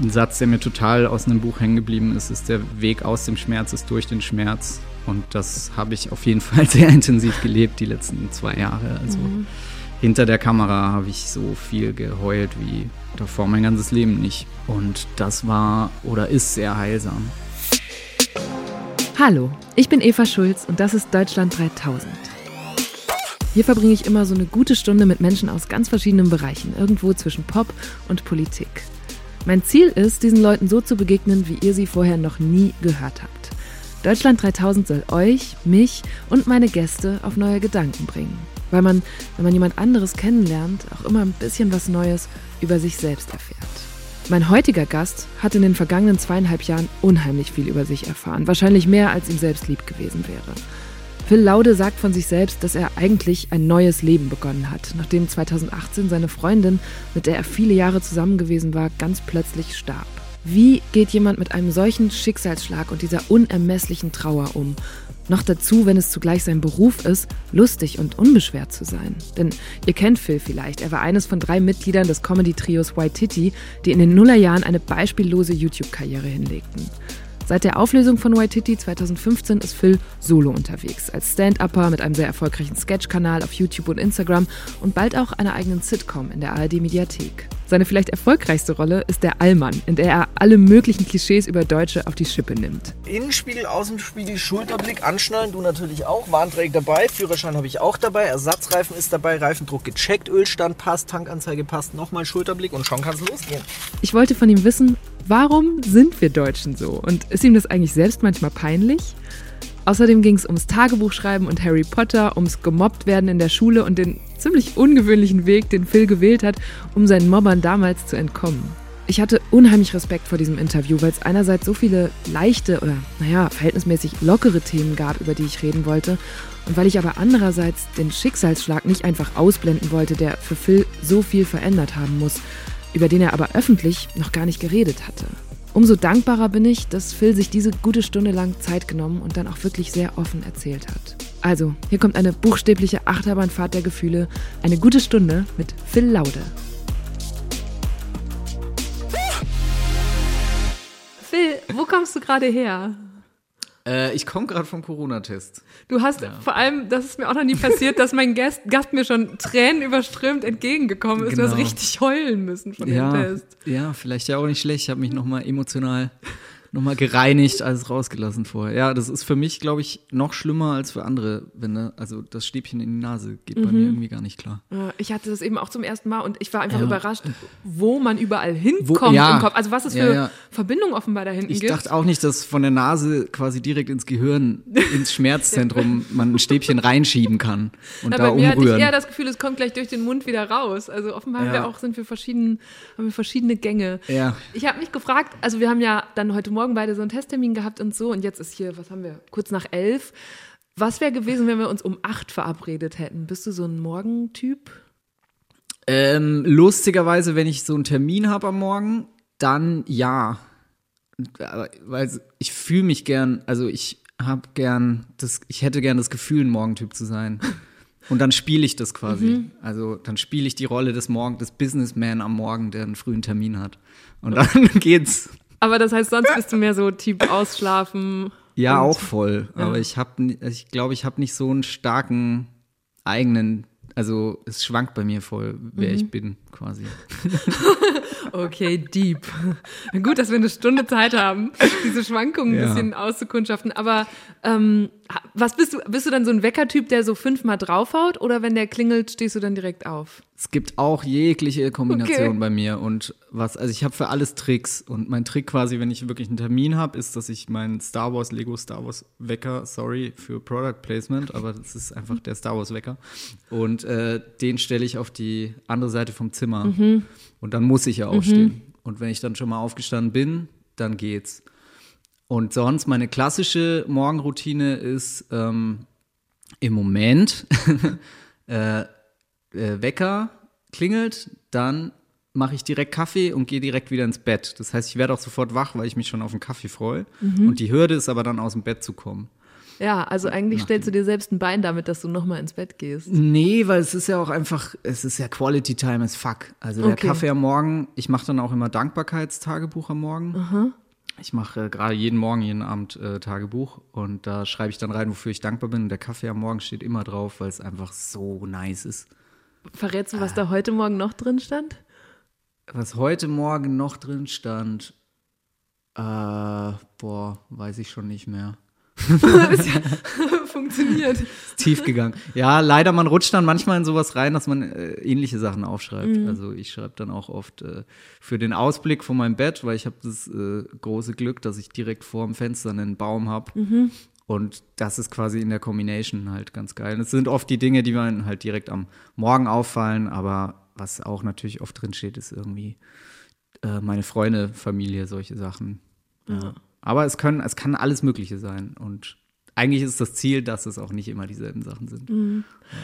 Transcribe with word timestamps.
ein 0.00 0.10
Satz, 0.10 0.38
der 0.38 0.46
mir 0.46 0.60
total 0.60 1.06
aus 1.06 1.26
einem 1.26 1.40
Buch 1.40 1.60
hängen 1.60 1.76
geblieben 1.76 2.16
ist, 2.16 2.30
ist 2.30 2.48
der 2.48 2.60
Weg 2.80 3.04
aus 3.04 3.26
dem 3.26 3.36
Schmerz 3.36 3.72
ist 3.72 3.90
durch 3.90 4.06
den 4.06 4.22
Schmerz. 4.22 4.80
Und 5.06 5.24
das 5.30 5.72
habe 5.76 5.94
ich 5.94 6.12
auf 6.12 6.26
jeden 6.26 6.40
Fall 6.40 6.66
sehr 6.66 6.88
intensiv 6.88 7.40
gelebt 7.42 7.80
die 7.80 7.86
letzten 7.86 8.30
zwei 8.32 8.54
Jahre. 8.54 8.98
Also 9.02 9.18
mhm. 9.18 9.46
hinter 10.00 10.26
der 10.26 10.38
Kamera 10.38 10.92
habe 10.92 11.08
ich 11.08 11.28
so 11.30 11.54
viel 11.54 11.92
geheult 11.92 12.50
wie 12.60 12.88
davor 13.16 13.46
mein 13.46 13.62
ganzes 13.62 13.90
Leben 13.90 14.20
nicht. 14.20 14.46
Und 14.66 15.06
das 15.16 15.46
war 15.46 15.90
oder 16.02 16.28
ist 16.28 16.54
sehr 16.54 16.76
heilsam. 16.76 17.30
Hallo, 19.18 19.50
ich 19.76 19.90
bin 19.90 20.00
Eva 20.00 20.24
Schulz 20.24 20.64
und 20.66 20.80
das 20.80 20.94
ist 20.94 21.12
Deutschland 21.12 21.58
3000. 21.58 22.10
Hier 23.52 23.64
verbringe 23.64 23.92
ich 23.92 24.06
immer 24.06 24.24
so 24.24 24.34
eine 24.34 24.46
gute 24.46 24.76
Stunde 24.76 25.04
mit 25.04 25.20
Menschen 25.20 25.48
aus 25.48 25.68
ganz 25.68 25.88
verschiedenen 25.88 26.30
Bereichen, 26.30 26.72
irgendwo 26.78 27.12
zwischen 27.12 27.42
Pop 27.44 27.66
und 28.08 28.24
Politik. 28.24 28.68
Mein 29.46 29.64
Ziel 29.64 29.88
ist, 29.88 30.22
diesen 30.22 30.42
Leuten 30.42 30.68
so 30.68 30.80
zu 30.80 30.96
begegnen, 30.96 31.48
wie 31.48 31.58
ihr 31.66 31.72
sie 31.72 31.86
vorher 31.86 32.18
noch 32.18 32.38
nie 32.38 32.74
gehört 32.82 33.22
habt. 33.22 33.50
Deutschland 34.02 34.42
3000 34.42 34.86
soll 34.86 35.02
euch, 35.10 35.56
mich 35.64 36.02
und 36.28 36.46
meine 36.46 36.68
Gäste 36.68 37.20
auf 37.22 37.36
neue 37.36 37.60
Gedanken 37.60 38.06
bringen. 38.06 38.38
Weil 38.70 38.82
man, 38.82 39.02
wenn 39.36 39.44
man 39.44 39.52
jemand 39.52 39.78
anderes 39.78 40.12
kennenlernt, 40.12 40.84
auch 40.94 41.04
immer 41.06 41.22
ein 41.22 41.32
bisschen 41.32 41.72
was 41.72 41.88
Neues 41.88 42.28
über 42.60 42.78
sich 42.78 42.96
selbst 42.96 43.32
erfährt. 43.32 43.58
Mein 44.28 44.48
heutiger 44.48 44.86
Gast 44.86 45.26
hat 45.42 45.54
in 45.54 45.62
den 45.62 45.74
vergangenen 45.74 46.18
zweieinhalb 46.18 46.62
Jahren 46.62 46.88
unheimlich 47.02 47.50
viel 47.50 47.66
über 47.66 47.84
sich 47.84 48.06
erfahren. 48.06 48.46
Wahrscheinlich 48.46 48.86
mehr, 48.86 49.10
als 49.10 49.28
ihm 49.28 49.38
selbst 49.38 49.68
lieb 49.68 49.86
gewesen 49.86 50.24
wäre. 50.28 50.54
Phil 51.30 51.42
Laude 51.42 51.76
sagt 51.76 52.00
von 52.00 52.12
sich 52.12 52.26
selbst, 52.26 52.64
dass 52.64 52.74
er 52.74 52.90
eigentlich 52.96 53.52
ein 53.52 53.68
neues 53.68 54.02
Leben 54.02 54.28
begonnen 54.28 54.68
hat, 54.68 54.94
nachdem 54.98 55.28
2018 55.28 56.08
seine 56.08 56.26
Freundin, 56.26 56.80
mit 57.14 57.26
der 57.26 57.36
er 57.36 57.44
viele 57.44 57.72
Jahre 57.72 58.00
zusammen 58.00 58.36
gewesen 58.36 58.74
war, 58.74 58.90
ganz 58.98 59.20
plötzlich 59.20 59.78
starb. 59.78 60.08
Wie 60.42 60.82
geht 60.90 61.10
jemand 61.10 61.38
mit 61.38 61.52
einem 61.52 61.70
solchen 61.70 62.10
Schicksalsschlag 62.10 62.90
und 62.90 63.02
dieser 63.02 63.22
unermesslichen 63.28 64.10
Trauer 64.10 64.56
um? 64.56 64.74
Noch 65.28 65.44
dazu, 65.44 65.86
wenn 65.86 65.96
es 65.96 66.10
zugleich 66.10 66.42
sein 66.42 66.60
Beruf 66.60 67.04
ist, 67.04 67.28
lustig 67.52 68.00
und 68.00 68.18
unbeschwert 68.18 68.72
zu 68.72 68.84
sein. 68.84 69.14
Denn 69.36 69.50
ihr 69.86 69.92
kennt 69.92 70.18
Phil 70.18 70.40
vielleicht. 70.40 70.80
Er 70.80 70.90
war 70.90 71.00
eines 71.00 71.26
von 71.26 71.38
drei 71.38 71.60
Mitgliedern 71.60 72.08
des 72.08 72.22
Comedy-Trios 72.22 72.96
White 72.96 73.14
Titty, 73.14 73.52
die 73.84 73.92
in 73.92 74.00
den 74.00 74.16
Nullerjahren 74.16 74.64
eine 74.64 74.80
beispiellose 74.80 75.52
YouTube-Karriere 75.52 76.26
hinlegten. 76.26 76.90
Seit 77.50 77.64
der 77.64 77.78
Auflösung 77.78 78.16
von 78.16 78.36
Waititi 78.36 78.78
2015 78.78 79.58
ist 79.58 79.74
Phil 79.74 79.98
solo 80.20 80.50
unterwegs, 80.50 81.10
als 81.10 81.32
Stand-Upper 81.32 81.90
mit 81.90 82.00
einem 82.00 82.14
sehr 82.14 82.28
erfolgreichen 82.28 82.76
Sketch-Kanal 82.76 83.42
auf 83.42 83.54
YouTube 83.54 83.88
und 83.88 83.98
Instagram 83.98 84.46
und 84.80 84.94
bald 84.94 85.18
auch 85.18 85.32
einer 85.32 85.54
eigenen 85.54 85.82
Sitcom 85.82 86.30
in 86.30 86.40
der 86.40 86.52
ARD-Mediathek. 86.52 87.48
Seine 87.70 87.84
vielleicht 87.84 88.08
erfolgreichste 88.08 88.72
Rolle 88.72 89.04
ist 89.06 89.22
der 89.22 89.40
Allmann, 89.40 89.80
in 89.86 89.94
der 89.94 90.06
er 90.06 90.28
alle 90.34 90.58
möglichen 90.58 91.06
Klischees 91.06 91.46
über 91.46 91.64
Deutsche 91.64 92.04
auf 92.08 92.16
die 92.16 92.24
Schippe 92.24 92.54
nimmt. 92.54 92.96
Innenspiegel, 93.06 93.64
Außenspiegel, 93.64 94.38
Schulterblick, 94.38 95.06
Anschnallen, 95.06 95.52
du 95.52 95.60
natürlich 95.60 96.04
auch. 96.04 96.32
Warnträger 96.32 96.80
dabei, 96.80 97.06
Führerschein 97.06 97.56
habe 97.56 97.68
ich 97.68 97.80
auch 97.80 97.96
dabei, 97.96 98.24
Ersatzreifen 98.24 98.96
ist 98.96 99.12
dabei, 99.12 99.36
Reifendruck 99.36 99.84
gecheckt, 99.84 100.28
Ölstand 100.28 100.78
passt, 100.78 101.10
Tankanzeige 101.10 101.62
passt, 101.62 101.94
nochmal 101.94 102.24
Schulterblick 102.24 102.72
und 102.72 102.86
schon 102.86 103.02
kann 103.02 103.14
es 103.14 103.20
losgehen. 103.20 103.62
Ich 104.00 104.14
wollte 104.14 104.34
von 104.34 104.48
ihm 104.48 104.64
wissen, 104.64 104.96
warum 105.28 105.80
sind 105.84 106.20
wir 106.20 106.30
Deutschen 106.30 106.74
so? 106.74 107.00
Und 107.00 107.30
ist 107.30 107.44
ihm 107.44 107.54
das 107.54 107.66
eigentlich 107.66 107.92
selbst 107.92 108.24
manchmal 108.24 108.50
peinlich? 108.50 109.14
Außerdem 109.90 110.22
ging 110.22 110.36
es 110.36 110.46
ums 110.46 110.68
Tagebuchschreiben 110.68 111.48
und 111.48 111.64
Harry 111.64 111.82
Potter, 111.82 112.36
ums 112.36 112.62
gemobbt 112.62 113.08
werden 113.08 113.28
in 113.28 113.40
der 113.40 113.48
Schule 113.48 113.82
und 113.82 113.98
den 113.98 114.20
ziemlich 114.38 114.76
ungewöhnlichen 114.76 115.46
Weg, 115.46 115.68
den 115.68 115.84
Phil 115.84 116.06
gewählt 116.06 116.44
hat, 116.44 116.54
um 116.94 117.08
seinen 117.08 117.28
Mobbern 117.28 117.60
damals 117.60 118.06
zu 118.06 118.14
entkommen. 118.14 118.62
Ich 119.08 119.20
hatte 119.20 119.40
unheimlich 119.50 119.92
Respekt 119.92 120.28
vor 120.28 120.38
diesem 120.38 120.58
Interview, 120.58 120.98
weil 121.00 121.10
es 121.10 121.22
einerseits 121.22 121.66
so 121.66 121.74
viele 121.74 122.12
leichte 122.32 122.78
oder, 122.78 122.98
naja, 123.18 123.50
verhältnismäßig 123.50 124.12
lockere 124.20 124.60
Themen 124.60 124.94
gab, 124.94 125.20
über 125.20 125.34
die 125.34 125.42
ich 125.42 125.60
reden 125.60 125.84
wollte, 125.86 126.18
und 126.66 126.76
weil 126.76 126.86
ich 126.86 126.96
aber 126.96 127.14
andererseits 127.18 127.88
den 127.98 128.12
Schicksalsschlag 128.12 128.84
nicht 128.84 129.04
einfach 129.04 129.34
ausblenden 129.34 129.90
wollte, 129.90 130.14
der 130.14 130.36
für 130.36 130.54
Phil 130.54 130.86
so 131.02 131.20
viel 131.20 131.44
verändert 131.44 131.96
haben 131.96 132.20
muss, 132.20 132.34
über 132.94 133.08
den 133.08 133.22
er 133.22 133.32
aber 133.32 133.48
öffentlich 133.54 134.06
noch 134.14 134.30
gar 134.30 134.46
nicht 134.46 134.60
geredet 134.60 135.08
hatte. 135.08 135.24
Umso 135.72 135.94
dankbarer 135.94 136.48
bin 136.48 136.64
ich, 136.64 136.88
dass 136.88 137.12
Phil 137.12 137.34
sich 137.34 137.48
diese 137.48 137.70
gute 137.70 138.02
Stunde 138.02 138.32
lang 138.32 138.54
Zeit 138.60 138.88
genommen 138.88 139.22
und 139.22 139.36
dann 139.36 139.46
auch 139.46 139.62
wirklich 139.62 139.92
sehr 139.92 140.18
offen 140.18 140.42
erzählt 140.42 140.88
hat. 140.88 141.16
Also, 141.42 141.74
hier 141.88 141.98
kommt 141.98 142.16
eine 142.16 142.32
buchstäbliche 142.32 143.06
Achterbahnfahrt 143.06 143.74
der 143.74 143.82
Gefühle, 143.82 144.28
eine 144.62 144.78
gute 144.78 145.00
Stunde 145.00 145.46
mit 145.56 145.72
Phil 145.86 146.06
Laude. 146.06 146.42
Phil, 151.22 151.54
wo 151.72 151.84
kommst 151.84 152.16
du 152.16 152.20
gerade 152.20 152.46
her? 152.46 152.94
Äh, 153.90 154.14
ich 154.14 154.24
komme 154.24 154.46
gerade 154.46 154.64
vom 154.64 154.82
Corona-Test. 154.82 155.62
Du 155.88 156.00
hast 156.00 156.20
ja. 156.20 156.30
vor 156.40 156.54
allem, 156.54 156.88
das 156.88 157.04
ist 157.04 157.18
mir 157.18 157.28
auch 157.28 157.34
noch 157.34 157.42
nie 157.42 157.56
passiert, 157.56 157.98
dass 157.98 158.12
mein 158.12 158.34
Gast, 158.34 158.62
Gast 158.68 158.92
mir 158.92 159.04
schon 159.04 159.36
Tränen 159.38 159.82
überströmt 159.82 160.44
entgegengekommen 160.44 161.24
ist. 161.24 161.30
Genau. 161.30 161.42
Du 161.42 161.48
hast 161.48 161.56
genau. 161.56 161.68
richtig 161.68 162.00
heulen 162.00 162.44
müssen 162.44 162.72
von 162.72 162.86
ja, 162.86 163.10
dem 163.10 163.20
Test. 163.20 163.46
Ja, 163.64 163.92
vielleicht 163.92 164.28
ja 164.28 164.38
auch 164.38 164.46
nicht 164.46 164.60
schlecht. 164.60 164.84
Ich 164.84 164.90
habe 164.90 165.00
mich 165.00 165.12
nochmal 165.12 165.44
emotional 165.46 166.12
nochmal 166.72 166.96
gereinigt, 166.96 167.62
alles 167.62 167.90
rausgelassen 167.90 168.44
vorher. 168.44 168.76
Ja, 168.76 168.94
das 168.94 169.08
ist 169.08 169.24
für 169.24 169.36
mich, 169.36 169.60
glaube 169.60 169.80
ich, 169.80 170.00
noch 170.10 170.32
schlimmer 170.32 170.74
als 170.74 170.92
für 170.92 171.04
andere, 171.04 171.42
wenn 171.54 171.72
ne, 171.72 171.92
also 171.96 172.22
das 172.22 172.46
Stäbchen 172.46 172.80
in 172.80 173.00
die 173.00 173.00
Nase 173.00 173.38
geht 173.44 173.58
mhm. 173.58 173.62
bei 173.62 173.72
mir 173.72 173.80
irgendwie 173.86 174.08
gar 174.08 174.20
nicht 174.20 174.38
klar. 174.38 174.62
Ich 174.98 175.12
hatte 175.12 175.30
das 175.30 175.42
eben 175.42 175.58
auch 175.58 175.68
zum 175.68 175.82
ersten 175.82 176.08
Mal 176.08 176.20
und 176.20 176.36
ich 176.38 176.52
war 176.52 176.60
einfach 176.60 176.78
ja. 176.78 176.84
überrascht, 176.84 177.24
wo 177.64 177.98
man 177.98 178.18
überall 178.18 178.54
hinkommt 178.54 179.12
wo, 179.12 179.14
ja. 179.14 179.34
im 179.34 179.40
Kopf. 179.40 179.54
Also 179.56 179.70
was 179.70 179.84
es 179.84 179.94
für 179.94 180.14
ja, 180.14 180.30
Verbindungen 180.50 180.94
offenbar 180.94 181.24
da 181.24 181.32
hinten 181.32 181.50
ich 181.50 181.60
gibt. 181.60 181.70
Ich 181.70 181.76
dachte 181.76 181.92
auch 181.92 182.04
nicht, 182.04 182.22
dass 182.22 182.44
von 182.44 182.62
der 182.62 182.70
Nase 182.70 183.26
quasi 183.26 183.60
direkt 183.60 183.90
ins 183.90 184.06
Gehirn, 184.06 184.62
ins 184.94 185.12
Schmerzzentrum 185.12 186.06
man 186.10 186.34
ein 186.34 186.38
Stäbchen 186.38 186.78
reinschieben 186.78 187.38
kann 187.38 187.72
und 188.02 188.10
Na, 188.10 188.16
da 188.16 188.30
bei 188.30 188.34
mir 188.34 188.34
umrühren. 188.34 188.50
hatte 188.50 188.76
ich 188.76 188.80
eher 188.80 188.92
das 188.92 189.08
Gefühl, 189.08 189.26
es 189.26 189.38
kommt 189.38 189.56
gleich 189.56 189.72
durch 189.72 189.88
den 189.88 190.02
Mund 190.02 190.26
wieder 190.26 190.48
raus. 190.48 190.88
Also 190.88 191.14
offenbar 191.16 191.42
haben 191.42 191.52
wir 191.52 191.66
auch, 191.66 191.78
sind 191.78 191.96
wir 191.96 192.04
verschieden, 192.04 192.60
haben 192.96 193.06
wir 193.06 193.12
verschiedene 193.12 193.56
Gänge. 193.56 193.98
Ja. 194.06 194.36
Ich 194.52 194.66
habe 194.66 194.78
mich 194.78 194.92
gefragt, 194.92 195.36
also 195.40 195.58
wir 195.58 195.68
haben 195.68 195.80
ja 195.80 196.04
dann 196.14 196.32
heute 196.34 196.50
Morgen 196.50 196.59
Morgen 196.60 196.74
beide 196.74 196.94
so 196.94 197.00
einen 197.00 197.08
Testtermin 197.08 197.54
gehabt 197.54 197.80
und 197.80 197.94
so. 197.94 198.12
Und 198.12 198.22
jetzt 198.22 198.38
ist 198.38 198.52
hier, 198.52 198.76
was 198.76 198.90
haben 198.90 199.02
wir, 199.02 199.18
kurz 199.30 199.50
nach 199.50 199.64
elf. 199.70 200.12
Was 200.76 201.00
wäre 201.00 201.10
gewesen, 201.10 201.46
wenn 201.46 201.58
wir 201.58 201.70
uns 201.70 201.80
um 201.80 201.96
acht 202.02 202.30
verabredet 202.30 202.98
hätten? 202.98 203.26
Bist 203.26 203.46
du 203.46 203.50
so 203.50 203.64
ein 203.64 203.80
Morgentyp? 203.80 204.70
Ähm, 205.86 206.44
lustigerweise, 206.44 207.34
wenn 207.34 207.46
ich 207.46 207.62
so 207.62 207.74
einen 207.74 207.84
Termin 207.84 208.28
habe 208.28 208.48
am 208.48 208.58
Morgen, 208.58 209.06
dann 209.38 209.84
ja. 209.86 210.38
Weil 211.86 212.20
ich 212.38 212.52
fühle 212.52 212.82
mich 212.82 213.06
gern, 213.06 213.42
also 213.46 213.66
ich 213.66 214.02
habe 214.20 214.42
gern, 214.52 215.06
das, 215.16 215.40
ich 215.48 215.62
hätte 215.62 215.80
gern 215.80 215.96
das 215.96 216.10
Gefühl, 216.10 216.44
ein 216.44 216.50
Morgentyp 216.50 216.92
zu 216.92 217.06
sein. 217.06 217.40
Und 218.10 218.18
dann 218.18 218.32
spiele 218.32 218.66
ich 218.66 218.76
das 218.76 218.92
quasi. 218.92 219.24
Mhm. 219.24 219.50
Also 219.62 219.96
dann 219.96 220.18
spiele 220.18 220.46
ich 220.46 220.56
die 220.56 220.66
Rolle 220.66 220.92
des 220.92 221.08
Morgen, 221.08 221.38
des 221.38 221.52
Businessman 221.52 222.20
am 222.20 222.34
Morgen, 222.34 222.70
der 222.70 222.82
einen 222.82 222.96
frühen 222.96 223.22
Termin 223.22 223.58
hat. 223.58 223.78
Und 224.20 224.36
dann 224.36 224.68
geht's. 224.74 225.30
Aber 225.60 225.78
das 225.78 225.92
heißt, 225.92 226.10
sonst 226.10 226.30
bist 226.34 226.52
du 226.52 226.56
mehr 226.56 226.74
so 226.74 226.90
Typ 226.90 227.30
ausschlafen. 227.30 228.32
Ja, 228.54 228.80
auch 228.80 228.98
voll. 228.98 229.48
Ja. 229.56 229.66
Aber 229.66 229.78
ich 229.78 229.96
habe, 229.96 230.22
ich 230.22 230.68
glaube, 230.68 230.94
ich 230.94 231.04
habe 231.04 231.20
nicht 231.20 231.34
so 231.34 231.50
einen 231.50 231.62
starken 231.62 232.48
eigenen 233.04 233.66
also 233.94 234.38
es 234.46 234.64
schwankt 234.64 234.94
bei 234.94 235.04
mir 235.04 235.20
voll, 235.20 235.58
wer 235.72 235.90
mhm. 235.90 235.94
ich 235.94 236.10
bin, 236.10 236.36
quasi. 236.50 236.84
okay, 238.32 238.78
deep. 238.78 239.26
Gut, 240.02 240.18
dass 240.18 240.30
wir 240.30 240.36
eine 240.36 240.48
Stunde 240.48 240.86
Zeit 240.86 241.14
haben, 241.14 241.52
diese 241.84 242.04
Schwankungen 242.04 242.54
ja. 242.54 242.62
ein 242.62 242.68
bisschen 242.68 242.94
auszukundschaften. 242.94 243.72
Aber 243.72 244.06
ähm, 244.42 244.90
was 245.34 245.56
bist 245.56 245.72
du? 245.72 245.78
Bist 245.88 246.06
du 246.06 246.10
dann 246.10 246.24
so 246.24 246.30
ein 246.30 246.42
Weckertyp, 246.42 246.88
der 246.88 247.04
so 247.04 247.14
fünfmal 247.14 247.58
draufhaut? 247.58 248.20
Oder 248.20 248.42
wenn 248.42 248.54
der 248.54 248.66
klingelt, 248.66 249.10
stehst 249.10 249.34
du 249.34 249.40
dann 249.40 249.54
direkt 249.54 249.86
auf? 249.86 250.22
Es 250.36 250.50
gibt 250.50 250.78
auch 250.78 251.04
jegliche 251.04 251.70
Kombination 251.70 252.28
okay. 252.28 252.38
bei 252.38 252.48
mir. 252.48 252.80
Und 252.80 253.14
was, 253.30 253.56
also 253.56 253.70
ich 253.70 253.84
habe 253.84 253.94
für 253.94 254.08
alles 254.08 254.34
Tricks. 254.34 254.80
Und 254.80 255.10
mein 255.10 255.24
Trick 255.24 255.46
quasi, 255.48 255.78
wenn 255.80 255.90
ich 255.90 256.08
wirklich 256.08 256.28
einen 256.28 256.38
Termin 256.38 256.76
habe, 256.76 256.98
ist, 256.98 257.14
dass 257.16 257.28
ich 257.28 257.48
meinen 257.48 257.80
Star 257.80 258.14
Wars, 258.14 258.32
Lego 258.32 258.56
Star 258.56 258.84
Wars 258.84 259.04
Wecker, 259.18 259.66
sorry 259.66 260.12
für 260.16 260.40
Product 260.40 260.80
Placement, 260.80 261.34
aber 261.34 261.52
das 261.52 261.76
ist 261.76 261.92
einfach 261.92 262.18
der 262.20 262.34
Star 262.34 262.56
Wars 262.56 262.72
Wecker. 262.72 262.96
Und 263.50 263.84
äh, 263.84 264.20
den 264.40 264.56
stelle 264.56 264.84
ich 264.84 264.96
auf 264.96 265.10
die 265.10 265.54
andere 265.66 265.90
Seite 265.90 266.12
vom 266.12 266.32
Zimmer. 266.32 266.39
Mhm. 266.46 267.02
Und 267.40 267.54
dann 267.54 267.64
muss 267.64 267.86
ich 267.86 267.98
ja 267.98 268.08
aufstehen. 268.08 268.48
Mhm. 268.48 268.62
Und 268.82 269.00
wenn 269.00 269.08
ich 269.10 269.20
dann 269.20 269.36
schon 269.36 269.48
mal 269.48 269.58
aufgestanden 269.58 270.12
bin, 270.12 270.48
dann 270.76 270.96
geht's. 270.96 271.42
Und 272.28 272.52
sonst, 272.52 272.86
meine 272.86 273.08
klassische 273.08 273.84
Morgenroutine 273.88 274.74
ist 274.74 275.26
ähm, 275.30 275.80
im 276.60 276.72
Moment 276.72 277.46
äh, 278.46 278.80
äh, 278.82 278.86
Wecker 279.52 280.30
klingelt, 280.72 281.36
dann 281.50 281.92
mache 282.32 282.54
ich 282.54 282.62
direkt 282.62 282.92
Kaffee 282.92 283.32
und 283.32 283.46
gehe 283.46 283.60
direkt 283.60 283.90
wieder 283.90 284.04
ins 284.04 284.18
Bett. 284.18 284.54
Das 284.58 284.72
heißt, 284.72 284.88
ich 284.88 284.96
werde 284.96 285.12
auch 285.12 285.18
sofort 285.18 285.54
wach, 285.54 285.74
weil 285.74 285.86
ich 285.86 285.96
mich 285.96 286.08
schon 286.08 286.22
auf 286.22 286.30
den 286.30 286.40
Kaffee 286.40 286.68
freue. 286.68 287.06
Mhm. 287.20 287.48
Und 287.48 287.58
die 287.58 287.72
Hürde 287.72 287.94
ist 287.94 288.08
aber 288.08 288.22
dann 288.22 288.38
aus 288.38 288.52
dem 288.52 288.62
Bett 288.62 288.84
zu 288.84 288.92
kommen. 288.92 289.28
Ja, 289.80 290.04
also 290.04 290.28
eigentlich 290.28 290.62
stellst 290.62 290.86
du 290.86 290.92
dir 290.92 291.04
selbst 291.04 291.32
ein 291.32 291.38
Bein 291.38 291.62
damit, 291.62 291.88
dass 291.88 292.02
du 292.02 292.08
nochmal 292.08 292.38
ins 292.38 292.52
Bett 292.52 292.78
gehst. 292.78 293.08
Nee, 293.08 293.66
weil 293.66 293.80
es 293.80 293.94
ist 293.94 294.08
ja 294.08 294.20
auch 294.20 294.28
einfach, 294.28 294.74
es 294.82 295.06
ist 295.06 295.16
ja 295.16 295.26
Quality 295.26 295.74
Time 295.74 296.04
as 296.04 296.14
fuck. 296.16 296.54
Also 296.60 296.82
der 296.82 296.92
Okay. 296.92 297.06
Kaffee 297.06 297.30
am 297.30 297.38
Morgen, 297.40 297.88
ich 297.94 298.10
mache 298.10 298.26
dann 298.26 298.40
auch 298.40 298.52
immer 298.52 298.68
Dankbarkeitstagebuch 298.68 299.88
am 299.88 300.00
Morgen. 300.00 300.74
Ich 301.18 301.32
mache 301.32 301.66
äh, 301.66 301.68
gerade 301.70 301.94
jeden 301.94 302.18
Morgen, 302.18 302.42
jeden 302.42 302.60
Abend 302.62 302.96
äh, 302.96 303.20
Tagebuch 303.20 303.80
und 303.92 304.26
da 304.26 304.44
schreibe 304.44 304.70
ich 304.70 304.78
dann 304.78 304.90
rein, 304.90 305.08
wofür 305.08 305.32
ich 305.32 305.40
dankbar 305.40 305.70
bin. 305.70 305.84
Und 305.84 305.88
der 305.88 305.98
Kaffee 305.98 306.28
am 306.28 306.38
Morgen 306.40 306.60
steht 306.60 306.82
immer 306.82 307.02
drauf, 307.02 307.40
weil 307.40 307.48
es 307.48 307.60
einfach 307.60 307.92
so 307.92 308.44
nice 308.46 308.84
ist. 308.84 309.08
Verrätst 309.74 310.12
du, 310.12 310.20
was 310.20 310.34
da 310.34 310.50
heute 310.50 310.72
Morgen 310.72 310.96
noch 310.98 311.14
drin 311.14 311.38
stand? 311.38 311.82
Was 312.72 312.94
heute 312.96 313.28
Morgen 313.28 313.76
noch 313.76 313.96
drin 313.96 314.26
stand, 314.26 314.94
äh, 315.94 316.02
boah, 316.98 317.38
weiß 317.48 317.78
ich 317.78 317.90
schon 317.90 318.08
nicht 318.08 318.26
mehr. 318.26 318.56
Funktioniert. 320.46 321.20
Ist 321.20 321.56
tief 321.56 321.84
gegangen. 321.84 322.14
Ja, 322.34 322.60
leider, 322.60 322.92
man 322.92 323.06
rutscht 323.06 323.32
dann 323.34 323.44
manchmal 323.44 323.78
in 323.78 323.84
sowas 323.84 324.16
rein, 324.16 324.34
dass 324.34 324.46
man 324.46 324.62
äh, 324.62 324.92
ähnliche 325.02 325.38
Sachen 325.38 325.64
aufschreibt. 325.64 326.16
Also 326.26 326.52
ich 326.52 326.70
schreibe 326.70 326.92
dann 326.96 327.10
auch 327.10 327.28
oft 327.28 327.62
äh, 327.62 327.84
für 328.20 328.38
den 328.38 328.52
Ausblick 328.52 329.04
von 329.04 329.16
meinem 329.16 329.36
Bett, 329.36 329.64
weil 329.64 329.76
ich 329.76 329.86
habe 329.86 329.96
das 330.02 330.28
äh, 330.28 330.64
große 330.80 331.14
Glück, 331.14 331.42
dass 331.42 331.58
ich 331.58 331.68
direkt 331.68 332.04
vor 332.04 332.26
dem 332.26 332.34
Fenster 332.34 332.70
einen 332.70 332.96
Baum 332.96 333.28
habe. 333.28 333.52
Und 334.26 334.62
das 334.76 335.00
ist 335.00 335.10
quasi 335.10 335.40
in 335.40 335.50
der 335.50 335.58
Combination 335.58 336.30
halt 336.30 336.54
ganz 336.54 336.76
geil. 336.76 337.00
Es 337.00 337.10
sind 337.10 337.26
oft 337.26 337.50
die 337.50 337.58
Dinge, 337.58 337.82
die 337.82 337.92
mir 337.92 338.24
halt 338.24 338.44
direkt 338.44 338.70
am 338.70 338.86
Morgen 339.16 339.48
auffallen, 339.48 340.08
aber 340.08 340.68
was 340.76 341.00
auch 341.00 341.22
natürlich 341.24 341.60
oft 341.60 341.80
drin 341.80 341.92
steht, 341.94 342.16
ist 342.16 342.30
irgendwie 342.30 342.76
äh, 343.62 343.80
meine 343.80 344.02
Freunde, 344.02 344.48
Familie, 344.50 345.06
solche 345.06 345.36
Sachen. 345.36 345.80
Ja. 346.28 346.54
Aber 346.80 347.04
es 347.04 347.18
können, 347.18 347.40
es 347.40 347.56
kann 347.56 347.74
alles 347.74 348.02
Mögliche 348.02 348.38
sein. 348.38 348.74
Und 348.78 349.16
eigentlich 349.54 349.82
ist 349.82 350.00
das 350.00 350.14
Ziel, 350.14 350.42
dass 350.42 350.66
es 350.66 350.78
auch 350.78 350.92
nicht 350.92 351.08
immer 351.08 351.26
dieselben 351.26 351.62
Sachen 351.62 351.88
sind. 351.88 352.10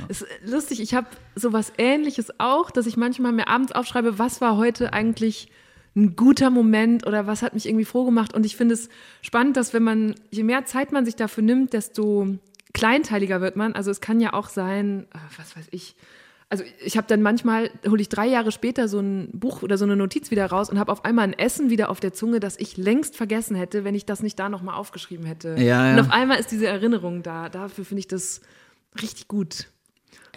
Ist 0.09 0.27
lustig, 0.45 0.81
ich 0.81 0.95
habe 0.95 1.07
sowas 1.35 1.73
ähnliches 1.79 2.39
auch, 2.39 2.71
dass 2.71 2.87
ich 2.87 2.97
manchmal 2.97 3.33
mir 3.33 3.49
abends 3.49 3.73
aufschreibe, 3.73 4.19
was 4.19 4.41
war 4.41 4.57
heute 4.57 4.93
eigentlich 4.93 5.49
ein 5.95 6.15
guter 6.15 6.51
Moment 6.51 7.07
oder 7.07 7.27
was 7.27 7.41
hat 7.43 7.55
mich 7.55 7.67
irgendwie 7.67 7.87
froh 7.87 8.05
gemacht. 8.05 8.35
Und 8.35 8.45
ich 8.45 8.57
finde 8.57 8.75
es 8.75 8.91
spannend, 9.23 9.57
dass 9.57 9.73
wenn 9.73 9.83
man, 9.83 10.15
je 10.31 10.43
mehr 10.43 10.67
Zeit 10.67 10.93
man 10.93 11.07
sich 11.07 11.17
dafür 11.17 11.43
nimmt, 11.43 11.73
desto 11.73 12.37
kleinteiliger 12.75 13.41
wird 13.41 13.57
man. 13.57 13.73
Also 13.73 13.91
es 13.91 14.03
kann 14.03 14.21
ja 14.21 14.35
auch 14.35 14.51
sein, 14.51 15.07
äh, 15.15 15.19
was 15.39 15.57
weiß 15.57 15.69
ich. 15.71 15.97
Also 16.49 16.63
ich 16.85 16.97
habe 16.97 17.09
dann 17.09 17.23
manchmal, 17.23 17.71
hole 17.89 18.01
ich 18.01 18.09
drei 18.09 18.27
Jahre 18.27 18.53
später 18.53 18.87
so 18.87 19.01
ein 19.01 19.31
Buch 19.33 19.63
oder 19.63 19.77
so 19.77 19.85
eine 19.85 19.97
Notiz 19.97 20.31
wieder 20.31 20.47
raus 20.47 20.71
und 20.71 20.79
habe 20.79 20.93
auf 20.93 21.05
einmal 21.05 21.25
ein 21.25 21.33
Essen 21.33 21.71
wieder 21.71 21.91
auf 21.91 21.99
der 21.99 22.13
Zunge, 22.13 22.39
das 22.39 22.57
ich 22.59 22.77
längst 22.77 23.17
vergessen 23.17 23.57
hätte, 23.57 23.83
wenn 23.83 23.97
ich 23.97 24.07
das 24.07 24.23
nicht 24.23 24.39
da 24.39 24.49
nochmal 24.49 24.77
aufgeschrieben 24.77 25.27
hätte. 25.27 25.57
Ja, 25.59 25.91
Und 25.91 25.97
ja. 25.97 26.03
auf 26.03 26.11
einmal 26.11 26.39
ist 26.39 26.53
diese 26.53 26.67
Erinnerung 26.67 27.25
da. 27.25 27.49
Dafür 27.49 27.85
finde 27.85 28.01
ich 28.01 28.07
das 28.09 28.43
richtig 29.01 29.27
gut. 29.27 29.67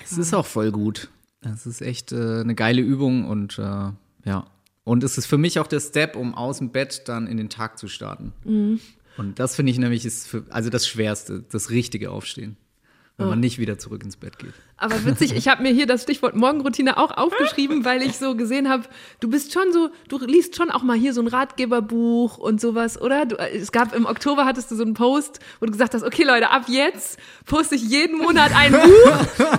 Es 0.04 0.18
ist 0.18 0.34
auch 0.34 0.48
voll 0.48 0.72
gut. 0.72 1.10
Es 1.42 1.68
ist 1.68 1.82
echt 1.82 2.12
äh, 2.12 2.42
eine 2.42 2.56
geile 2.56 2.82
Übung 2.82 3.28
und 3.28 3.60
äh, 3.60 3.92
ja. 4.26 4.48
Und 4.84 5.04
es 5.04 5.20
ist 5.20 5.28
für 5.28 5.38
mich 5.38 5.60
auch 5.60 5.68
der 5.68 5.80
Step, 5.80 6.16
um 6.16 6.34
aus 6.34 6.58
dem 6.58 6.72
Bett 6.72 7.04
dann 7.06 7.28
in 7.28 7.38
den 7.38 7.50
Tag 7.50 7.78
zu 7.78 7.88
starten. 7.88 8.34
Und 9.18 9.38
das 9.38 9.56
finde 9.56 9.72
ich 9.72 9.78
nämlich 9.78 10.06
ist 10.06 10.28
für, 10.28 10.46
also 10.50 10.72
das 10.72 10.88
Schwerste, 10.88 11.44
das 11.52 11.70
richtige 11.70 12.10
Aufstehen. 12.10 12.58
Wenn 13.20 13.30
man 13.30 13.40
nicht 13.42 13.60
wieder 13.60 13.78
zurück 13.78 14.02
ins 14.04 14.16
Bett 14.16 14.40
geht. 14.40 14.54
Aber 14.78 15.04
witzig, 15.06 15.36
ich 15.36 15.50
habe 15.50 15.62
mir 15.62 15.74
hier 15.74 15.86
das 15.86 16.04
Stichwort 16.04 16.36
Morgenroutine 16.36 16.98
auch 16.98 17.12
aufgeschrieben, 17.12 17.84
weil 17.84 18.02
ich 18.02 18.18
so 18.18 18.34
gesehen 18.36 18.70
habe, 18.70 18.84
du 19.20 19.30
bist 19.30 19.52
schon 19.52 19.74
so, 19.74 19.90
du 20.08 20.18
liest 20.26 20.56
schon 20.56 20.72
auch 20.72 20.84
mal 20.84 20.98
hier 20.98 21.14
so 21.14 21.22
ein 21.22 21.28
Ratgeberbuch 21.28 22.38
und 22.38 22.62
sowas, 22.62 23.00
oder? 23.00 23.26
Du, 23.26 23.36
es 23.36 23.74
gab 23.74 23.94
im 23.94 24.06
Oktober 24.06 24.46
hattest 24.46 24.72
du 24.72 24.76
so 24.76 24.84
einen 24.84 24.94
Post, 24.94 25.40
wo 25.60 25.66
du 25.66 25.72
gesagt 25.74 25.94
hast, 25.94 26.04
okay 26.04 26.24
Leute, 26.24 26.50
ab 26.50 26.64
jetzt 26.68 27.20
poste 27.46 27.76
ich 27.76 27.84
jeden 27.84 28.20
Monat 28.20 28.52
ein 28.56 28.72
Buch. 28.82 29.12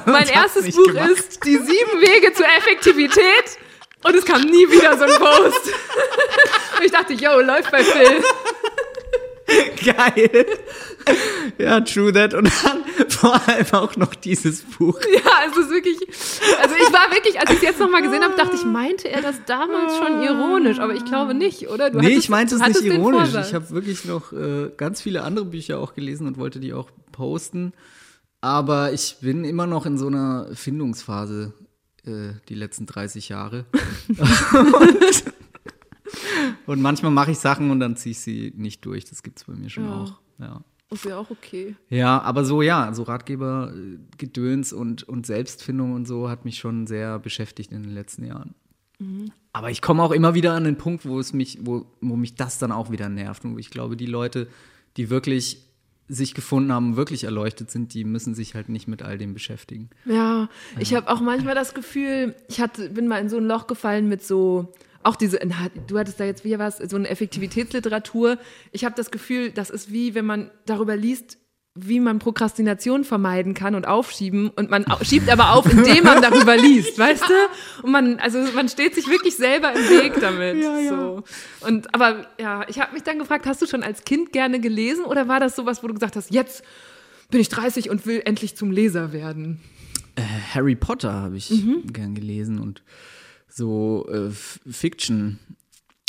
Mein 0.06 0.26
erstes 0.28 0.74
Buch 0.74 0.86
gemacht. 0.86 1.10
ist 1.10 1.44
Die 1.44 1.56
sieben 1.56 2.00
Wege 2.00 2.32
zur 2.32 2.46
Effektivität. 2.58 3.58
Und 4.02 4.14
es 4.14 4.24
kam 4.24 4.40
nie 4.40 4.66
wieder 4.70 4.96
so 4.96 5.04
ein 5.04 5.18
Post. 5.18 5.66
Und 6.78 6.84
ich 6.86 6.90
dachte, 6.92 7.12
yo, 7.12 7.40
läuft 7.40 7.70
bei 7.70 7.84
Phil. 7.84 8.22
Geil. 9.84 10.46
ja, 11.58 11.80
true 11.80 12.12
that. 12.12 12.34
Und 12.34 12.50
dann 12.64 12.84
vor 13.08 13.40
allem 13.48 13.66
auch 13.72 13.96
noch 13.96 14.14
dieses 14.14 14.62
Buch. 14.62 14.98
Ja, 15.12 15.30
es 15.50 15.56
ist 15.56 15.70
wirklich. 15.70 15.98
Also 16.62 16.74
ich 16.76 16.92
war 16.92 17.10
wirklich, 17.14 17.38
als 17.40 17.50
ich 17.50 17.56
es 17.56 17.62
jetzt 17.62 17.80
nochmal 17.80 18.02
gesehen 18.02 18.22
habe, 18.22 18.34
dachte 18.36 18.56
ich, 18.56 18.64
meinte 18.64 19.08
er 19.10 19.22
das 19.22 19.36
damals 19.46 19.96
schon 19.96 20.22
ironisch, 20.22 20.78
aber 20.78 20.94
ich 20.94 21.04
glaube 21.04 21.34
nicht, 21.34 21.68
oder? 21.68 21.90
Du 21.90 21.98
nee, 21.98 22.06
hattest- 22.06 22.18
ich 22.24 22.28
meinte 22.28 22.54
es 22.56 22.62
nicht 22.66 22.82
ironisch. 22.82 23.34
Ich 23.34 23.54
habe 23.54 23.70
wirklich 23.70 24.04
noch 24.04 24.32
äh, 24.32 24.70
ganz 24.76 25.00
viele 25.00 25.22
andere 25.22 25.44
Bücher 25.46 25.78
auch 25.80 25.94
gelesen 25.94 26.26
und 26.26 26.38
wollte 26.38 26.60
die 26.60 26.72
auch 26.72 26.90
posten. 27.12 27.72
Aber 28.42 28.92
ich 28.92 29.18
bin 29.20 29.44
immer 29.44 29.66
noch 29.66 29.84
in 29.86 29.98
so 29.98 30.06
einer 30.06 30.48
Findungsphase 30.54 31.52
äh, 32.06 32.32
die 32.48 32.54
letzten 32.54 32.86
30 32.86 33.28
Jahre. 33.28 33.66
und, 34.08 35.24
und 36.66 36.80
manchmal 36.82 37.12
mache 37.12 37.32
ich 37.32 37.38
Sachen 37.38 37.70
und 37.70 37.80
dann 37.80 37.96
ziehe 37.96 38.12
ich 38.12 38.20
sie 38.20 38.52
nicht 38.56 38.84
durch. 38.86 39.04
Das 39.04 39.22
gibt 39.22 39.38
es 39.38 39.44
bei 39.44 39.52
mir 39.52 39.68
schon 39.68 39.84
Ja. 39.84 39.94
auch. 39.94 40.12
Ja. 40.38 40.60
Ist 40.90 41.04
ja 41.04 41.18
auch 41.18 41.30
okay. 41.30 41.76
Ja, 41.88 42.20
aber 42.20 42.44
so, 42.44 42.62
ja, 42.62 42.92
so 42.92 43.04
Ratgeber, 43.04 43.72
äh, 43.74 43.98
Gedöns 44.18 44.72
und, 44.72 45.04
und 45.04 45.24
Selbstfindung 45.26 45.92
und 45.92 46.06
so 46.06 46.28
hat 46.28 46.44
mich 46.44 46.58
schon 46.58 46.86
sehr 46.86 47.18
beschäftigt 47.18 47.72
in 47.72 47.82
den 47.82 47.92
letzten 47.92 48.24
Jahren. 48.24 48.54
Aber 49.52 49.70
ich 49.70 49.80
komme 49.80 50.02
auch 50.02 50.10
immer 50.10 50.34
wieder 50.34 50.52
an 50.52 50.64
den 50.64 50.76
Punkt, 50.76 51.06
wo 51.06 51.18
es 51.18 51.32
mich, 51.32 51.58
wo, 51.62 51.86
wo 52.00 52.16
mich 52.16 52.34
das 52.34 52.58
dann 52.58 52.70
auch 52.70 52.90
wieder 52.90 53.08
nervt. 53.08 53.44
Und 53.44 53.54
wo 53.54 53.58
ich 53.58 53.70
glaube, 53.70 53.96
die 53.96 54.06
Leute, 54.06 54.46
die 54.96 55.10
wirklich 55.10 55.64
sich 56.08 56.34
gefunden 56.34 56.72
haben, 56.72 56.96
wirklich 56.96 57.24
erleuchtet 57.24 57.70
sind, 57.70 57.94
die 57.94 58.04
müssen 58.04 58.34
sich 58.34 58.54
halt 58.54 58.68
nicht 58.68 58.88
mit 58.88 59.02
all 59.02 59.16
dem 59.16 59.32
beschäftigen. 59.32 59.90
Ja, 60.04 60.48
ich 60.78 60.92
habe 60.92 61.08
auch 61.08 61.20
manchmal 61.20 61.54
das 61.54 61.72
Gefühl, 61.72 62.34
ich 62.48 62.60
hatte, 62.60 62.90
bin 62.90 63.06
mal 63.06 63.20
in 63.20 63.28
so 63.28 63.36
ein 63.36 63.46
Loch 63.46 63.68
gefallen 63.68 64.08
mit 64.08 64.22
so, 64.22 64.72
auch 65.02 65.16
diese, 65.16 65.38
na, 65.44 65.68
du 65.86 65.98
hattest 65.98 66.20
da 66.20 66.24
jetzt 66.24 66.44
wie 66.44 66.58
was, 66.58 66.78
so 66.78 66.96
eine 66.96 67.08
Effektivitätsliteratur. 67.08 68.38
Ich 68.72 68.84
habe 68.84 68.94
das 68.94 69.10
Gefühl, 69.10 69.50
das 69.50 69.70
ist 69.70 69.92
wie, 69.92 70.14
wenn 70.14 70.26
man 70.26 70.50
darüber 70.66 70.96
liest, 70.96 71.38
wie 71.76 72.00
man 72.00 72.18
Prokrastination 72.18 73.04
vermeiden 73.04 73.54
kann 73.54 73.74
und 73.76 73.86
aufschieben 73.86 74.50
und 74.50 74.70
man 74.70 74.84
schiebt 75.02 75.30
aber 75.30 75.52
auf, 75.54 75.70
indem 75.72 76.02
man 76.04 76.20
darüber 76.20 76.56
liest, 76.56 76.98
weißt 76.98 77.22
du? 77.22 77.82
Und 77.84 77.92
man, 77.92 78.18
also 78.18 78.38
man 78.54 78.68
steht 78.68 78.94
sich 78.96 79.08
wirklich 79.08 79.36
selber 79.36 79.72
im 79.72 79.88
Weg 79.88 80.20
damit. 80.20 80.62
So. 80.88 81.22
Und 81.66 81.94
aber 81.94 82.26
ja, 82.40 82.64
ich 82.68 82.80
habe 82.80 82.92
mich 82.92 83.04
dann 83.04 83.18
gefragt, 83.20 83.46
hast 83.46 83.62
du 83.62 83.66
schon 83.66 83.84
als 83.84 84.04
Kind 84.04 84.32
gerne 84.32 84.60
gelesen 84.60 85.04
oder 85.04 85.28
war 85.28 85.38
das 85.38 85.54
sowas, 85.54 85.82
wo 85.82 85.86
du 85.86 85.94
gesagt 85.94 86.16
hast, 86.16 86.32
jetzt 86.32 86.64
bin 87.30 87.40
ich 87.40 87.48
30 87.48 87.88
und 87.88 88.04
will 88.04 88.20
endlich 88.24 88.56
zum 88.56 88.72
Leser 88.72 89.12
werden? 89.12 89.60
Harry 90.52 90.74
Potter 90.74 91.12
habe 91.12 91.36
ich 91.36 91.50
Mhm. 91.50 91.84
gern 91.92 92.14
gelesen 92.16 92.58
und 92.58 92.82
so 93.50 94.08
äh, 94.10 94.30
Fiction. 94.30 95.38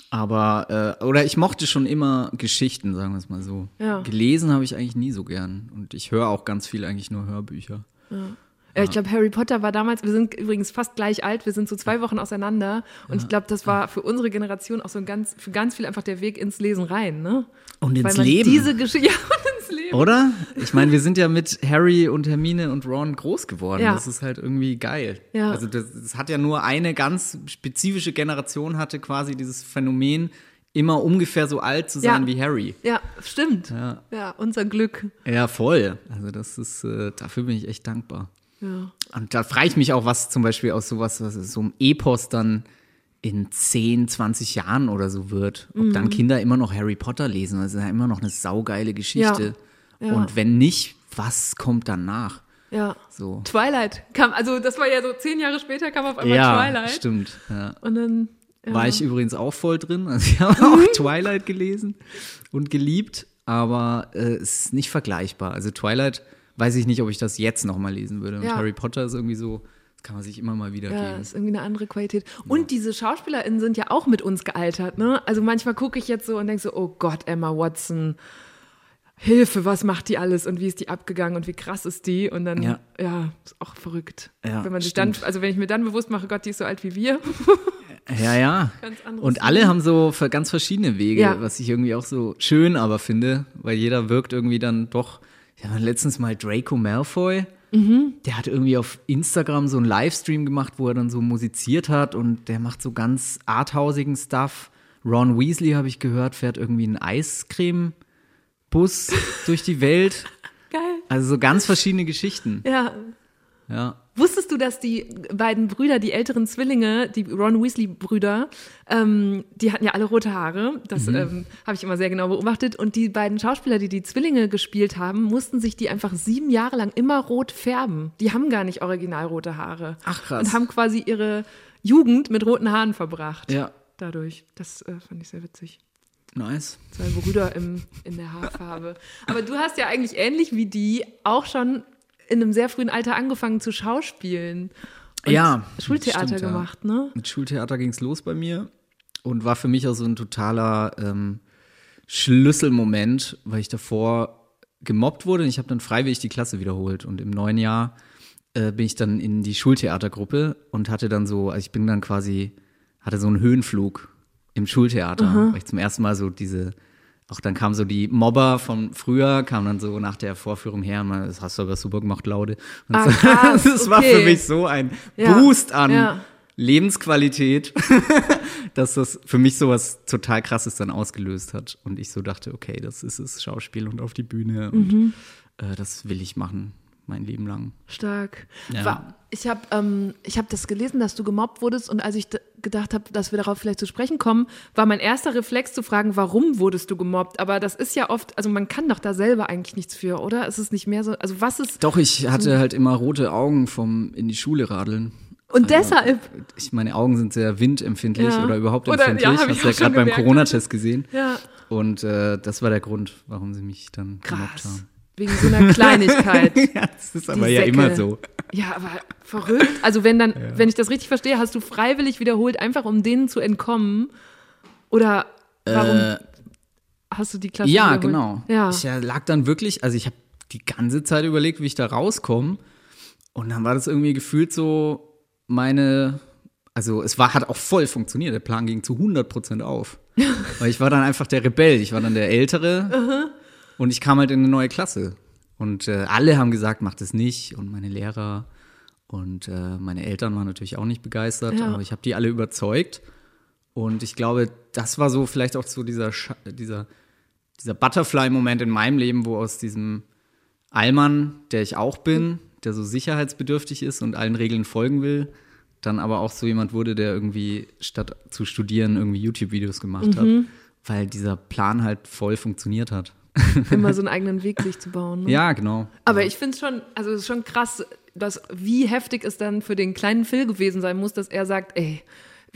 Aber, 0.09 0.97
äh, 0.99 1.03
oder 1.03 1.23
ich 1.23 1.37
mochte 1.37 1.67
schon 1.67 1.85
immer 1.85 2.31
Geschichten, 2.35 2.93
sagen 2.93 3.13
wir 3.13 3.17
es 3.17 3.29
mal 3.29 3.41
so. 3.41 3.69
Ja. 3.79 4.01
Gelesen 4.01 4.51
habe 4.51 4.63
ich 4.63 4.75
eigentlich 4.75 4.95
nie 4.95 5.11
so 5.11 5.23
gern. 5.23 5.71
Und 5.73 5.93
ich 5.93 6.11
höre 6.11 6.27
auch 6.27 6.43
ganz 6.43 6.67
viel 6.67 6.83
eigentlich 6.83 7.11
nur 7.11 7.25
Hörbücher. 7.25 7.85
Ja, 8.09 8.35
ich 8.75 8.89
glaube, 8.91 9.11
Harry 9.11 9.29
Potter 9.29 9.61
war 9.61 9.71
damals, 9.71 10.03
wir 10.03 10.11
sind 10.11 10.33
übrigens 10.33 10.71
fast 10.71 10.95
gleich 10.95 11.23
alt, 11.23 11.45
wir 11.45 11.53
sind 11.53 11.67
so 11.69 11.75
zwei 11.75 12.01
Wochen 12.01 12.19
auseinander. 12.19 12.83
Und 13.09 13.21
ich 13.21 13.27
glaube, 13.27 13.45
das 13.49 13.67
war 13.67 13.87
für 13.87 14.01
unsere 14.01 14.29
Generation 14.29 14.81
auch 14.81 14.89
so 14.89 14.99
ein 14.99 15.05
ganz, 15.05 15.35
für 15.37 15.51
ganz 15.51 15.75
viel 15.75 15.85
einfach 15.85 16.03
der 16.03 16.21
Weg 16.21 16.37
ins 16.37 16.59
Lesen 16.59 16.83
rein, 16.83 17.21
ne? 17.21 17.45
Und 17.79 17.97
ins 17.97 18.17
Leben. 18.17 18.49
diese 18.49 18.75
Geschichte, 18.75 19.07
ja, 19.11 19.13
und 19.13 19.59
ins 19.59 19.71
Leben. 19.77 19.97
Oder? 19.97 20.31
Ich 20.55 20.73
meine, 20.73 20.91
wir 20.91 20.99
sind 20.99 21.17
ja 21.17 21.27
mit 21.27 21.59
Harry 21.67 22.07
und 22.07 22.27
Hermine 22.27 22.71
und 22.71 22.85
Ron 22.85 23.15
groß 23.15 23.47
geworden. 23.47 23.81
Ja. 23.83 23.93
Das 23.93 24.07
ist 24.07 24.21
halt 24.21 24.37
irgendwie 24.37 24.77
geil. 24.77 25.19
Ja. 25.33 25.51
Also 25.51 25.67
das, 25.67 25.85
das 25.91 26.15
hat 26.15 26.29
ja 26.29 26.37
nur 26.37 26.63
eine 26.63 26.93
ganz 26.93 27.37
spezifische 27.47 28.11
Generation 28.13 28.77
hatte 28.77 28.99
quasi 28.99 29.35
dieses 29.35 29.63
Phänomen, 29.63 30.29
immer 30.73 31.03
ungefähr 31.03 31.47
so 31.47 31.59
alt 31.59 31.89
zu 31.91 31.99
sein 31.99 32.21
Ja. 32.21 32.27
wie 32.27 32.41
Harry. 32.41 32.75
Ja, 32.83 33.01
stimmt. 33.21 33.71
Ja. 33.71 34.01
Ja, 34.11 34.31
unser 34.37 34.63
Glück. 34.63 35.07
Ja, 35.25 35.47
voll. 35.49 35.97
Also 36.09 36.31
das 36.31 36.57
ist, 36.57 36.83
äh, 36.85 37.11
dafür 37.17 37.43
bin 37.43 37.57
ich 37.57 37.67
echt 37.67 37.85
dankbar. 37.87 38.29
Ja. 38.61 38.91
Und 39.15 39.33
da 39.33 39.43
frage 39.43 39.67
ich 39.67 39.77
mich 39.77 39.91
auch, 39.93 40.05
was 40.05 40.29
zum 40.29 40.43
Beispiel 40.43 40.71
aus 40.71 40.87
sowas, 40.87 41.19
was 41.21 41.33
so 41.33 41.59
einem 41.59 41.73
Epos 41.79 42.29
dann 42.29 42.63
in 43.23 43.51
10, 43.51 44.07
20 44.07 44.55
Jahren 44.55 44.89
oder 44.89 45.09
so 45.09 45.29
wird. 45.31 45.67
Ob 45.75 45.81
Mhm. 45.83 45.93
dann 45.93 46.09
Kinder 46.09 46.41
immer 46.41 46.57
noch 46.57 46.73
Harry 46.73 46.95
Potter 46.95 47.27
lesen. 47.27 47.61
Das 47.61 47.73
ist 47.73 47.79
ja 47.81 47.89
immer 47.89 48.07
noch 48.07 48.19
eine 48.21 48.29
saugeile 48.29 48.93
Geschichte. 48.93 49.53
Ja. 49.99 50.07
Ja. 50.07 50.13
Und 50.13 50.35
wenn 50.35 50.57
nicht, 50.57 50.95
was 51.15 51.55
kommt 51.55 51.87
danach? 51.87 52.41
Ja. 52.71 52.95
So. 53.09 53.41
Twilight 53.43 54.03
kam, 54.13 54.31
also 54.33 54.57
das 54.59 54.79
war 54.79 54.87
ja 54.87 55.01
so 55.01 55.09
zehn 55.19 55.39
Jahre 55.39 55.59
später 55.59 55.91
kam 55.91 56.05
auf 56.05 56.17
einmal 56.17 56.35
Ja, 56.37 56.55
Twilight. 56.57 56.89
stimmt. 56.91 57.37
Ja. 57.49 57.75
Und 57.81 57.95
dann. 57.95 58.29
Ja. 58.65 58.73
War 58.75 58.87
ich 58.87 59.01
übrigens 59.01 59.33
auch 59.33 59.51
voll 59.53 59.77
drin. 59.79 60.07
Also 60.07 60.25
ich 60.31 60.39
habe 60.39 60.53
Mhm. 60.59 60.73
auch 60.85 60.91
Twilight 60.93 61.45
gelesen 61.45 61.95
und 62.51 62.69
geliebt, 62.69 63.25
aber 63.45 64.09
äh, 64.13 64.35
es 64.35 64.65
ist 64.67 64.73
nicht 64.73 64.89
vergleichbar. 64.89 65.51
Also 65.53 65.71
Twilight 65.71 66.21
weiß 66.61 66.75
ich 66.75 66.85
nicht, 66.85 67.01
ob 67.01 67.09
ich 67.09 67.17
das 67.17 67.39
jetzt 67.39 67.65
noch 67.65 67.79
mal 67.79 67.91
lesen 67.91 68.21
würde. 68.21 68.37
Und 68.37 68.43
Ja. 68.43 68.55
Harry 68.55 68.71
Potter 68.71 69.03
ist 69.03 69.15
irgendwie 69.15 69.33
so, 69.33 69.63
das 69.95 70.03
kann 70.03 70.15
man 70.15 70.23
sich 70.23 70.37
immer 70.37 70.53
mal 70.53 70.73
wieder 70.73 70.91
Ja, 70.91 71.09
geben. 71.09 71.21
ist 71.21 71.33
irgendwie 71.33 71.57
eine 71.57 71.63
andere 71.65 71.87
Qualität. 71.87 72.23
Und 72.47 72.69
diese 72.69 72.93
SchauspielerInnen 72.93 73.59
sind 73.59 73.77
ja 73.77 73.85
auch 73.89 74.05
mit 74.05 74.21
uns 74.21 74.43
gealtert, 74.43 74.99
ne? 74.99 75.25
Also 75.27 75.41
manchmal 75.41 75.73
gucke 75.73 75.97
ich 75.97 76.07
jetzt 76.07 76.27
so 76.27 76.37
und 76.37 76.45
denke 76.45 76.61
so, 76.61 76.71
oh 76.73 76.95
Gott, 76.99 77.27
Emma 77.27 77.49
Watson, 77.57 78.15
Hilfe, 79.15 79.65
was 79.65 79.83
macht 79.83 80.07
die 80.09 80.19
alles 80.19 80.45
und 80.45 80.59
wie 80.59 80.67
ist 80.67 80.79
die 80.79 80.89
abgegangen 80.89 81.35
und 81.35 81.47
wie 81.47 81.53
krass 81.53 81.87
ist 81.87 82.05
die? 82.05 82.29
Und 82.29 82.45
dann, 82.45 82.61
ja, 82.61 82.79
ja 82.99 83.31
ist 83.43 83.55
auch 83.57 83.75
verrückt. 83.75 84.29
Ja, 84.45 84.63
wenn 84.63 84.71
man 84.71 84.81
sich 84.81 84.91
stimmt. 84.91 85.17
dann, 85.17 85.23
also 85.23 85.41
wenn 85.41 85.49
ich 85.49 85.57
mir 85.57 85.67
dann 85.67 85.83
bewusst 85.83 86.11
mache, 86.11 86.27
Gott, 86.27 86.45
die 86.45 86.51
ist 86.51 86.57
so 86.59 86.65
alt 86.65 86.83
wie 86.83 86.95
wir. 86.95 87.19
Ja, 88.19 88.35
ja. 88.35 88.71
Und 89.21 89.43
alle 89.43 89.67
haben 89.67 89.79
so 89.79 90.13
ganz 90.31 90.49
verschiedene 90.49 90.97
Wege, 90.97 91.21
ja. 91.21 91.39
was 91.39 91.59
ich 91.59 91.69
irgendwie 91.69 91.93
auch 91.93 92.03
so 92.03 92.35
schön 92.39 92.75
aber 92.75 92.99
finde, 92.99 93.45
weil 93.53 93.77
jeder 93.77 94.09
wirkt 94.09 94.33
irgendwie 94.33 94.59
dann 94.59 94.89
doch. 94.89 95.21
Ja, 95.63 95.77
letztens 95.77 96.19
mal 96.19 96.35
Draco 96.35 96.75
Malfoy. 96.75 97.45
Mhm. 97.71 98.15
Der 98.25 98.37
hat 98.37 98.47
irgendwie 98.47 98.77
auf 98.77 98.99
Instagram 99.07 99.67
so 99.67 99.77
einen 99.77 99.85
Livestream 99.85 100.45
gemacht, 100.45 100.73
wo 100.77 100.87
er 100.87 100.93
dann 100.93 101.09
so 101.09 101.21
musiziert 101.21 101.87
hat 101.89 102.15
und 102.15 102.47
der 102.49 102.59
macht 102.59 102.81
so 102.81 102.91
ganz 102.91 103.39
arthausigen 103.45 104.15
Stuff. 104.15 104.71
Ron 105.05 105.39
Weasley, 105.39 105.71
habe 105.71 105.87
ich 105.87 105.99
gehört, 105.99 106.35
fährt 106.35 106.57
irgendwie 106.57 106.83
einen 106.83 106.97
Eiscreme 106.97 107.93
Bus 108.69 109.11
durch 109.45 109.63
die 109.63 109.81
Welt. 109.81 110.25
Geil. 110.69 110.81
Also 111.09 111.29
so 111.29 111.37
ganz 111.37 111.65
verschiedene 111.65 112.05
Geschichten. 112.05 112.63
Ja. 112.65 112.93
Ja. 113.67 114.00
Wusstest 114.15 114.51
du, 114.51 114.57
dass 114.57 114.81
die 114.81 115.07
beiden 115.33 115.69
Brüder, 115.69 115.97
die 115.97 116.11
älteren 116.11 116.45
Zwillinge, 116.45 117.07
die 117.07 117.23
Ron 117.23 117.63
Weasley-Brüder, 117.63 118.49
ähm, 118.89 119.45
die 119.55 119.71
hatten 119.71 119.85
ja 119.85 119.91
alle 119.91 120.03
rote 120.03 120.33
Haare. 120.33 120.81
Das 120.87 121.05
mhm. 121.05 121.15
ähm, 121.15 121.45
habe 121.65 121.75
ich 121.75 121.83
immer 121.83 121.95
sehr 121.95 122.09
genau 122.09 122.27
beobachtet. 122.27 122.75
Und 122.75 122.95
die 122.95 123.07
beiden 123.07 123.39
Schauspieler, 123.39 123.79
die 123.79 123.87
die 123.87 124.03
Zwillinge 124.03 124.49
gespielt 124.49 124.97
haben, 124.97 125.23
mussten 125.23 125.61
sich 125.61 125.77
die 125.77 125.89
einfach 125.89 126.13
sieben 126.13 126.49
Jahre 126.49 126.75
lang 126.75 126.91
immer 126.93 127.23
rot 127.23 127.53
färben. 127.53 128.11
Die 128.19 128.33
haben 128.33 128.49
gar 128.49 128.65
nicht 128.65 128.81
original 128.81 129.27
rote 129.27 129.55
Haare. 129.55 129.95
Ach 130.03 130.21
krass. 130.23 130.47
Und 130.47 130.53
haben 130.53 130.67
quasi 130.67 131.01
ihre 131.05 131.45
Jugend 131.81 132.29
mit 132.29 132.45
roten 132.45 132.69
Haaren 132.69 132.93
verbracht. 132.93 133.49
Ja. 133.49 133.71
Dadurch. 133.95 134.43
Das 134.55 134.81
äh, 134.81 134.99
fand 134.99 135.21
ich 135.21 135.29
sehr 135.29 135.41
witzig. 135.41 135.79
Nice. 136.33 136.77
Zwei 136.91 137.09
Brüder 137.09 137.55
im, 137.55 137.83
in 138.03 138.17
der 138.17 138.33
Haarfarbe. 138.33 138.95
Aber 139.27 139.41
du 139.41 139.55
hast 139.55 139.77
ja 139.77 139.87
eigentlich 139.87 140.17
ähnlich 140.17 140.53
wie 140.53 140.65
die 140.65 141.05
auch 141.23 141.45
schon 141.45 141.83
in 142.31 142.41
einem 142.41 142.53
sehr 142.53 142.69
frühen 142.69 142.89
Alter 142.89 143.15
angefangen 143.15 143.59
zu 143.59 143.71
schauspielen. 143.71 144.71
Und 145.25 145.31
ja. 145.31 145.65
Schultheater 145.79 146.37
stimmt, 146.37 146.41
gemacht, 146.41 146.79
ja. 146.83 146.91
ne? 146.91 147.11
Mit 147.13 147.27
Schultheater 147.27 147.77
ging 147.77 147.89
es 147.89 147.99
los 147.99 148.21
bei 148.21 148.33
mir 148.33 148.71
und 149.23 149.43
war 149.43 149.55
für 149.55 149.67
mich 149.67 149.87
auch 149.87 149.93
so 149.93 150.05
ein 150.05 150.15
totaler 150.15 150.93
ähm, 150.97 151.39
Schlüsselmoment, 152.07 153.37
weil 153.45 153.59
ich 153.59 153.67
davor 153.67 154.57
gemobbt 154.81 155.25
wurde. 155.25 155.43
Und 155.43 155.49
ich 155.49 155.57
habe 155.57 155.67
dann 155.67 155.79
freiwillig 155.79 156.19
die 156.19 156.29
Klasse 156.29 156.59
wiederholt. 156.59 157.05
Und 157.05 157.21
im 157.21 157.29
neuen 157.29 157.57
Jahr 157.57 157.95
äh, 158.53 158.71
bin 158.71 158.85
ich 158.85 158.95
dann 158.95 159.19
in 159.19 159.43
die 159.43 159.55
Schultheatergruppe 159.55 160.55
und 160.71 160.89
hatte 160.89 161.09
dann 161.09 161.27
so, 161.27 161.49
also 161.49 161.59
ich 161.59 161.71
bin 161.71 161.85
dann 161.85 162.01
quasi, 162.01 162.53
hatte 162.99 163.19
so 163.19 163.27
einen 163.27 163.39
Höhenflug 163.39 164.09
im 164.53 164.67
Schultheater, 164.67 165.29
mhm. 165.29 165.51
weil 165.51 165.59
ich 165.59 165.65
zum 165.65 165.77
ersten 165.77 166.01
Mal 166.01 166.15
so 166.15 166.29
diese, 166.29 166.71
auch 167.31 167.39
dann 167.39 167.53
kamen 167.53 167.73
so 167.73 167.85
die 167.85 168.09
Mobber 168.09 168.59
von 168.59 168.93
früher, 168.93 169.43
kamen 169.43 169.65
dann 169.65 169.79
so 169.79 169.99
nach 169.99 170.17
der 170.17 170.35
Vorführung 170.35 170.83
her, 170.83 171.05
man, 171.05 171.27
das 171.27 171.41
hast 171.41 171.57
du 171.57 171.61
aber 171.61 171.77
super 171.77 172.01
gemacht, 172.01 172.27
Laude. 172.27 172.57
Und 172.89 172.95
ah, 172.95 173.09
so, 173.09 173.11
krass, 173.11 173.63
das 173.63 173.89
war 173.89 173.99
okay. 173.99 174.17
für 174.17 174.25
mich 174.25 174.43
so 174.43 174.65
ein 174.67 174.91
ja. 175.15 175.39
Boost 175.39 175.71
an 175.71 175.91
ja. 175.91 176.25
Lebensqualität, 176.57 177.73
dass 178.73 178.95
das 178.95 179.17
für 179.25 179.37
mich 179.37 179.57
so 179.57 179.69
was 179.69 180.03
total 180.03 180.41
krasses 180.41 180.75
dann 180.75 180.91
ausgelöst 180.91 181.53
hat. 181.53 181.77
Und 181.85 181.99
ich 181.99 182.11
so 182.11 182.21
dachte, 182.21 182.53
okay, 182.53 182.81
das 182.81 183.01
ist 183.01 183.19
es, 183.19 183.41
Schauspiel 183.41 183.87
und 183.87 184.01
auf 184.01 184.13
die 184.13 184.23
Bühne 184.23 184.69
und 184.71 184.91
mhm. 184.91 185.13
äh, 185.57 185.75
das 185.77 186.09
will 186.09 186.21
ich 186.21 186.35
machen 186.35 186.73
mein 187.07 187.25
Leben 187.25 187.47
lang. 187.47 187.71
Stark. 187.87 188.47
Ja. 188.73 189.13
Ich 189.29 189.47
habe 189.47 189.61
ähm, 189.71 190.13
hab 190.27 190.49
das 190.49 190.67
gelesen, 190.67 190.99
dass 190.99 191.15
du 191.15 191.23
gemobbt 191.23 191.61
wurdest 191.61 191.89
und 191.89 192.01
als 192.01 192.15
ich 192.15 192.27
gedacht 192.61 192.93
habe, 192.93 193.05
dass 193.11 193.31
wir 193.31 193.37
darauf 193.37 193.57
vielleicht 193.57 193.79
zu 193.79 193.85
sprechen 193.85 194.17
kommen, 194.17 194.47
war 194.75 194.85
mein 194.85 194.99
erster 194.99 195.33
Reflex 195.33 195.73
zu 195.73 195.83
fragen, 195.83 196.15
warum 196.15 196.59
wurdest 196.59 196.91
du 196.91 196.97
gemobbt? 196.97 197.39
Aber 197.39 197.59
das 197.59 197.75
ist 197.75 197.95
ja 197.95 198.09
oft, 198.09 198.37
also 198.37 198.49
man 198.49 198.67
kann 198.67 198.89
doch 198.89 198.99
da 198.99 199.13
selber 199.13 199.49
eigentlich 199.49 199.75
nichts 199.75 199.95
für, 199.95 200.19
oder? 200.19 200.47
Ist 200.47 200.57
es 200.57 200.71
nicht 200.71 200.87
mehr 200.87 201.03
so, 201.03 201.13
also 201.13 201.39
was 201.39 201.59
ist... 201.59 201.83
Doch, 201.83 201.97
ich 201.97 202.29
hatte 202.29 202.59
halt 202.59 202.73
immer 202.73 202.93
rote 202.93 203.31
Augen 203.31 203.67
vom 203.67 204.13
in 204.13 204.27
die 204.27 204.35
Schule 204.35 204.69
radeln. 204.69 205.13
Und 205.51 205.71
also, 205.71 205.95
deshalb? 205.95 206.19
Ich, 206.55 206.71
meine 206.71 206.95
Augen 206.95 207.17
sind 207.17 207.33
sehr 207.33 207.59
windempfindlich 207.59 208.29
ja. 208.29 208.43
oder 208.43 208.55
überhaupt 208.55 208.87
oder, 208.87 209.07
empfindlich. 209.07 209.39
Ja, 209.39 209.47
Hast 209.47 209.63
du 209.63 209.67
ja 209.67 209.73
gerade 209.73 209.95
beim 209.95 210.09
Corona-Test 210.09 210.69
gesehen. 210.69 211.05
Ja. 211.11 211.37
Und 211.69 212.03
äh, 212.03 212.37
das 212.37 212.61
war 212.61 212.69
der 212.69 212.79
Grund, 212.79 213.13
warum 213.27 213.53
sie 213.53 213.61
mich 213.61 213.91
dann 213.91 214.19
Krass. 214.21 214.37
gemobbt 214.37 214.65
haben. 214.65 214.87
Wegen 215.17 215.31
so 215.41 215.47
einer 215.47 215.73
Kleinigkeit. 215.73 216.55
ja, 216.73 216.87
das 216.87 217.15
ist 217.15 217.29
aber 217.29 217.47
ja 217.47 217.63
immer 217.63 217.95
so. 217.95 218.17
Ja, 218.53 218.75
aber 218.75 218.89
verrückt. 219.23 219.69
Also 219.81 220.03
wenn 220.03 220.19
dann, 220.19 220.31
ja. 220.31 220.57
wenn 220.57 220.69
ich 220.69 220.75
das 220.75 220.89
richtig 220.89 221.07
verstehe, 221.07 221.37
hast 221.37 221.55
du 221.55 221.59
freiwillig 221.59 222.19
wiederholt, 222.19 222.59
einfach 222.59 222.85
um 222.85 223.03
denen 223.03 223.27
zu 223.27 223.39
entkommen? 223.39 224.11
Oder 224.89 225.25
warum 225.65 225.97
äh, 225.97 226.17
hast 227.13 227.33
du 227.33 227.37
die 227.37 227.49
Klasse 227.49 227.71
Ja, 227.71 227.85
wiederholt? 227.85 228.01
genau. 228.01 228.43
Ja. 228.47 228.69
Ich 228.69 228.85
äh, 228.85 228.99
lag 228.99 229.25
dann 229.25 229.45
wirklich, 229.45 229.83
also 229.83 229.95
ich 229.95 230.05
habe 230.05 230.15
die 230.51 230.63
ganze 230.63 231.03
Zeit 231.03 231.23
überlegt, 231.25 231.61
wie 231.61 231.65
ich 231.65 231.75
da 231.75 231.85
rauskomme. 231.85 232.57
Und 233.33 233.49
dann 233.49 233.63
war 233.63 233.73
das 233.73 233.87
irgendwie 233.87 234.13
gefühlt 234.13 234.51
so 234.51 235.17
meine, 235.47 236.19
also 236.73 237.01
es 237.03 237.17
war, 237.17 237.33
hat 237.33 237.47
auch 237.49 237.55
voll 237.55 237.87
funktioniert. 237.87 238.33
Der 238.33 238.39
Plan 238.39 238.65
ging 238.65 238.83
zu 238.83 238.93
100 238.93 239.29
Prozent 239.29 239.61
auf. 239.61 239.99
Weil 240.59 240.69
ich 240.69 240.79
war 240.79 240.89
dann 240.89 241.03
einfach 241.03 241.27
der 241.27 241.43
Rebell. 241.43 241.79
Ich 241.79 241.93
war 241.93 242.01
dann 242.01 242.13
der 242.13 242.29
Ältere. 242.29 243.31
Und 243.81 243.89
ich 243.89 243.99
kam 243.99 244.19
halt 244.19 244.29
in 244.29 244.41
eine 244.41 244.47
neue 244.47 244.69
Klasse. 244.69 245.15
Und 245.57 245.87
äh, 245.87 246.05
alle 246.07 246.37
haben 246.37 246.51
gesagt, 246.51 246.83
mach 246.83 246.93
das 246.93 247.15
nicht. 247.15 247.57
Und 247.57 247.71
meine 247.71 247.89
Lehrer 247.89 248.45
und 249.07 249.47
äh, 249.47 249.79
meine 249.79 250.05
Eltern 250.05 250.35
waren 250.35 250.45
natürlich 250.45 250.77
auch 250.77 250.85
nicht 250.85 251.01
begeistert. 251.01 251.57
Ja. 251.57 251.65
Aber 251.65 251.81
ich 251.81 251.91
habe 251.91 252.03
die 252.03 252.13
alle 252.13 252.27
überzeugt. 252.27 253.01
Und 253.73 254.03
ich 254.03 254.13
glaube, 254.13 254.51
das 254.71 254.99
war 254.99 255.09
so 255.09 255.25
vielleicht 255.25 255.57
auch 255.57 255.65
so 255.65 255.81
dieser, 255.81 256.11
dieser, 256.45 256.85
dieser 257.59 257.73
Butterfly-Moment 257.73 258.61
in 258.61 258.69
meinem 258.69 258.99
Leben, 258.99 259.25
wo 259.25 259.37
aus 259.37 259.57
diesem 259.57 260.03
Allmann, 260.69 261.39
der 261.51 261.63
ich 261.63 261.75
auch 261.75 261.97
bin, 261.97 262.37
der 262.63 262.73
so 262.73 262.83
sicherheitsbedürftig 262.83 263.81
ist 263.81 264.03
und 264.03 264.15
allen 264.15 264.35
Regeln 264.35 264.63
folgen 264.63 265.01
will, 265.01 265.33
dann 265.81 265.97
aber 265.97 266.19
auch 266.19 266.31
so 266.31 266.45
jemand 266.45 266.71
wurde, 266.71 266.93
der 266.93 267.11
irgendwie 267.15 267.67
statt 267.79 268.15
zu 268.29 268.45
studieren 268.45 268.95
irgendwie 268.95 269.21
YouTube-Videos 269.21 269.79
gemacht 269.79 270.17
mhm. 270.17 270.17
hat, 270.17 270.27
weil 270.85 271.07
dieser 271.07 271.35
Plan 271.35 271.81
halt 271.81 272.07
voll 272.07 272.37
funktioniert 272.37 272.91
hat. 272.91 273.13
Immer 273.71 273.93
so 273.93 274.01
einen 274.01 274.07
eigenen 274.07 274.43
Weg 274.43 274.61
sich 274.61 274.79
zu 274.79 274.89
bauen. 274.89 275.23
Ne? 275.23 275.31
Ja, 275.31 275.53
genau. 275.53 275.87
Aber 276.05 276.25
ich 276.25 276.37
finde 276.37 276.55
es 276.55 276.59
schon, 276.59 276.81
also 276.95 277.11
es 277.11 277.21
ist 277.21 277.27
schon 277.27 277.43
krass, 277.43 277.83
dass, 278.13 278.41
wie 278.53 278.85
heftig 278.85 279.23
es 279.23 279.37
dann 279.37 279.61
für 279.61 279.75
den 279.75 279.93
kleinen 279.93 280.25
Phil 280.25 280.45
gewesen 280.45 280.81
sein 280.81 280.97
muss, 280.97 281.13
dass 281.13 281.27
er 281.27 281.45
sagt, 281.45 281.77
ey, 281.77 282.03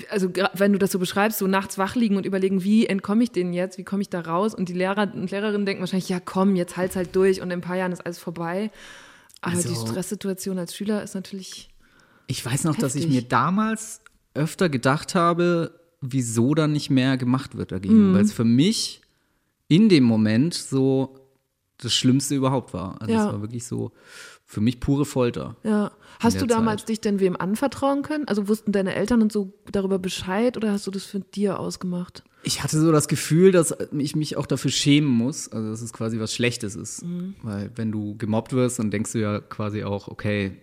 also 0.10 0.30
wenn 0.54 0.74
du 0.74 0.80
das 0.80 0.92
so 0.92 1.00
beschreibst, 1.00 1.40
so 1.40 1.48
nachts 1.48 1.78
wach 1.78 1.96
liegen 1.96 2.18
und 2.18 2.26
überlegen, 2.26 2.64
wie 2.64 2.86
entkomme 2.86 3.24
ich 3.24 3.32
denen 3.32 3.54
jetzt, 3.54 3.78
wie 3.78 3.84
komme 3.84 4.02
ich 4.02 4.10
da 4.10 4.20
raus? 4.20 4.54
Und 4.54 4.68
die 4.68 4.74
Lehrer 4.74 5.10
und 5.14 5.32
Lehrerinnen 5.32 5.66
denken 5.66 5.82
wahrscheinlich, 5.82 6.10
ja 6.10 6.20
komm, 6.20 6.56
jetzt 6.56 6.76
halt's 6.76 6.96
halt 6.96 7.16
durch 7.16 7.42
und 7.42 7.48
in 7.48 7.60
ein 7.60 7.62
paar 7.62 7.78
Jahren 7.78 7.94
ist 7.94 8.06
alles 8.06 8.20
vorbei. 8.20 8.72
Aber 9.42 9.56
also, 9.56 9.70
die 9.70 9.76
Stresssituation 9.76 10.58
als 10.58 10.76
Schüler 10.76 11.04
ist 11.04 11.16
natürlich. 11.16 11.70
Ich 12.28 12.46
weiß 12.46 12.64
noch, 12.66 12.74
heftig. 12.74 12.84
dass 12.84 12.96
ich 12.96 13.08
mir 13.08 13.22
damals 13.22 14.02
öfter 14.34 14.70
gedacht 14.70 15.16
habe, 15.16 15.80
wieso 16.02 16.56
dann 16.56 16.74
nicht 16.74 16.90
mehr 16.90 17.16
gemacht 17.18 17.56
wird 17.56 17.72
dagegen. 17.72 18.12
Mhm. 18.12 18.16
Weil 18.16 18.24
es 18.24 18.34
für 18.34 18.44
mich 18.44 19.02
in 19.68 19.90
dem 19.90 20.04
Moment 20.04 20.54
so 20.54 21.16
das 21.78 21.94
Schlimmste 21.94 22.36
überhaupt 22.36 22.74
war. 22.74 23.02
Also 23.02 23.14
ja. 23.14 23.28
es 23.28 23.34
war 23.34 23.42
wirklich 23.42 23.66
so 23.66 23.92
für 24.46 24.62
mich 24.62 24.80
pure 24.80 25.06
Folter. 25.06 25.56
Ja. 25.64 25.92
Hast 26.20 26.40
du 26.40 26.46
damals 26.46 26.82
Zeit. 26.82 26.90
dich 26.90 27.02
denn 27.02 27.20
wem 27.20 27.36
anvertrauen 27.36 28.02
können? 28.02 28.28
Also 28.28 28.48
wussten 28.48 28.72
deine 28.72 28.96
Eltern 28.96 29.22
und 29.22 29.32
so 29.32 29.54
darüber 29.72 30.00
Bescheid 30.00 30.56
oder 30.56 30.72
hast 30.72 30.88
du 30.88 30.92
das 30.92 31.04
für 31.04 31.20
dir 31.20 31.60
ausgemacht? 31.60 32.24
Ich 32.44 32.64
hatte 32.64 32.80
so 32.80 32.92
das 32.92 33.08
Gefühl, 33.08 33.52
dass 33.52 33.76
ich 33.98 34.16
mich 34.16 34.38
auch 34.38 34.46
dafür 34.46 34.72
schämen 34.72 35.10
muss, 35.10 35.52
also 35.52 35.70
dass 35.70 35.82
es 35.82 35.92
quasi 35.92 36.20
was 36.20 36.34
Schlechtes 36.34 36.76
ist. 36.76 37.04
Mhm. 37.04 37.36
Weil 37.42 37.72
wenn 37.76 37.92
du 37.92 38.16
gemobbt 38.18 38.54
wirst, 38.54 38.80
dann 38.80 38.92
denkst 38.92 39.14
du 39.14 39.20
ja 39.20 39.40
quasi 39.42 39.84
auch, 39.84 40.08
okay, 40.08 40.56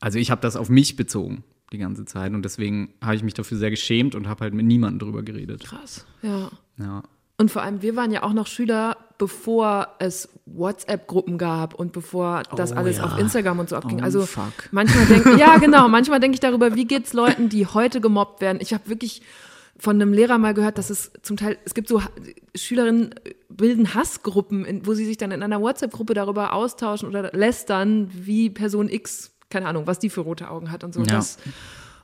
also 0.00 0.18
ich 0.18 0.30
habe 0.30 0.40
das 0.40 0.56
auf 0.56 0.68
mich 0.68 0.96
bezogen 0.96 1.44
die 1.72 1.78
ganze 1.78 2.04
Zeit 2.04 2.32
und 2.32 2.44
deswegen 2.44 2.92
habe 3.02 3.16
ich 3.16 3.22
mich 3.22 3.34
dafür 3.34 3.58
sehr 3.58 3.70
geschämt 3.70 4.14
und 4.14 4.28
habe 4.28 4.44
halt 4.44 4.54
mit 4.54 4.66
niemandem 4.66 4.98
drüber 4.98 5.22
geredet. 5.22 5.64
Krass, 5.64 6.06
ja. 6.22 6.50
Ja. 6.78 7.02
Und 7.38 7.50
vor 7.50 7.62
allem, 7.62 7.82
wir 7.82 7.96
waren 7.96 8.10
ja 8.10 8.22
auch 8.22 8.32
noch 8.32 8.46
Schüler, 8.46 8.96
bevor 9.18 9.88
es 9.98 10.28
WhatsApp-Gruppen 10.46 11.36
gab 11.36 11.74
und 11.74 11.92
bevor 11.92 12.42
das 12.56 12.72
oh, 12.72 12.76
alles 12.76 12.98
ja. 12.98 13.04
auf 13.04 13.18
Instagram 13.18 13.58
und 13.58 13.68
so 13.68 13.76
abging. 13.76 14.00
Oh, 14.00 14.04
also 14.04 14.24
fuck. 14.24 14.52
manchmal 14.70 15.06
denke 15.06 15.36
ja 15.38 15.58
genau, 15.58 15.88
manchmal 15.88 16.20
denke 16.20 16.34
ich 16.34 16.40
darüber, 16.40 16.74
wie 16.74 16.86
geht's 16.86 17.12
Leuten, 17.12 17.48
die 17.48 17.66
heute 17.66 18.00
gemobbt 18.00 18.40
werden. 18.40 18.58
Ich 18.60 18.72
habe 18.72 18.88
wirklich 18.88 19.22
von 19.78 19.96
einem 19.96 20.14
Lehrer 20.14 20.38
mal 20.38 20.54
gehört, 20.54 20.78
dass 20.78 20.88
es 20.88 21.12
zum 21.22 21.36
Teil, 21.36 21.58
es 21.66 21.74
gibt 21.74 21.88
so 21.88 22.00
Schülerinnen 22.54 23.14
bilden 23.50 23.94
Hassgruppen, 23.94 24.86
wo 24.86 24.94
sie 24.94 25.04
sich 25.04 25.18
dann 25.18 25.30
in 25.30 25.42
einer 25.42 25.60
WhatsApp-Gruppe 25.60 26.14
darüber 26.14 26.54
austauschen 26.54 27.08
oder 27.08 27.30
lästern, 27.32 28.10
wie 28.12 28.48
Person 28.48 28.88
X, 28.88 29.32
keine 29.50 29.66
Ahnung, 29.68 29.86
was 29.86 29.98
die 29.98 30.08
für 30.08 30.22
rote 30.22 30.50
Augen 30.50 30.70
hat 30.70 30.84
und 30.84 30.94
so. 30.94 31.00
Ja. 31.00 31.06
Das, 31.06 31.36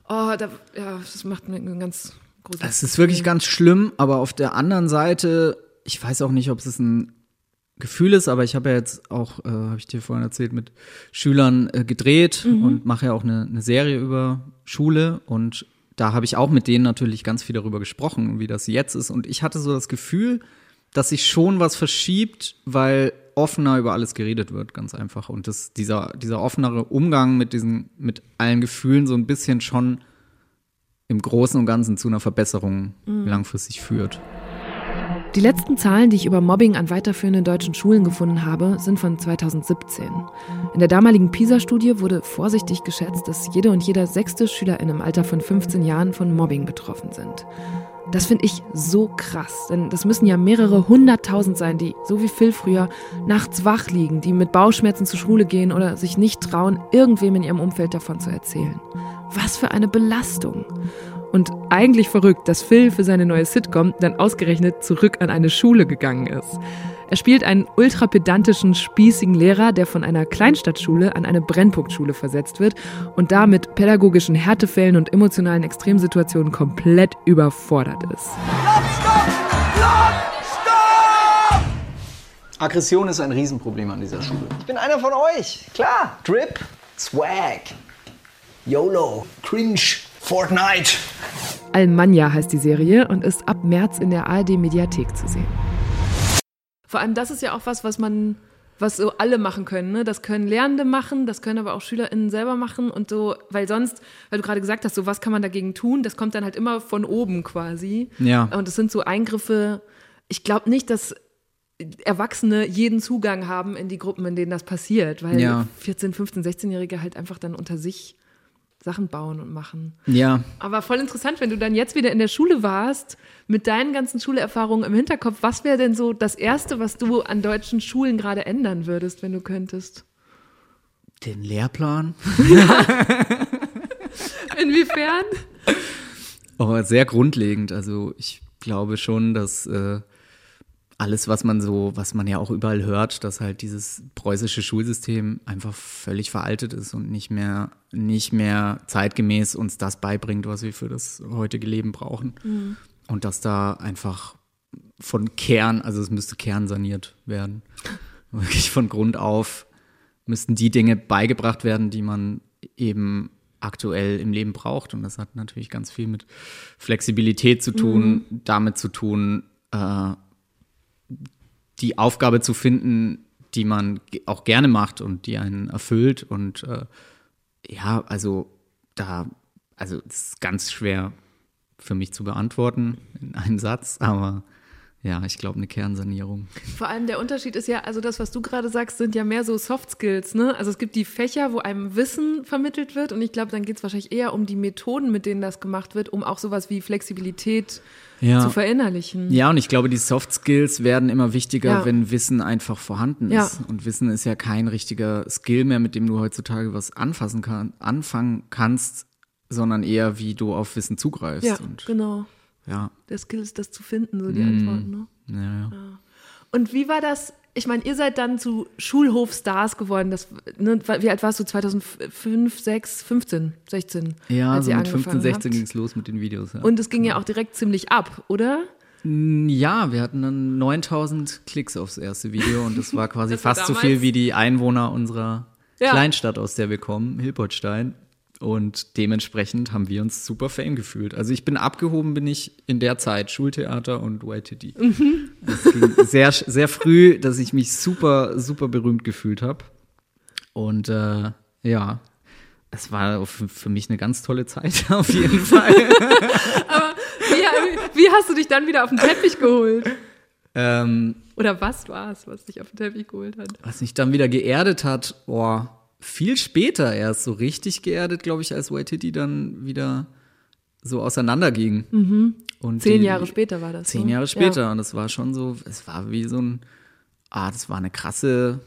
oh, 0.09 0.33
da, 0.37 0.49
ja, 0.75 0.99
das 0.99 1.23
macht 1.23 1.49
mir 1.49 1.59
ganz 1.77 2.13
es 2.59 2.83
ist 2.83 2.97
wirklich 2.97 3.23
ganz 3.23 3.45
schlimm, 3.45 3.93
aber 3.97 4.17
auf 4.17 4.33
der 4.33 4.53
anderen 4.53 4.89
Seite, 4.89 5.57
ich 5.83 6.01
weiß 6.01 6.21
auch 6.21 6.31
nicht, 6.31 6.51
ob 6.51 6.59
es 6.59 6.79
ein 6.79 7.13
Gefühl 7.79 8.13
ist, 8.13 8.27
aber 8.27 8.43
ich 8.43 8.55
habe 8.55 8.69
ja 8.69 8.75
jetzt 8.75 9.09
auch, 9.11 9.43
äh, 9.45 9.49
habe 9.49 9.77
ich 9.77 9.87
dir 9.87 10.01
vorhin 10.01 10.23
erzählt, 10.23 10.53
mit 10.53 10.71
Schülern 11.11 11.69
äh, 11.73 11.83
gedreht 11.83 12.45
mhm. 12.47 12.63
und 12.63 12.85
mache 12.85 13.07
ja 13.07 13.13
auch 13.13 13.23
eine, 13.23 13.47
eine 13.49 13.61
Serie 13.61 13.99
über 13.99 14.53
Schule 14.63 15.21
und 15.25 15.65
da 15.95 16.13
habe 16.13 16.25
ich 16.25 16.37
auch 16.37 16.49
mit 16.49 16.67
denen 16.67 16.83
natürlich 16.83 17.23
ganz 17.23 17.43
viel 17.43 17.53
darüber 17.53 17.79
gesprochen, 17.79 18.39
wie 18.39 18.47
das 18.47 18.67
jetzt 18.67 18.95
ist. 18.95 19.11
Und 19.11 19.27
ich 19.27 19.43
hatte 19.43 19.59
so 19.59 19.73
das 19.73 19.87
Gefühl, 19.87 20.39
dass 20.91 21.09
sich 21.09 21.27
schon 21.27 21.59
was 21.59 21.75
verschiebt, 21.75 22.55
weil 22.65 23.13
offener 23.35 23.77
über 23.77 23.93
alles 23.93 24.13
geredet 24.13 24.51
wird, 24.51 24.73
ganz 24.73 24.93
einfach. 24.93 25.29
Und 25.29 25.47
dass 25.47 25.73
dieser, 25.73 26.13
dieser 26.15 26.39
offenere 26.41 26.85
Umgang 26.85 27.37
mit 27.37 27.53
diesen, 27.53 27.89
mit 27.97 28.21
allen 28.37 28.61
Gefühlen 28.61 29.07
so 29.07 29.13
ein 29.13 29.25
bisschen 29.25 29.61
schon 29.61 29.99
im 31.07 31.21
Großen 31.21 31.59
und 31.59 31.65
Ganzen 31.65 31.97
zu 31.97 32.07
einer 32.07 32.19
Verbesserung 32.19 32.93
mhm. 33.05 33.27
langfristig 33.27 33.81
führt. 33.81 34.21
Die 35.35 35.39
letzten 35.39 35.77
Zahlen, 35.77 36.11
die 36.11 36.15
ich 36.15 36.27
über 36.27 36.41
Mobbing 36.41 36.75
an 36.75 36.91
weiterführenden 36.91 37.43
deutschen 37.43 37.73
Schulen 37.73 38.03
gefunden 38.03 38.45
habe, 38.45 38.77
sind 38.79 38.99
von 38.99 39.17
2017. 39.17 40.05
In 40.73 40.79
der 40.79 40.87
damaligen 40.87 41.31
PISA-Studie 41.31 41.99
wurde 41.99 42.21
vorsichtig 42.21 42.83
geschätzt, 42.83 43.27
dass 43.27 43.49
jede 43.53 43.71
und 43.71 43.81
jeder 43.81 44.05
sechste 44.05 44.47
Schüler 44.47 44.79
in 44.79 44.91
einem 44.91 45.01
Alter 45.01 45.23
von 45.23 45.41
15 45.41 45.83
Jahren 45.83 46.13
von 46.13 46.35
Mobbing 46.35 46.65
betroffen 46.65 47.11
sind. 47.13 47.47
Das 48.11 48.25
finde 48.25 48.45
ich 48.45 48.61
so 48.73 49.07
krass, 49.07 49.67
denn 49.69 49.89
das 49.89 50.03
müssen 50.03 50.25
ja 50.25 50.35
mehrere 50.35 50.87
hunderttausend 50.87 51.57
sein, 51.57 51.77
die, 51.77 51.95
so 52.03 52.21
wie 52.21 52.27
Phil 52.27 52.51
früher, 52.51 52.89
nachts 53.25 53.63
wach 53.63 53.87
liegen, 53.87 54.19
die 54.19 54.33
mit 54.33 54.51
Bauchschmerzen 54.51 55.05
zur 55.05 55.19
Schule 55.19 55.45
gehen 55.45 55.71
oder 55.71 55.95
sich 55.95 56.17
nicht 56.17 56.41
trauen, 56.41 56.79
irgendwem 56.91 57.35
in 57.35 57.43
ihrem 57.43 57.59
Umfeld 57.59 57.93
davon 57.93 58.19
zu 58.19 58.29
erzählen. 58.29 58.79
Was 59.33 59.57
für 59.57 59.71
eine 59.71 59.87
Belastung. 59.87 60.65
Und 61.31 61.49
eigentlich 61.69 62.09
verrückt, 62.09 62.47
dass 62.47 62.61
Phil 62.61 62.91
für 62.91 63.03
seine 63.03 63.25
neue 63.25 63.45
Sitcom 63.45 63.93
dann 63.99 64.19
ausgerechnet 64.19 64.83
zurück 64.83 65.17
an 65.19 65.29
eine 65.29 65.49
Schule 65.49 65.87
gegangen 65.87 66.27
ist. 66.27 66.59
Er 67.09 67.17
spielt 67.17 67.43
einen 67.43 67.67
ultrapedantischen, 67.75 68.73
spießigen 68.75 69.33
Lehrer, 69.33 69.71
der 69.71 69.85
von 69.85 70.03
einer 70.03 70.25
Kleinstadtschule 70.25 71.15
an 71.15 71.25
eine 71.25 71.41
Brennpunktschule 71.41 72.13
versetzt 72.13 72.59
wird 72.59 72.75
und 73.15 73.31
da 73.31 73.45
mit 73.45 73.75
pädagogischen 73.75 74.35
Härtefällen 74.35 74.95
und 74.95 75.13
emotionalen 75.13 75.63
Extremsituationen 75.63 76.51
komplett 76.51 77.13
überfordert 77.25 78.03
ist. 78.13 78.23
Stopp, 78.23 78.83
stopp, 78.99 79.31
stopp, 79.75 80.13
stopp! 80.61 81.61
Aggression 82.59 83.07
ist 83.07 83.19
ein 83.19 83.31
Riesenproblem 83.31 83.91
an 83.91 83.99
dieser 83.99 84.21
Schule. 84.21 84.47
Ich 84.59 84.65
bin 84.65 84.77
einer 84.77 84.99
von 84.99 85.11
euch, 85.37 85.65
klar. 85.73 86.17
Drip, 86.23 86.59
Swag, 86.97 87.61
YOLO, 88.65 89.25
Cringe, 89.41 89.79
Fortnite. 90.21 90.93
Almanja 91.73 92.31
heißt 92.31 92.53
die 92.53 92.57
Serie 92.57 93.07
und 93.07 93.23
ist 93.23 93.47
ab 93.47 93.57
März 93.63 93.99
in 93.99 94.09
der 94.09 94.27
ARD 94.27 94.51
Mediathek 94.51 95.15
zu 95.17 95.27
sehen. 95.27 95.47
Vor 96.93 96.99
allem 96.99 97.15
das 97.15 97.31
ist 97.31 97.41
ja 97.41 97.53
auch 97.53 97.61
was, 97.63 97.83
was 97.83 97.97
man, 97.97 98.35
was 98.77 98.97
so 98.97 99.17
alle 99.17 99.39
machen 99.39 99.65
können. 99.65 99.91
Ne? 99.91 100.03
Das 100.03 100.21
können 100.21 100.47
Lernende 100.47 100.85
machen, 100.85 101.25
das 101.25 101.41
können 101.41 101.57
aber 101.57 101.73
auch 101.73 101.81
SchülerInnen 101.81 102.29
selber 102.29 102.55
machen 102.55 102.91
und 102.91 103.09
so, 103.09 103.33
weil 103.49 103.67
sonst, 103.67 103.99
weil 104.29 104.37
du 104.37 104.45
gerade 104.45 104.61
gesagt 104.61 104.85
hast, 104.85 104.93
so 104.93 105.07
was 105.07 105.19
kann 105.19 105.33
man 105.33 105.41
dagegen 105.41 105.73
tun, 105.73 106.03
das 106.03 106.17
kommt 106.17 106.35
dann 106.35 106.43
halt 106.43 106.55
immer 106.55 106.81
von 106.81 107.03
oben 107.03 107.43
quasi. 107.43 108.11
Ja. 108.19 108.43
Und 108.55 108.67
das 108.67 108.75
sind 108.75 108.91
so 108.91 109.01
Eingriffe, 109.01 109.81
ich 110.27 110.43
glaube 110.43 110.69
nicht, 110.69 110.91
dass 110.91 111.15
Erwachsene 112.05 112.67
jeden 112.67 112.99
Zugang 112.99 113.47
haben 113.47 113.75
in 113.75 113.87
die 113.87 113.97
Gruppen, 113.97 114.23
in 114.27 114.35
denen 114.35 114.51
das 114.51 114.61
passiert, 114.61 115.23
weil 115.23 115.41
ja. 115.41 115.65
14, 115.79 116.13
15, 116.13 116.43
16-Jährige 116.43 117.01
halt 117.01 117.17
einfach 117.17 117.39
dann 117.39 117.55
unter 117.55 117.79
sich 117.79 118.17
Sachen 118.83 119.07
bauen 119.07 119.39
und 119.39 119.53
machen. 119.53 119.93
Ja. 120.07 120.43
Aber 120.59 120.81
voll 120.81 120.97
interessant, 120.97 121.39
wenn 121.39 121.49
du 121.49 121.57
dann 121.57 121.73
jetzt 121.73 121.95
wieder 121.95 122.11
in 122.11 122.19
der 122.19 122.27
Schule 122.27 122.63
warst, 122.63 123.17
mit 123.47 123.65
deinen 123.65 123.93
ganzen 123.93 124.19
Schulerfahrungen 124.19 124.83
im 124.85 124.93
Hinterkopf, 124.93 125.37
was 125.39 125.63
wäre 125.63 125.77
denn 125.77 125.95
so 125.95 126.11
das 126.11 126.35
Erste, 126.35 126.79
was 126.79 126.97
du 126.97 127.21
an 127.21 127.41
deutschen 127.41 127.79
Schulen 127.79 128.17
gerade 128.17 128.45
ändern 128.45 128.85
würdest, 128.85 129.23
wenn 129.23 129.31
du 129.31 129.39
könntest? 129.39 130.03
Den 131.25 131.43
Lehrplan. 131.43 132.13
Inwiefern? 134.61 135.23
Oh, 136.57 136.81
sehr 136.81 137.05
grundlegend. 137.05 137.71
Also 137.71 138.13
ich 138.17 138.41
glaube 138.59 138.97
schon, 138.97 139.33
dass 139.33 139.65
äh, 139.65 140.01
alles, 141.03 141.27
was 141.27 141.43
man 141.43 141.59
so, 141.59 141.91
was 141.95 142.13
man 142.13 142.27
ja 142.27 142.37
auch 142.37 142.49
überall 142.49 142.81
hört, 142.83 143.25
dass 143.25 143.41
halt 143.41 143.61
dieses 143.61 144.03
preußische 144.15 144.61
Schulsystem 144.61 145.41
einfach 145.43 145.73
völlig 145.73 146.31
veraltet 146.31 146.71
ist 146.71 146.93
und 146.93 147.11
nicht 147.11 147.29
mehr, 147.29 147.71
nicht 147.91 148.31
mehr 148.31 148.79
zeitgemäß 148.87 149.55
uns 149.55 149.77
das 149.77 149.99
beibringt, 149.99 150.45
was 150.45 150.61
wir 150.61 150.71
für 150.71 150.87
das 150.87 151.21
heutige 151.29 151.67
Leben 151.67 151.91
brauchen. 151.91 152.35
Mhm. 152.45 152.77
Und 153.09 153.25
dass 153.25 153.41
da 153.41 153.73
einfach 153.73 154.37
von 154.97 155.35
Kern, 155.35 155.81
also 155.81 156.01
es 156.01 156.09
müsste 156.09 156.37
kernsaniert 156.37 157.15
werden. 157.25 157.63
Wirklich 158.31 158.71
von 158.71 158.87
Grund 158.87 159.17
auf 159.17 159.65
müssten 160.25 160.55
die 160.55 160.71
Dinge 160.71 160.95
beigebracht 160.95 161.65
werden, 161.65 161.89
die 161.89 162.01
man 162.01 162.39
eben 162.77 163.29
aktuell 163.59 164.21
im 164.21 164.31
Leben 164.31 164.53
braucht. 164.53 164.93
Und 164.93 165.03
das 165.03 165.17
hat 165.17 165.35
natürlich 165.35 165.69
ganz 165.69 165.91
viel 165.91 166.07
mit 166.07 166.25
Flexibilität 166.77 167.61
zu 167.61 167.73
tun, 167.73 168.23
mhm. 168.29 168.41
damit 168.45 168.77
zu 168.77 168.87
tun, 168.87 169.43
äh, 169.71 170.13
die 171.79 171.97
Aufgabe 171.97 172.41
zu 172.41 172.53
finden, 172.53 173.25
die 173.55 173.65
man 173.65 173.99
auch 174.25 174.43
gerne 174.43 174.67
macht 174.67 175.01
und 175.01 175.25
die 175.25 175.37
einen 175.37 175.69
erfüllt. 175.69 176.23
Und 176.23 176.63
äh, 176.63 176.85
ja, 177.67 178.03
also 178.07 178.49
da, 178.95 179.27
also 179.75 180.01
es 180.07 180.27
ist 180.29 180.41
ganz 180.41 180.71
schwer 180.71 181.13
für 181.77 181.95
mich 181.95 182.13
zu 182.13 182.23
beantworten 182.23 182.97
in 183.19 183.35
einem 183.35 183.59
Satz, 183.59 183.97
aber 183.99 184.43
ja, 185.03 185.21
ich 185.25 185.37
glaube, 185.37 185.57
eine 185.57 185.67
Kernsanierung. 185.67 186.47
Vor 186.77 186.87
allem 186.87 187.07
der 187.07 187.19
Unterschied 187.19 187.57
ist 187.57 187.67
ja, 187.67 187.81
also 187.81 187.99
das, 187.99 188.21
was 188.21 188.31
du 188.31 188.41
gerade 188.41 188.69
sagst, 188.69 188.97
sind 188.97 189.15
ja 189.15 189.25
mehr 189.25 189.43
so 189.43 189.57
Soft 189.57 189.91
Skills, 189.91 190.33
ne? 190.33 190.55
Also 190.55 190.71
es 190.71 190.77
gibt 190.77 190.95
die 190.95 191.03
Fächer, 191.03 191.51
wo 191.51 191.59
einem 191.59 191.97
Wissen 191.97 192.45
vermittelt 192.45 192.95
wird 192.95 193.11
und 193.11 193.21
ich 193.21 193.33
glaube, 193.33 193.51
dann 193.51 193.63
geht 193.63 193.77
es 193.77 193.83
wahrscheinlich 193.83 194.13
eher 194.13 194.33
um 194.33 194.45
die 194.45 194.55
Methoden, 194.55 195.11
mit 195.11 195.25
denen 195.25 195.41
das 195.41 195.59
gemacht 195.59 195.93
wird, 195.93 196.07
um 196.07 196.23
auch 196.23 196.37
sowas 196.37 196.69
wie 196.69 196.79
Flexibilität 196.79 197.81
ja. 198.23 198.41
zu 198.41 198.49
verinnerlichen. 198.49 199.31
Ja, 199.31 199.49
und 199.49 199.57
ich 199.57 199.67
glaube, 199.67 199.89
die 199.89 199.97
Soft 199.97 200.31
Skills 200.31 200.83
werden 200.83 201.09
immer 201.09 201.33
wichtiger, 201.33 201.69
ja. 201.69 201.85
wenn 201.85 202.11
Wissen 202.11 202.41
einfach 202.41 202.77
vorhanden 202.77 203.31
ist. 203.31 203.59
Ja. 203.59 203.65
Und 203.67 203.85
Wissen 203.85 204.09
ist 204.09 204.23
ja 204.23 204.35
kein 204.35 204.67
richtiger 204.67 205.29
Skill 205.29 205.65
mehr, 205.65 205.79
mit 205.79 205.95
dem 205.95 206.07
du 206.07 206.19
heutzutage 206.19 206.73
was 206.73 206.91
anfassen 206.91 207.41
kann, 207.41 207.73
anfangen 207.79 208.43
kannst, 208.49 209.07
sondern 209.49 209.83
eher, 209.83 210.19
wie 210.19 210.35
du 210.35 210.53
auf 210.53 210.75
Wissen 210.75 210.97
zugreifst. 210.97 211.47
Ja, 211.47 211.57
und 211.57 211.85
genau. 211.85 212.25
Ja. 212.65 212.91
Der 213.09 213.17
Skill 213.17 213.39
ist, 213.39 213.59
das 213.59 213.71
zu 213.71 213.83
finden, 213.83 214.19
so 214.21 214.31
die 214.31 214.41
mm. 214.41 214.47
Antworten. 214.47 214.89
Ne? 214.89 215.07
Ja, 215.27 215.43
ja. 215.43 215.69
ja. 215.71 215.99
Und 216.51 216.71
wie 216.73 216.87
war 216.87 217.01
das? 217.01 217.33
Ich 217.55 217.67
meine, 217.67 217.83
ihr 217.85 217.95
seid 217.95 218.17
dann 218.17 218.39
zu 218.39 218.67
Schulhofstars 218.79 219.77
geworden. 219.77 220.09
Das, 220.09 220.27
ne, 220.57 220.79
wie 220.99 221.09
alt 221.09 221.21
warst 221.21 221.39
du? 221.39 221.43
2005, 221.43 222.59
6, 222.59 223.03
15, 223.03 223.53
16? 223.69 224.15
Ja, 224.29 224.59
so 224.61 224.73
mit 224.73 224.87
15, 224.87 225.21
16 225.21 225.51
ging 225.51 225.61
es 225.61 225.73
los 225.75 225.95
mit 225.95 226.07
den 226.07 226.19
Videos. 226.19 226.53
Ja. 226.53 226.61
Und 226.61 226.79
es 226.79 226.89
ging 226.89 227.03
ja 227.03 227.15
auch 227.17 227.23
direkt 227.23 227.55
ziemlich 227.55 227.91
ab, 227.91 228.23
oder? 228.27 228.63
Ja, 229.03 229.91
wir 229.91 230.01
hatten 230.01 230.21
dann 230.21 230.57
9000 230.57 231.41
Klicks 231.45 231.77
aufs 231.77 231.97
erste 231.97 232.31
Video 232.31 232.65
und 232.65 232.77
das 232.77 232.95
war 232.95 233.07
quasi 233.09 233.33
das 233.33 233.41
fast 233.41 233.67
so 233.67 233.75
viel 233.75 234.01
wie 234.01 234.11
die 234.11 234.33
Einwohner 234.33 234.91
unserer 234.91 235.45
ja. 235.79 235.91
Kleinstadt, 235.91 236.39
aus 236.39 236.55
der 236.55 236.69
wir 236.69 236.77
kommen, 236.79 237.19
Hilpertstein. 237.19 237.93
Und 238.43 238.97
dementsprechend 238.97 239.71
haben 239.71 239.87
wir 239.87 240.01
uns 240.01 240.25
super 240.25 240.49
fame 240.49 240.75
gefühlt. 240.75 241.15
Also 241.15 241.31
ich 241.31 241.45
bin 241.45 241.55
abgehoben, 241.55 242.13
bin 242.13 242.27
ich 242.27 242.51
in 242.67 242.81
der 242.81 242.97
Zeit 242.97 243.31
Schultheater 243.31 244.01
und 244.01 244.21
YTD. 244.21 244.77
Mhm. 244.77 245.29
Es 245.47 245.63
ging 245.63 245.93
sehr, 246.05 246.29
sehr 246.33 246.67
früh, 246.67 247.17
dass 247.19 247.39
ich 247.39 247.53
mich 247.53 247.71
super, 247.71 248.37
super 248.37 248.67
berühmt 248.67 249.05
gefühlt 249.05 249.41
habe. 249.41 249.63
Und 250.51 250.89
äh, 250.89 251.31
ja, 251.63 252.01
es 252.69 252.91
war 252.91 253.25
für, 253.25 253.69
mich 253.69 253.89
eine 253.89 253.97
ganz 253.97 254.23
tolle 254.23 254.45
Zeit, 254.45 254.87
auf 254.89 255.07
jeden 255.07 255.39
Fall. 255.39 255.73
Aber 256.67 256.95
wie, 257.19 257.97
wie, 257.97 258.09
hast 258.09 258.29
du 258.29 258.35
dich 258.35 258.49
dann 258.49 258.67
wieder 258.67 258.83
auf 258.83 258.89
den 258.89 258.99
Teppich 258.99 259.39
geholt? 259.39 259.89
Ähm, 260.53 261.15
Oder 261.37 261.61
was 261.61 261.87
war 261.87 262.11
es, 262.11 262.27
was 262.27 262.43
dich 262.43 262.59
auf 262.59 262.71
den 262.71 262.75
Teppich 262.75 263.07
geholt 263.07 263.37
hat? 263.37 263.47
Was 263.61 263.79
mich 263.79 263.93
dann 263.93 264.11
wieder 264.11 264.27
geerdet 264.27 264.83
hat, 264.83 265.15
boah 265.27 265.79
viel 266.03 266.37
später 266.37 266.93
erst 266.93 267.23
so 267.23 267.33
richtig 267.33 267.81
geerdet, 267.81 268.23
glaube 268.23 268.41
ich, 268.41 268.53
als 268.53 268.71
Waititi 268.71 269.11
dann 269.11 269.65
wieder 269.65 270.07
so 270.81 271.01
auseinanderging. 271.01 271.85
Mhm. 271.91 272.35
Und 272.59 272.81
zehn 272.81 273.01
die, 273.01 273.07
Jahre 273.07 273.25
später 273.25 273.61
war 273.61 273.73
das. 273.73 273.87
Zehn 273.87 274.03
so. 274.03 274.07
Jahre 274.07 274.27
später. 274.27 274.61
Ja. 274.61 274.71
Und 274.71 274.79
es 274.79 274.93
war 274.93 275.09
schon 275.09 275.33
so, 275.33 275.57
es 275.65 275.87
war 275.87 276.11
wie 276.11 276.27
so 276.27 276.41
ein, 276.41 276.61
ah, 277.29 277.51
das 277.51 277.69
war 277.69 277.77
eine 277.77 277.89
krasse 277.89 278.59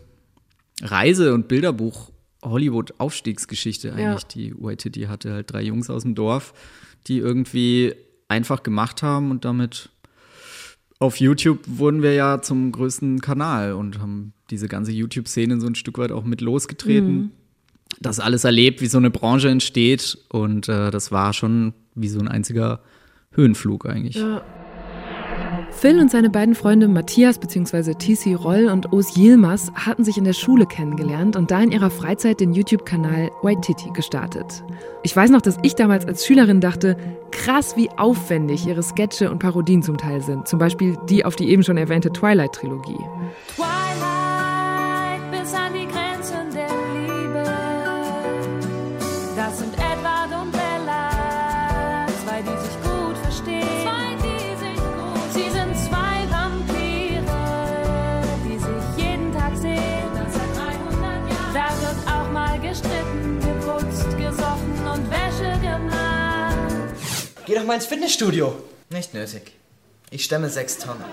Reise- 0.83 1.35
und 1.35 1.49
Bilderbuch. 1.49 2.11
Hollywood-Aufstiegsgeschichte 2.43 3.93
eigentlich, 3.93 4.23
ja. 4.23 4.29
die 4.35 4.55
Waititi 4.57 5.03
hatte 5.03 5.33
halt 5.33 5.53
drei 5.53 5.63
Jungs 5.63 5.91
aus 5.91 6.03
dem 6.03 6.15
Dorf, 6.15 6.55
die 7.09 7.19
irgendwie 7.19 7.95
einfach 8.29 8.63
gemacht 8.63 9.03
haben 9.03 9.31
und 9.31 9.45
damit 9.45 9.91
auf 10.99 11.21
YouTube 11.21 11.61
wurden 11.67 12.03
wir 12.03 12.15
ja 12.15 12.41
zum 12.41 12.73
größten 12.73 13.21
Kanal 13.21 13.73
und 13.73 13.99
haben 13.99 14.33
diese 14.51 14.69
ganze 14.69 14.93
YouTube-Szene 14.93 15.61
so 15.61 15.67
ein 15.67 15.75
Stück 15.75 15.99
weit 15.99 16.13
auch 16.13 16.25
mit 16.25 16.41
losgetreten. 16.41 17.15
Mhm. 17.15 17.31
Das 18.01 18.21
alles 18.21 18.45
erlebt, 18.45 18.81
wie 18.81 18.87
so 18.87 18.99
eine 18.99 19.11
Branche 19.11 19.49
entsteht. 19.49 20.19
Und 20.29 20.69
äh, 20.69 20.91
das 20.91 21.13
war 21.13 21.33
schon 21.33 21.75
wie 21.95 22.09
so 22.09 22.19
ein 22.21 22.29
einziger 22.29 22.81
Höhenflug 23.33 23.87
eigentlich. 23.87 24.17
Ja. 24.17 24.43
Phil 25.71 26.01
und 26.01 26.11
seine 26.11 26.31
beiden 26.31 26.55
Freunde 26.55 26.89
Matthias 26.89 27.39
bzw. 27.39 27.95
TC 27.95 28.35
Roll 28.43 28.67
und 28.67 28.93
Os 28.93 29.17
Yilmaz 29.17 29.71
hatten 29.75 30.05
sich 30.05 30.17
in 30.17 30.25
der 30.25 30.33
Schule 30.33 30.67
kennengelernt 30.67 31.37
und 31.37 31.51
da 31.51 31.61
in 31.61 31.71
ihrer 31.71 31.91
Freizeit 31.91 32.41
den 32.41 32.53
YouTube-Kanal 32.53 33.31
White 33.43 33.61
Titty 33.61 33.91
gestartet. 33.91 34.65
Ich 35.03 35.15
weiß 35.15 35.31
noch, 35.31 35.43
dass 35.43 35.59
ich 35.63 35.75
damals 35.75 36.07
als 36.07 36.27
Schülerin 36.27 36.61
dachte, 36.61 36.97
krass, 37.31 37.77
wie 37.77 37.91
aufwendig 37.91 38.67
ihre 38.67 38.83
Sketche 38.83 39.31
und 39.31 39.39
Parodien 39.39 39.83
zum 39.83 39.99
Teil 39.99 40.23
sind. 40.23 40.49
Zum 40.49 40.59
Beispiel 40.59 40.97
die 41.09 41.25
auf 41.25 41.37
die 41.37 41.51
eben 41.51 41.63
schon 41.63 41.77
erwähnte 41.77 42.11
Twilight-Trilogie. 42.11 42.99
Twilight 43.55 45.31
bis 45.31 45.55
an 45.55 45.73
die 45.75 45.86
Doch 67.67 67.69
mal 67.73 67.75
ins 67.79 67.87
Fitnessstudio. 67.87 68.63
Nicht 68.91 69.13
nötig. 69.13 69.51
Ich 70.11 70.23
stemme 70.23 70.49
6 70.49 70.79
Tonnen. 70.79 71.05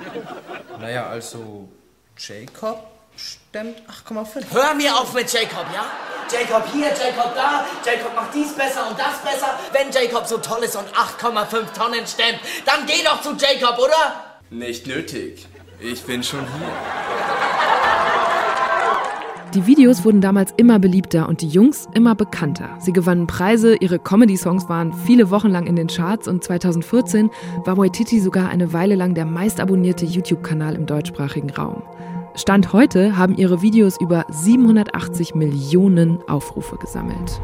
Naja, 0.80 1.08
also 1.08 1.68
Jacob 2.16 2.92
stemmt 3.18 3.82
8,5. 4.08 4.44
Hör 4.52 4.76
mir 4.76 4.96
auf 4.96 5.16
mit 5.16 5.34
Jacob, 5.34 5.66
ja? 5.74 5.84
Jacob 6.32 6.72
hier, 6.72 6.90
Jacob 6.90 7.34
da, 7.34 7.66
Jacob 7.84 8.14
macht 8.14 8.36
dies 8.36 8.54
besser 8.54 8.88
und 8.88 9.00
das 9.00 9.18
besser. 9.24 9.58
Wenn 9.72 9.92
Jacob 9.92 10.28
so 10.28 10.38
toll 10.38 10.64
ist 10.64 10.76
und 10.76 10.88
8,5 10.94 11.74
Tonnen 11.74 12.06
stemmt, 12.06 12.40
dann 12.68 12.86
geh 12.86 13.04
doch 13.04 13.20
zu 13.24 13.32
Jacob, 13.32 13.80
oder? 13.80 14.38
Nicht 14.52 14.86
nötig. 14.86 15.48
Ich 15.80 16.04
bin 16.04 16.22
schon 16.22 16.46
hier. 16.60 17.83
Die 19.54 19.68
Videos 19.68 20.04
wurden 20.04 20.20
damals 20.20 20.52
immer 20.58 20.80
beliebter 20.80 21.30
und 21.30 21.42
die 21.42 21.48
Jungs 21.48 21.88
immer 21.94 22.16
bekannter. 22.16 22.76
Sie 22.80 22.92
gewannen 22.92 23.28
Preise, 23.28 23.76
ihre 23.76 24.00
Comedy-Songs 24.00 24.68
waren 24.68 24.92
viele 24.92 25.30
Wochen 25.30 25.50
lang 25.50 25.68
in 25.68 25.76
den 25.76 25.86
Charts 25.86 26.28
und 26.28 26.44
2014 26.44 27.30
war 27.64 27.78
Waititi 27.78 28.20
sogar 28.20 28.50
eine 28.50 28.74
Weile 28.74 28.96
lang 28.96 29.14
der 29.14 29.26
meistabonnierte 29.26 30.06
YouTube-Kanal 30.06 30.74
im 30.74 30.88
deutschsprachigen 30.88 31.52
Raum. 31.52 31.84
Stand 32.34 32.74
heute 32.74 33.16
haben 33.16 33.38
ihre 33.38 33.62
Videos 33.62 34.02
über 34.02 34.26
780 34.32 35.36
Millionen 35.36 36.18
Aufrufe 36.28 36.78
gesammelt. 36.78 37.40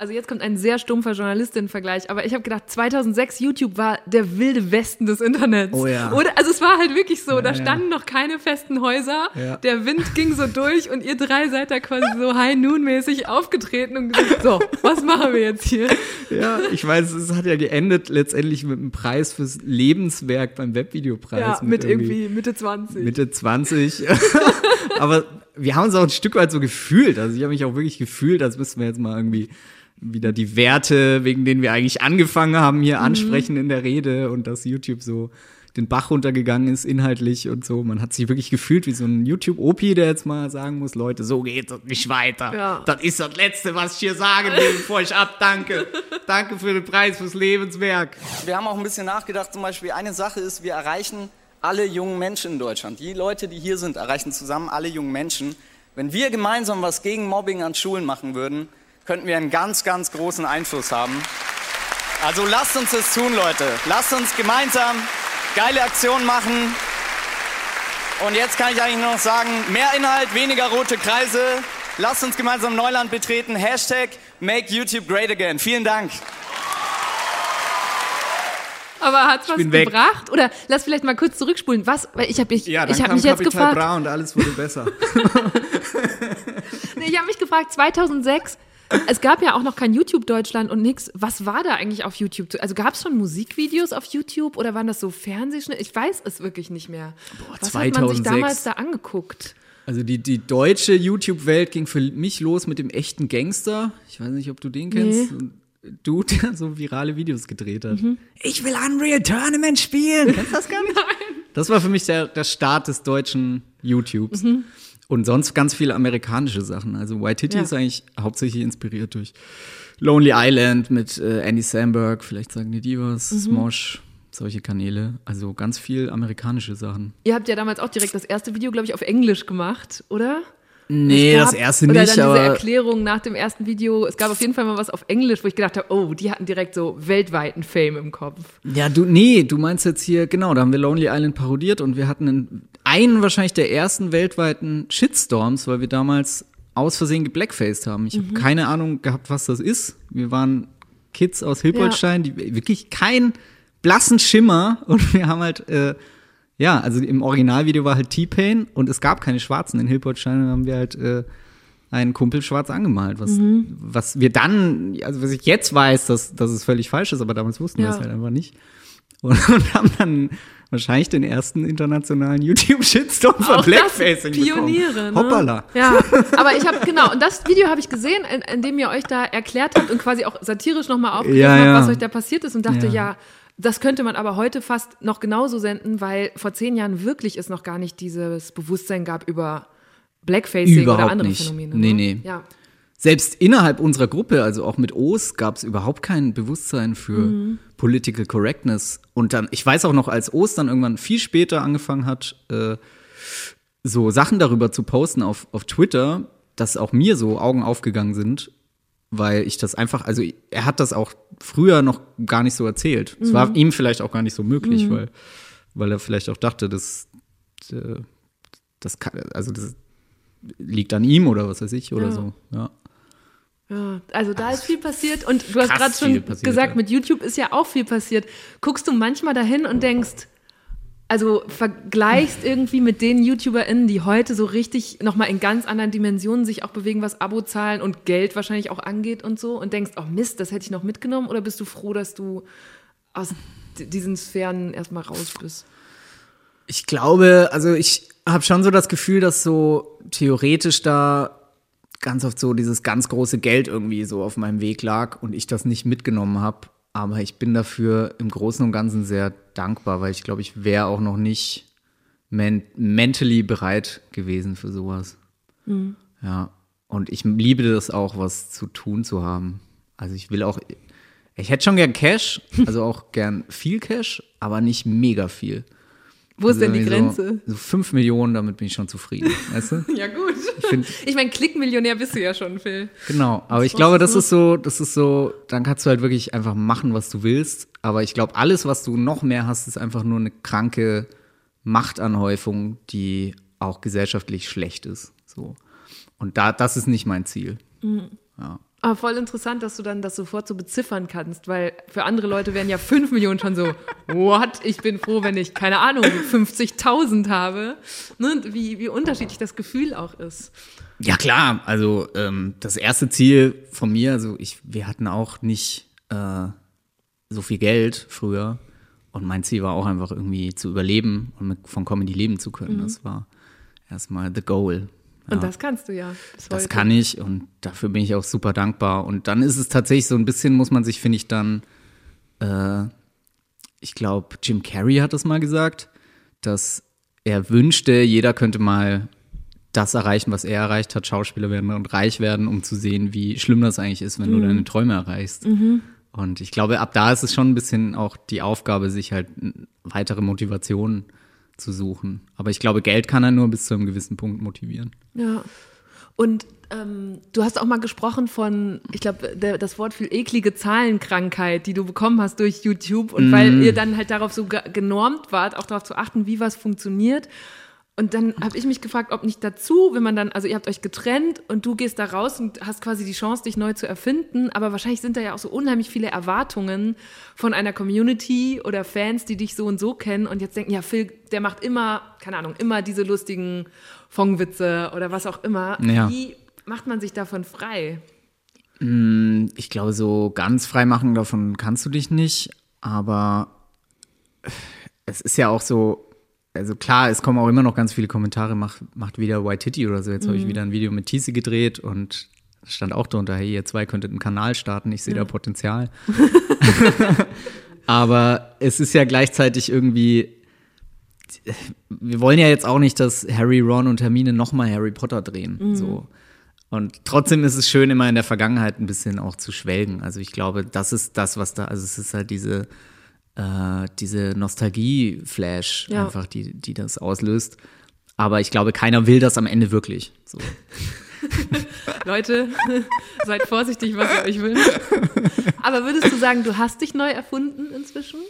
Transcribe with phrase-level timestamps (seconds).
[0.00, 4.38] Also jetzt kommt ein sehr stumpfer Journalistin-Vergleich, aber ich habe gedacht, 2006 YouTube war der
[4.38, 5.74] wilde Westen des Internets.
[5.74, 6.12] Oh ja.
[6.12, 7.54] Oder, also es war halt wirklich so, da ja.
[7.56, 9.56] standen noch keine festen Häuser, Ja.
[9.56, 14.12] der Wind ging so durch und ihr drei seid da quasi so High-Noon-mäßig aufgetreten und
[14.12, 15.88] gesagt, so, was machen wir jetzt hier?
[16.30, 21.40] Ja, ich weiß, es hat ja geendet letztendlich mit einem Preis fürs Lebenswerk beim Webvideopreis.
[21.40, 23.02] Ja, mit irgendwie Mitte 20.
[23.02, 24.04] Mitte 20.
[25.00, 25.24] Aber
[25.58, 27.18] wir haben uns auch ein Stück weit so gefühlt.
[27.18, 29.48] Also ich habe mich auch wirklich gefühlt, als müssten wir jetzt mal irgendwie
[30.00, 34.46] wieder die Werte, wegen denen wir eigentlich angefangen haben, hier ansprechen in der Rede und
[34.46, 35.30] dass YouTube so
[35.76, 37.84] den Bach runtergegangen ist inhaltlich und so.
[37.84, 41.24] Man hat sich wirklich gefühlt wie so ein YouTube-Opi, der jetzt mal sagen muss, Leute,
[41.24, 42.52] so geht es nicht weiter.
[42.54, 42.82] Ja.
[42.84, 45.86] Das ist das Letzte, was ich hier sagen will, bevor ich abdanke.
[46.26, 48.16] Danke für den Preis fürs Lebenswerk.
[48.44, 52.18] Wir haben auch ein bisschen nachgedacht, zum Beispiel eine Sache ist, wir erreichen alle jungen
[52.18, 53.00] Menschen in Deutschland.
[53.00, 55.56] Die Leute, die hier sind, erreichen zusammen alle jungen Menschen.
[55.94, 58.68] Wenn wir gemeinsam was gegen Mobbing an Schulen machen würden,
[59.04, 61.20] könnten wir einen ganz, ganz großen Einfluss haben.
[62.24, 63.64] Also lasst uns das tun, Leute.
[63.86, 64.96] Lasst uns gemeinsam
[65.56, 66.74] geile Aktionen machen.
[68.26, 71.40] Und jetzt kann ich eigentlich nur noch sagen, mehr Inhalt, weniger rote Kreise.
[71.98, 73.56] Lasst uns gemeinsam Neuland betreten.
[73.56, 75.58] Hashtag Make YouTube Great Again.
[75.58, 76.12] Vielen Dank.
[79.00, 79.86] Aber hat's was bin weg.
[79.86, 80.30] gebracht?
[80.30, 81.86] Oder lass vielleicht mal kurz zurückspulen.
[81.86, 82.08] Was?
[82.14, 83.74] Weil ich habe mich, Ja, ich hab mich jetzt Kapital gefragt.
[83.74, 84.86] Bra und alles wurde besser.
[86.96, 88.58] Nee, ich habe mich gefragt, 2006,
[89.06, 91.10] es gab ja auch noch kein YouTube Deutschland und nix.
[91.14, 92.48] Was war da eigentlich auf YouTube?
[92.60, 95.80] Also gab es schon Musikvideos auf YouTube oder waren das so Fernsehschnitte?
[95.80, 97.12] Ich weiß es wirklich nicht mehr.
[97.60, 98.22] Was hat man sich 2006.
[98.24, 99.54] damals da angeguckt?
[99.86, 103.92] Also die, die deutsche YouTube-Welt ging für mich los mit dem echten Gangster.
[104.08, 105.32] Ich weiß nicht, ob du den kennst.
[105.32, 105.48] Nee.
[106.02, 107.98] Dude, der so virale Videos gedreht hat.
[108.42, 110.32] Ich will Unreal Tournament spielen.
[110.34, 110.94] Kennst du das gar nicht?
[110.94, 111.42] Nein.
[111.54, 114.44] Das war für mich der, der Start des deutschen YouTubes.
[115.08, 116.94] Und sonst ganz viele amerikanische Sachen.
[116.94, 117.62] Also White Titty Ja.
[117.62, 119.32] ist eigentlich hauptsächlich inspiriert durch
[120.00, 125.14] Lonely Island mit äh, Andy Samberg, vielleicht sagen die die was, Smosh, solche Kanäle.
[125.24, 127.14] Also ganz viel amerikanische Sachen.
[127.24, 130.42] Ihr habt ja damals auch direkt das erste Video, glaube ich, auf Englisch gemacht, oder?
[130.88, 134.06] Nee, gab- das erste oder nicht, dann diese Erklärung nach dem ersten Video.
[134.06, 136.30] Es gab auf jeden Fall mal was auf Englisch, wo ich gedacht habe, oh, die
[136.30, 138.40] hatten direkt so weltweiten Fame im Kopf.
[138.64, 141.96] Ja, du, nee, du meinst jetzt hier, genau, da haben wir Lonely Island parodiert und
[141.96, 147.86] wir hatten einen, einen wahrscheinlich der ersten weltweiten Shitstorms, weil wir damals aus Versehen geblackfaced
[147.86, 148.06] haben.
[148.06, 149.96] Ich habe keine Ahnung gehabt, was das ist.
[150.10, 150.68] Wir waren
[151.12, 153.32] Kids aus Hilpoltstein, die wirklich keinen
[153.82, 155.94] blassen Schimmer und wir haben halt, äh,
[156.58, 160.50] ja, also im Originalvideo war halt T-Pain und es gab keine Schwarzen in Hilpoltstein, dann
[160.50, 161.24] haben wir halt äh,
[161.90, 166.50] einen Kumpel schwarz angemalt, was, was wir dann, also was ich jetzt weiß, dass, dass
[166.50, 167.92] es völlig falsch ist, aber damals wussten wir Ja.
[167.94, 168.54] es halt einfach nicht.
[169.22, 170.30] Und, und haben dann
[170.70, 175.14] wahrscheinlich den ersten internationalen YouTube-Shitstorm das Blackfacing Pioniere, bekommen.
[175.14, 175.20] ne?
[175.20, 175.64] Hoppala.
[175.74, 175.98] Ja,
[176.36, 179.04] aber ich habe genau und das Video habe ich gesehen, in, in dem ihr euch
[179.04, 181.74] da erklärt habt und quasi auch satirisch nochmal aufgegriffen Ja, habt, ja.
[181.80, 182.92] was euch da passiert ist und dachte, ja.
[182.92, 183.16] Ja.
[183.58, 187.48] Das könnte man aber heute fast noch genauso senden, weil vor zehn Jahren wirklich es
[187.48, 189.66] noch gar nicht dieses Bewusstsein gab über
[190.24, 191.42] Blackfacing oder Überhaupt andere nicht.
[191.42, 191.74] Phänomene.
[191.76, 191.94] Nee, ne?
[191.94, 192.20] nee.
[192.22, 192.44] Ja.
[192.96, 197.58] Selbst innerhalb unserer Gruppe, also auch mit O's, gab es überhaupt kein Bewusstsein für Mhm.
[197.76, 199.00] Political Correctness.
[199.14, 202.76] Und dann, ich weiß auch noch, als O's dann irgendwann viel später angefangen hat, äh,
[203.84, 208.50] so Sachen darüber zu posten auf, auf Twitter, dass auch mir so Augen aufgegangen sind.
[209.10, 213.16] Weil ich das einfach, also er hat das auch früher noch gar nicht so erzählt.
[213.20, 215.10] Es war ihm vielleicht auch gar nicht so möglich, weil,
[215.74, 217.08] weil er vielleicht auch dachte, dass
[217.72, 218.00] äh,
[218.80, 219.74] das kann, also das
[220.58, 222.12] liegt an ihm oder was weiß ich oder Ja.
[222.12, 222.32] so.
[222.52, 222.70] Ja.
[223.70, 226.74] Ja, also da ist viel passiert und du hast gerade schon passiert, gesagt, ja.
[226.74, 228.24] mit YouTube ist ja auch viel passiert.
[228.62, 230.26] Guckst du manchmal dahin und denkst,
[231.08, 236.44] also vergleichst irgendwie mit den YouTuberInnen, die heute so richtig nochmal in ganz anderen Dimensionen
[236.44, 240.04] sich auch bewegen, was Abozahlen und Geld wahrscheinlich auch angeht und so und denkst, oh
[240.10, 242.42] Mist, das hätte ich noch mitgenommen oder bist du froh, dass du
[243.14, 243.30] aus
[243.78, 245.64] diesen Sphären erstmal raus bist?
[246.66, 251.40] Ich glaube, also ich habe schon so das Gefühl, dass so theoretisch da
[252.00, 255.46] ganz oft so dieses ganz große Geld irgendwie so auf meinem Weg lag und ich
[255.46, 256.68] das nicht mitgenommen habe.
[256.98, 260.86] Aber ich bin dafür im Großen und Ganzen sehr dankbar, weil ich glaube, ich wäre
[260.86, 261.64] auch noch nicht
[262.28, 265.16] men mentally bereit gewesen für sowas.
[266.20, 266.50] Ja.
[266.88, 269.60] Und ich liebe das auch, was zu tun zu haben.
[269.96, 270.58] Also ich will auch,
[271.36, 275.64] ich hätte schon gern Cash, also auch gern viel Cash, aber nicht mega viel.
[276.40, 277.40] Wo ist denn die Also Grenze?
[277.46, 279.84] So, so fünf Millionen, damit bin ich schon zufrieden, weißt du?
[279.96, 280.34] Ja gut.
[280.68, 282.88] find- Ich meine, Klickmillionär bist du ja schon, Phil.
[283.08, 286.34] Genau, aber ich glaube, das ist so, das ist so, dann kannst du halt wirklich
[286.34, 287.68] einfach machen, was du willst.
[287.82, 291.06] Aber ich glaube, alles, was du noch mehr hast, ist einfach nur eine kranke
[291.64, 295.12] Machtanhäufung, die auch gesellschaftlich schlecht ist.
[295.26, 295.54] So.
[296.18, 297.58] Und da, das ist nicht mein Ziel.
[298.80, 302.54] Aber voll interessant, dass du dann das sofort so beziffern kannst, weil für andere Leute
[302.54, 303.74] wären ja 5 Millionen schon so,
[304.06, 304.60] what?
[304.64, 307.76] Ich bin froh, wenn ich, keine Ahnung, 50.000 habe.
[308.18, 308.32] Ne?
[308.32, 310.52] und Wie, wie unterschiedlich das Gefühl auch ist.
[311.00, 311.60] Ja, klar.
[311.66, 316.46] Also ähm, das erste Ziel von mir, also ich, wir hatten auch nicht äh,
[317.30, 318.58] so viel Geld früher.
[319.10, 322.52] Und mein Ziel war auch einfach irgendwie zu überleben und mit, von Comedy leben zu
[322.52, 322.78] können.
[322.78, 323.26] Das war
[323.90, 324.88] erstmal the goal.
[325.30, 326.14] Und das kannst du ja
[326.48, 329.04] Das kann ich und dafür bin ich auch super dankbar.
[329.04, 331.62] Und dann ist es tatsächlich so ein bisschen, muss man sich, finde ich, dann,
[332.40, 332.84] äh,
[333.80, 335.90] ich glaube, Jim Carrey hat das mal gesagt,
[336.40, 336.82] dass
[337.24, 339.08] er wünschte, jeder könnte mal
[339.72, 343.38] das erreichen, was er erreicht hat, Schauspieler werden und reich werden, um zu sehen, wie
[343.38, 345.46] schlimm das eigentlich ist, wenn du deine Träume erreichst.
[346.10, 349.28] Und ich glaube, ab da ist es schon ein bisschen auch die Aufgabe, sich halt
[349.84, 351.04] weitere Motivationen
[351.58, 352.22] zu suchen.
[352.36, 354.92] Aber ich glaube, Geld kann er nur bis zu einem gewissen Punkt motivieren.
[355.14, 355.44] Ja.
[356.16, 361.66] Und ähm, du hast auch mal gesprochen von, ich glaube, das Wort viel eklige Zahlenkrankheit,
[361.66, 363.12] die du bekommen hast durch YouTube.
[363.12, 366.40] Und weil ihr dann halt darauf so ge genormt wart, auch darauf zu achten, wie
[366.40, 367.28] was funktioniert.
[367.98, 370.68] Und dann habe ich mich gefragt, ob nicht dazu, wenn man dann, also ihr habt
[370.68, 373.88] euch getrennt und du gehst da raus und hast quasi die Chance, dich neu zu
[373.88, 374.50] erfinden.
[374.50, 376.94] Aber wahrscheinlich sind da ja auch so unheimlich viele Erwartungen
[377.34, 380.80] von einer Community oder Fans, die dich so und so kennen und jetzt denken, ja,
[380.80, 383.64] Phil, der macht immer, keine Ahnung, immer diese lustigen
[384.08, 385.76] Fongwitze oder was auch immer.
[385.82, 386.08] Ja.
[386.08, 387.98] Wie macht man sich davon frei?
[388.78, 393.56] Ich glaube, so ganz frei machen davon kannst du dich nicht, aber
[395.04, 396.07] es ist ja auch so,
[396.58, 399.86] also klar, es kommen auch immer noch ganz viele Kommentare, macht, macht wieder White Titty
[399.86, 400.10] oder so.
[400.10, 402.28] Jetzt habe ich wieder ein Video mit Tisi gedreht und
[402.64, 405.90] stand auch drunter, hey, ihr zwei könntet einen Kanal starten, ich sehe da Potenzial.
[407.86, 410.34] aber es ist ja gleichzeitig irgendwie,
[411.88, 415.76] wir wollen ja jetzt auch nicht, dass Harry, Ron und Hermine nochmal Harry Potter drehen.
[415.76, 416.08] So.
[416.70, 420.02] Und trotzdem ist es schön, immer in der Vergangenheit ein bisschen auch zu schwelgen.
[420.02, 422.68] Also ich glaube, das ist das, was da, also es ist halt diese,
[423.38, 426.04] äh, diese Nostalgie-Flash Ja.
[426.04, 427.56] einfach, die, die das auslöst.
[428.16, 430.12] Aber ich glaube, keiner will das am Ende wirklich.
[430.24, 430.38] So.
[432.04, 432.48] Leute,
[433.26, 434.68] seid vorsichtig, was ihr euch wünscht.
[435.62, 438.20] Aber würdest du sagen, du hast dich neu erfunden inzwischen?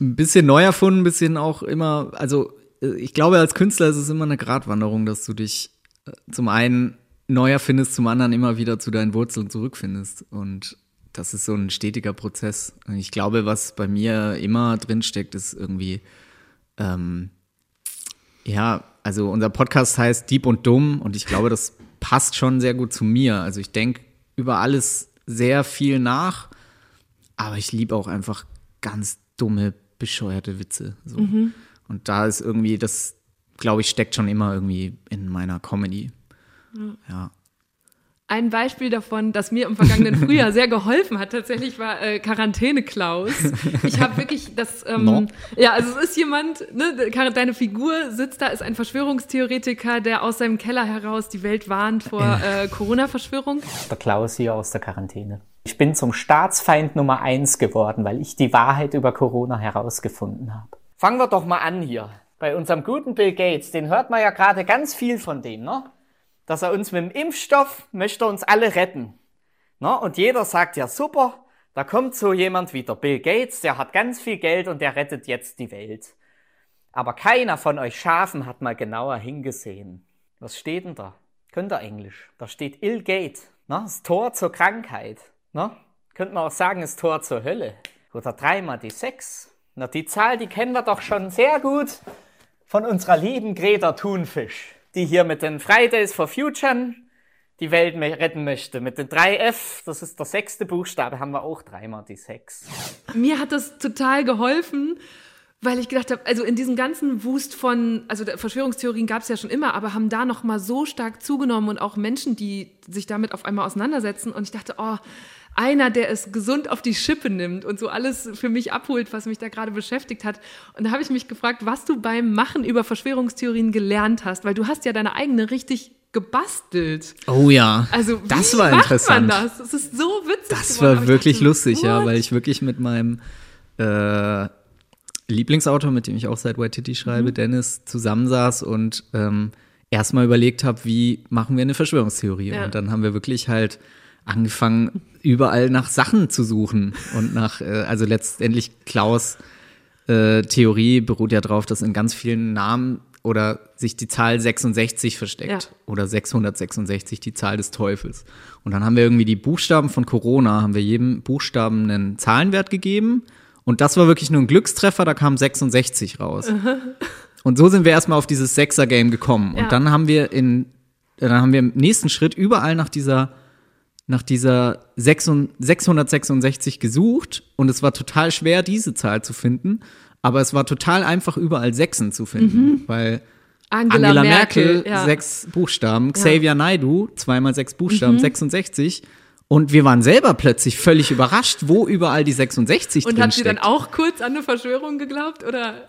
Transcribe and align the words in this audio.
Ein 0.00 0.14
bisschen 0.14 0.46
neu 0.46 0.62
erfunden, 0.62 1.00
ein 1.00 1.04
bisschen 1.04 1.36
auch 1.36 1.62
immer, 1.62 2.12
also 2.14 2.52
äh, 2.82 2.94
ich 2.96 3.14
glaube, 3.14 3.38
als 3.38 3.54
Künstler 3.54 3.88
ist 3.88 3.96
es 3.96 4.08
immer 4.10 4.24
eine 4.24 4.36
Gratwanderung, 4.36 5.06
dass 5.06 5.24
du 5.24 5.32
dich 5.34 5.70
äh, 6.06 6.12
zum 6.30 6.48
einen 6.48 6.98
neu 7.28 7.50
erfindest, 7.50 7.94
zum 7.94 8.06
anderen 8.06 8.32
immer 8.32 8.56
wieder 8.58 8.78
zu 8.78 8.90
deinen 8.90 9.12
Wurzeln 9.14 9.50
zurückfindest. 9.50 10.24
Und 10.30 10.76
das 11.18 11.34
ist 11.34 11.44
so 11.44 11.54
ein 11.54 11.70
stetiger 11.70 12.12
Prozess. 12.12 12.74
Ich 12.94 13.10
glaube, 13.10 13.44
was 13.44 13.74
bei 13.74 13.88
mir 13.88 14.36
immer 14.36 14.76
drinsteckt, 14.76 15.34
ist 15.34 15.52
irgendwie, 15.52 16.00
ähm, 16.76 17.30
ja, 18.44 18.84
also 19.02 19.30
unser 19.30 19.50
Podcast 19.50 19.98
heißt 19.98 20.30
Dieb 20.30 20.46
und 20.46 20.66
Dumm 20.66 21.02
und 21.02 21.16
ich 21.16 21.26
glaube, 21.26 21.50
das 21.50 21.76
passt 21.98 22.36
schon 22.36 22.60
sehr 22.60 22.74
gut 22.74 22.92
zu 22.92 23.04
mir. 23.04 23.40
Also 23.40 23.60
ich 23.60 23.72
denke 23.72 24.02
über 24.36 24.58
alles 24.58 25.10
sehr 25.26 25.64
viel 25.64 25.98
nach, 25.98 26.50
aber 27.36 27.56
ich 27.56 27.72
liebe 27.72 27.96
auch 27.96 28.06
einfach 28.06 28.46
ganz 28.80 29.18
dumme, 29.36 29.74
bescheuerte 29.98 30.58
Witze. 30.60 30.96
So. 31.04 31.18
Und 31.88 32.08
da 32.08 32.26
ist 32.26 32.40
irgendwie, 32.40 32.78
das, 32.78 33.16
glaube 33.56 33.80
ich, 33.80 33.90
steckt 33.90 34.14
schon 34.14 34.28
immer 34.28 34.54
irgendwie 34.54 34.96
in 35.10 35.28
meiner 35.28 35.58
Comedy. 35.58 36.12
Ja. 37.08 37.32
Ein 38.30 38.50
Beispiel 38.50 38.90
davon, 38.90 39.32
das 39.32 39.52
mir 39.52 39.66
im 39.66 39.74
vergangenen 39.74 40.14
Frühjahr 40.26 40.52
sehr 40.52 40.68
geholfen 40.68 41.18
hat, 41.18 41.30
tatsächlich 41.30 41.78
war 41.78 42.02
äh, 42.02 42.18
Quarantäne 42.18 42.82
Klaus. 42.82 43.32
Ich 43.82 44.00
habe 44.00 44.18
wirklich 44.18 44.54
das, 44.54 44.84
ähm, 44.86 45.04
No. 45.06 45.26
ja, 45.56 45.72
also 45.72 45.98
es 45.98 46.10
ist 46.10 46.16
jemand, 46.18 46.60
ne, 46.74 47.10
deine 47.34 47.54
Figur 47.54 48.10
sitzt 48.10 48.42
da, 48.42 48.48
ist 48.48 48.62
ein 48.62 48.74
Verschwörungstheoretiker, 48.74 50.00
der 50.02 50.22
aus 50.22 50.38
seinem 50.38 50.58
Keller 50.58 50.84
heraus 50.84 51.30
die 51.30 51.42
Welt 51.42 51.70
warnt 51.70 52.02
vor 52.02 52.22
äh, 52.22 52.68
Corona-Verschwörung. 52.68 53.62
der 53.90 53.96
Klaus 53.96 54.36
hier 54.36 54.54
aus 54.54 54.70
der 54.72 54.82
Quarantäne. 54.82 55.40
Ich 55.64 55.78
bin 55.78 55.94
zum 55.94 56.12
Staatsfeind 56.12 56.96
Nummer 56.96 57.20
eins 57.22 57.58
geworden, 57.58 58.04
weil 58.04 58.20
ich 58.20 58.36
die 58.36 58.52
Wahrheit 58.52 58.92
über 58.94 59.12
Corona 59.12 59.58
herausgefunden 59.58 60.52
habe. 60.54 60.68
Fangen 60.98 61.18
wir 61.18 61.28
doch 61.28 61.46
mal 61.46 61.58
an 61.58 61.80
hier. 61.80 62.10
Bei 62.38 62.54
unserem 62.56 62.84
guten 62.84 63.14
Bill 63.14 63.32
Gates, 63.32 63.70
den 63.70 63.88
hört 63.88 64.10
man 64.10 64.20
ja 64.20 64.30
gerade 64.30 64.64
ganz 64.64 64.94
viel 64.94 65.18
von 65.18 65.42
dem, 65.42 65.62
ne? 65.62 65.84
Dass 66.48 66.62
er 66.62 66.72
uns 66.72 66.92
mit 66.92 67.04
dem 67.04 67.10
Impfstoff 67.10 67.86
möchte 67.92 68.24
uns 68.24 68.42
alle 68.42 68.74
retten. 68.74 69.18
Na, 69.80 69.96
und 69.96 70.16
jeder 70.16 70.46
sagt 70.46 70.78
ja 70.78 70.88
super, 70.88 71.44
da 71.74 71.84
kommt 71.84 72.14
so 72.14 72.32
jemand 72.32 72.72
wie 72.72 72.82
der 72.82 72.94
Bill 72.94 73.20
Gates, 73.20 73.60
der 73.60 73.76
hat 73.76 73.92
ganz 73.92 74.18
viel 74.18 74.38
Geld 74.38 74.66
und 74.66 74.80
der 74.80 74.96
rettet 74.96 75.26
jetzt 75.26 75.58
die 75.58 75.70
Welt. 75.70 76.14
Aber 76.90 77.12
keiner 77.12 77.58
von 77.58 77.78
euch 77.78 78.00
Schafen 78.00 78.46
hat 78.46 78.62
mal 78.62 78.74
genauer 78.74 79.18
hingesehen. 79.18 80.06
Was 80.40 80.58
steht 80.58 80.86
denn 80.86 80.94
da? 80.94 81.16
Könnt 81.52 81.70
ihr 81.70 81.80
Englisch? 81.80 82.30
Da 82.38 82.48
steht 82.48 82.82
Ill 82.82 83.02
Gate, 83.02 83.40
na, 83.66 83.82
das 83.82 84.02
Tor 84.02 84.32
zur 84.32 84.50
Krankheit. 84.50 85.20
Na? 85.52 85.76
Könnte 86.14 86.32
man 86.32 86.46
auch 86.46 86.50
sagen, 86.50 86.80
das 86.80 86.96
Tor 86.96 87.20
zur 87.20 87.44
Hölle. 87.44 87.74
Oder 88.14 88.32
dreimal 88.32 88.78
die 88.78 88.88
sechs. 88.90 89.54
Na, 89.74 89.86
die 89.86 90.06
Zahl, 90.06 90.38
die 90.38 90.46
kennen 90.46 90.72
wir 90.72 90.80
doch 90.80 91.02
schon 91.02 91.28
sehr 91.28 91.60
gut 91.60 91.98
von 92.64 92.86
unserer 92.86 93.18
lieben 93.18 93.54
Greta 93.54 93.92
Thunfisch, 93.92 94.74
die 94.94 95.04
hier 95.04 95.24
mit 95.24 95.42
den 95.42 95.60
Fridays 95.60 96.14
for 96.14 96.28
Future 96.28 96.94
die 97.60 97.70
Welt 97.70 97.96
retten 97.96 98.44
möchte. 98.44 98.80
Mit 98.80 98.98
den 98.98 99.08
3F, 99.08 99.84
das 99.84 100.02
ist 100.02 100.18
der 100.18 100.26
sechste 100.26 100.64
Buchstabe, 100.64 101.18
haben 101.18 101.32
wir 101.32 101.42
auch 101.42 101.62
dreimal 101.62 102.04
die 102.06 102.16
sechs. 102.16 102.66
Mir 103.14 103.40
hat 103.40 103.50
das 103.50 103.78
total 103.78 104.24
geholfen, 104.24 104.98
weil 105.60 105.80
ich 105.80 105.88
gedacht 105.88 106.12
habe, 106.12 106.24
also 106.24 106.44
in 106.44 106.54
diesem 106.54 106.76
ganzen 106.76 107.24
Wust 107.24 107.54
von, 107.54 108.04
also 108.06 108.24
Verschwörungstheorien 108.24 109.08
gab 109.08 109.22
es 109.22 109.28
ja 109.28 109.36
schon 109.36 109.50
immer, 109.50 109.74
aber 109.74 109.92
haben 109.92 110.08
da 110.08 110.24
noch 110.24 110.44
mal 110.44 110.60
so 110.60 110.86
stark 110.86 111.20
zugenommen 111.20 111.68
und 111.68 111.78
auch 111.78 111.96
Menschen, 111.96 112.36
die 112.36 112.78
sich 112.86 113.06
damit 113.06 113.32
auf 113.32 113.44
einmal 113.44 113.66
auseinandersetzen. 113.66 114.30
Und 114.30 114.44
ich 114.44 114.52
dachte, 114.52 114.76
oh, 114.78 114.96
einer, 115.58 115.90
der 115.90 116.08
es 116.08 116.30
gesund 116.30 116.70
auf 116.70 116.82
die 116.82 116.94
Schippe 116.94 117.28
nimmt 117.28 117.64
und 117.64 117.80
so 117.80 117.88
alles 117.88 118.30
für 118.34 118.48
mich 118.48 118.72
abholt, 118.72 119.12
was 119.12 119.26
mich 119.26 119.38
da 119.38 119.48
gerade 119.48 119.72
beschäftigt 119.72 120.24
hat. 120.24 120.40
Und 120.74 120.84
da 120.84 120.92
habe 120.92 121.02
ich 121.02 121.10
mich 121.10 121.26
gefragt, 121.26 121.66
was 121.66 121.84
du 121.84 122.00
beim 122.00 122.32
Machen 122.32 122.62
über 122.64 122.84
Verschwörungstheorien 122.84 123.72
gelernt 123.72 124.24
hast, 124.24 124.44
weil 124.44 124.54
du 124.54 124.68
hast 124.68 124.84
ja 124.84 124.92
deine 124.92 125.16
eigene 125.16 125.50
richtig 125.50 125.90
gebastelt. 126.12 127.16
Oh 127.26 127.50
ja. 127.50 127.88
Also 127.90 128.22
wie 128.22 128.28
das 128.28 128.56
war 128.56 128.70
macht 128.70 128.84
interessant. 128.84 129.26
man 129.26 129.42
das? 129.44 129.58
Es 129.58 129.74
ist 129.74 129.96
so 129.96 130.04
witzig. 130.26 130.48
Das 130.48 130.76
geworden, 130.76 130.96
war 130.96 131.02
ich 131.02 131.08
wirklich 131.08 131.36
dachte, 131.36 131.44
lustig, 131.44 131.82
ja, 131.82 131.98
what? 131.98 132.06
weil 132.06 132.18
ich 132.18 132.30
wirklich 132.32 132.62
mit 132.62 132.78
meinem 132.78 133.20
äh, 133.78 134.48
Lieblingsautor, 135.26 135.90
mit 135.90 136.06
dem 136.06 136.16
ich 136.16 136.28
auch 136.28 136.36
seit 136.36 136.56
White 136.56 136.70
Titty 136.70 136.92
Mhm. 136.92 136.94
schreibe, 136.94 137.32
Dennis, 137.32 137.84
zusammensaß 137.84 138.62
und 138.62 139.04
ähm, 139.12 139.50
erstmal 139.90 140.24
überlegt 140.24 140.62
habe, 140.62 140.84
wie 140.84 141.24
machen 141.30 141.56
wir 141.56 141.62
eine 141.62 141.74
Verschwörungstheorie. 141.74 142.52
Ja. 142.52 142.64
Und 142.64 142.74
dann 142.74 142.90
haben 142.90 143.02
wir 143.02 143.12
wirklich 143.12 143.48
halt 143.48 143.78
angefangen, 144.28 145.00
überall 145.22 145.70
nach 145.70 145.88
Sachen 145.88 146.30
zu 146.30 146.44
suchen 146.44 146.94
und 147.16 147.34
nach, 147.34 147.60
äh, 147.60 147.64
also 147.88 148.04
letztendlich 148.04 148.70
Klaus 148.86 149.38
äh, 150.08 150.42
Theorie 150.42 151.00
beruht 151.00 151.32
ja 151.32 151.40
darauf, 151.40 151.66
dass 151.66 151.82
in 151.82 151.92
ganz 151.92 152.14
vielen 152.14 152.52
Namen 152.52 153.00
oder 153.22 153.60
sich 153.76 153.96
die 153.96 154.08
Zahl 154.08 154.40
66 154.40 155.18
versteckt 155.18 155.50
Ja. 155.50 155.58
oder 155.86 156.06
666 156.06 157.20
die 157.20 157.34
Zahl 157.34 157.56
des 157.56 157.70
Teufels. 157.72 158.24
Und 158.64 158.72
dann 158.72 158.84
haben 158.84 158.96
wir 158.96 159.02
irgendwie 159.02 159.24
die 159.24 159.36
Buchstaben 159.36 159.88
von 159.90 160.06
Corona, 160.06 160.62
haben 160.62 160.74
wir 160.74 160.82
jedem 160.82 161.22
Buchstaben 161.22 161.90
einen 161.90 162.18
Zahlenwert 162.18 162.70
gegeben 162.70 163.22
und 163.64 163.80
das 163.80 163.96
war 163.96 164.06
wirklich 164.06 164.30
nur 164.30 164.40
ein 164.40 164.46
Glückstreffer, 164.46 165.04
da 165.04 165.14
kam 165.14 165.36
66 165.36 166.20
raus. 166.20 166.46
Und 167.44 167.56
so 167.56 167.68
sind 167.68 167.84
wir 167.84 167.92
erstmal 167.92 168.18
auf 168.18 168.26
dieses 168.26 168.54
Sechser-Game 168.56 169.10
gekommen. 169.10 169.52
Und 169.52 169.60
Ja. 169.60 169.68
dann 169.68 169.90
haben 169.90 170.08
wir 170.08 170.32
in, 170.32 170.66
dann 171.18 171.30
haben 171.32 171.52
wir 171.52 171.60
im 171.60 171.72
nächsten 171.76 172.08
Schritt 172.08 172.34
überall 172.34 172.74
nach 172.74 172.88
dieser 172.88 173.32
nach 174.08 174.22
dieser 174.22 174.80
6 174.96 175.30
666 175.58 176.80
gesucht 176.80 177.44
und 177.56 177.68
es 177.68 177.82
war 177.82 177.92
total 177.92 178.32
schwer, 178.32 178.62
diese 178.62 178.94
Zahl 178.94 179.22
zu 179.22 179.32
finden, 179.32 179.80
aber 180.22 180.40
es 180.40 180.52
war 180.52 180.66
total 180.66 181.04
einfach, 181.04 181.36
überall 181.36 181.74
Sechsen 181.74 182.10
zu 182.10 182.26
finden, 182.26 182.82
weil 182.88 183.20
Angela, 183.70 184.08
Angela, 184.08 184.22
Merkel, 184.22 184.74
Merkel, 184.74 184.90
ja. 184.90 185.04
sechs 185.04 185.46
Buchstaben, 185.52 186.12
Xavier 186.12 186.54
Naidu, 186.54 187.10
zweimal 187.16 187.54
sechs 187.54 187.74
Buchstaben, 187.74 188.14
Mhm. 188.14 188.20
66. 188.20 189.02
Und 189.46 189.72
wir 189.72 189.84
waren 189.84 190.02
selber 190.02 190.34
plötzlich 190.34 190.78
völlig 190.78 191.10
überrascht, 191.10 191.60
wo 191.66 191.86
überall 191.86 192.24
die 192.24 192.32
66 192.32 193.06
Und 193.06 193.20
hat 193.20 193.32
sie 193.32 193.42
dann 193.42 193.58
auch 193.58 193.90
kurz 193.90 194.20
an 194.20 194.32
eine 194.32 194.42
Verschwörung 194.42 194.98
geglaubt? 194.98 195.44
Oder? 195.44 195.88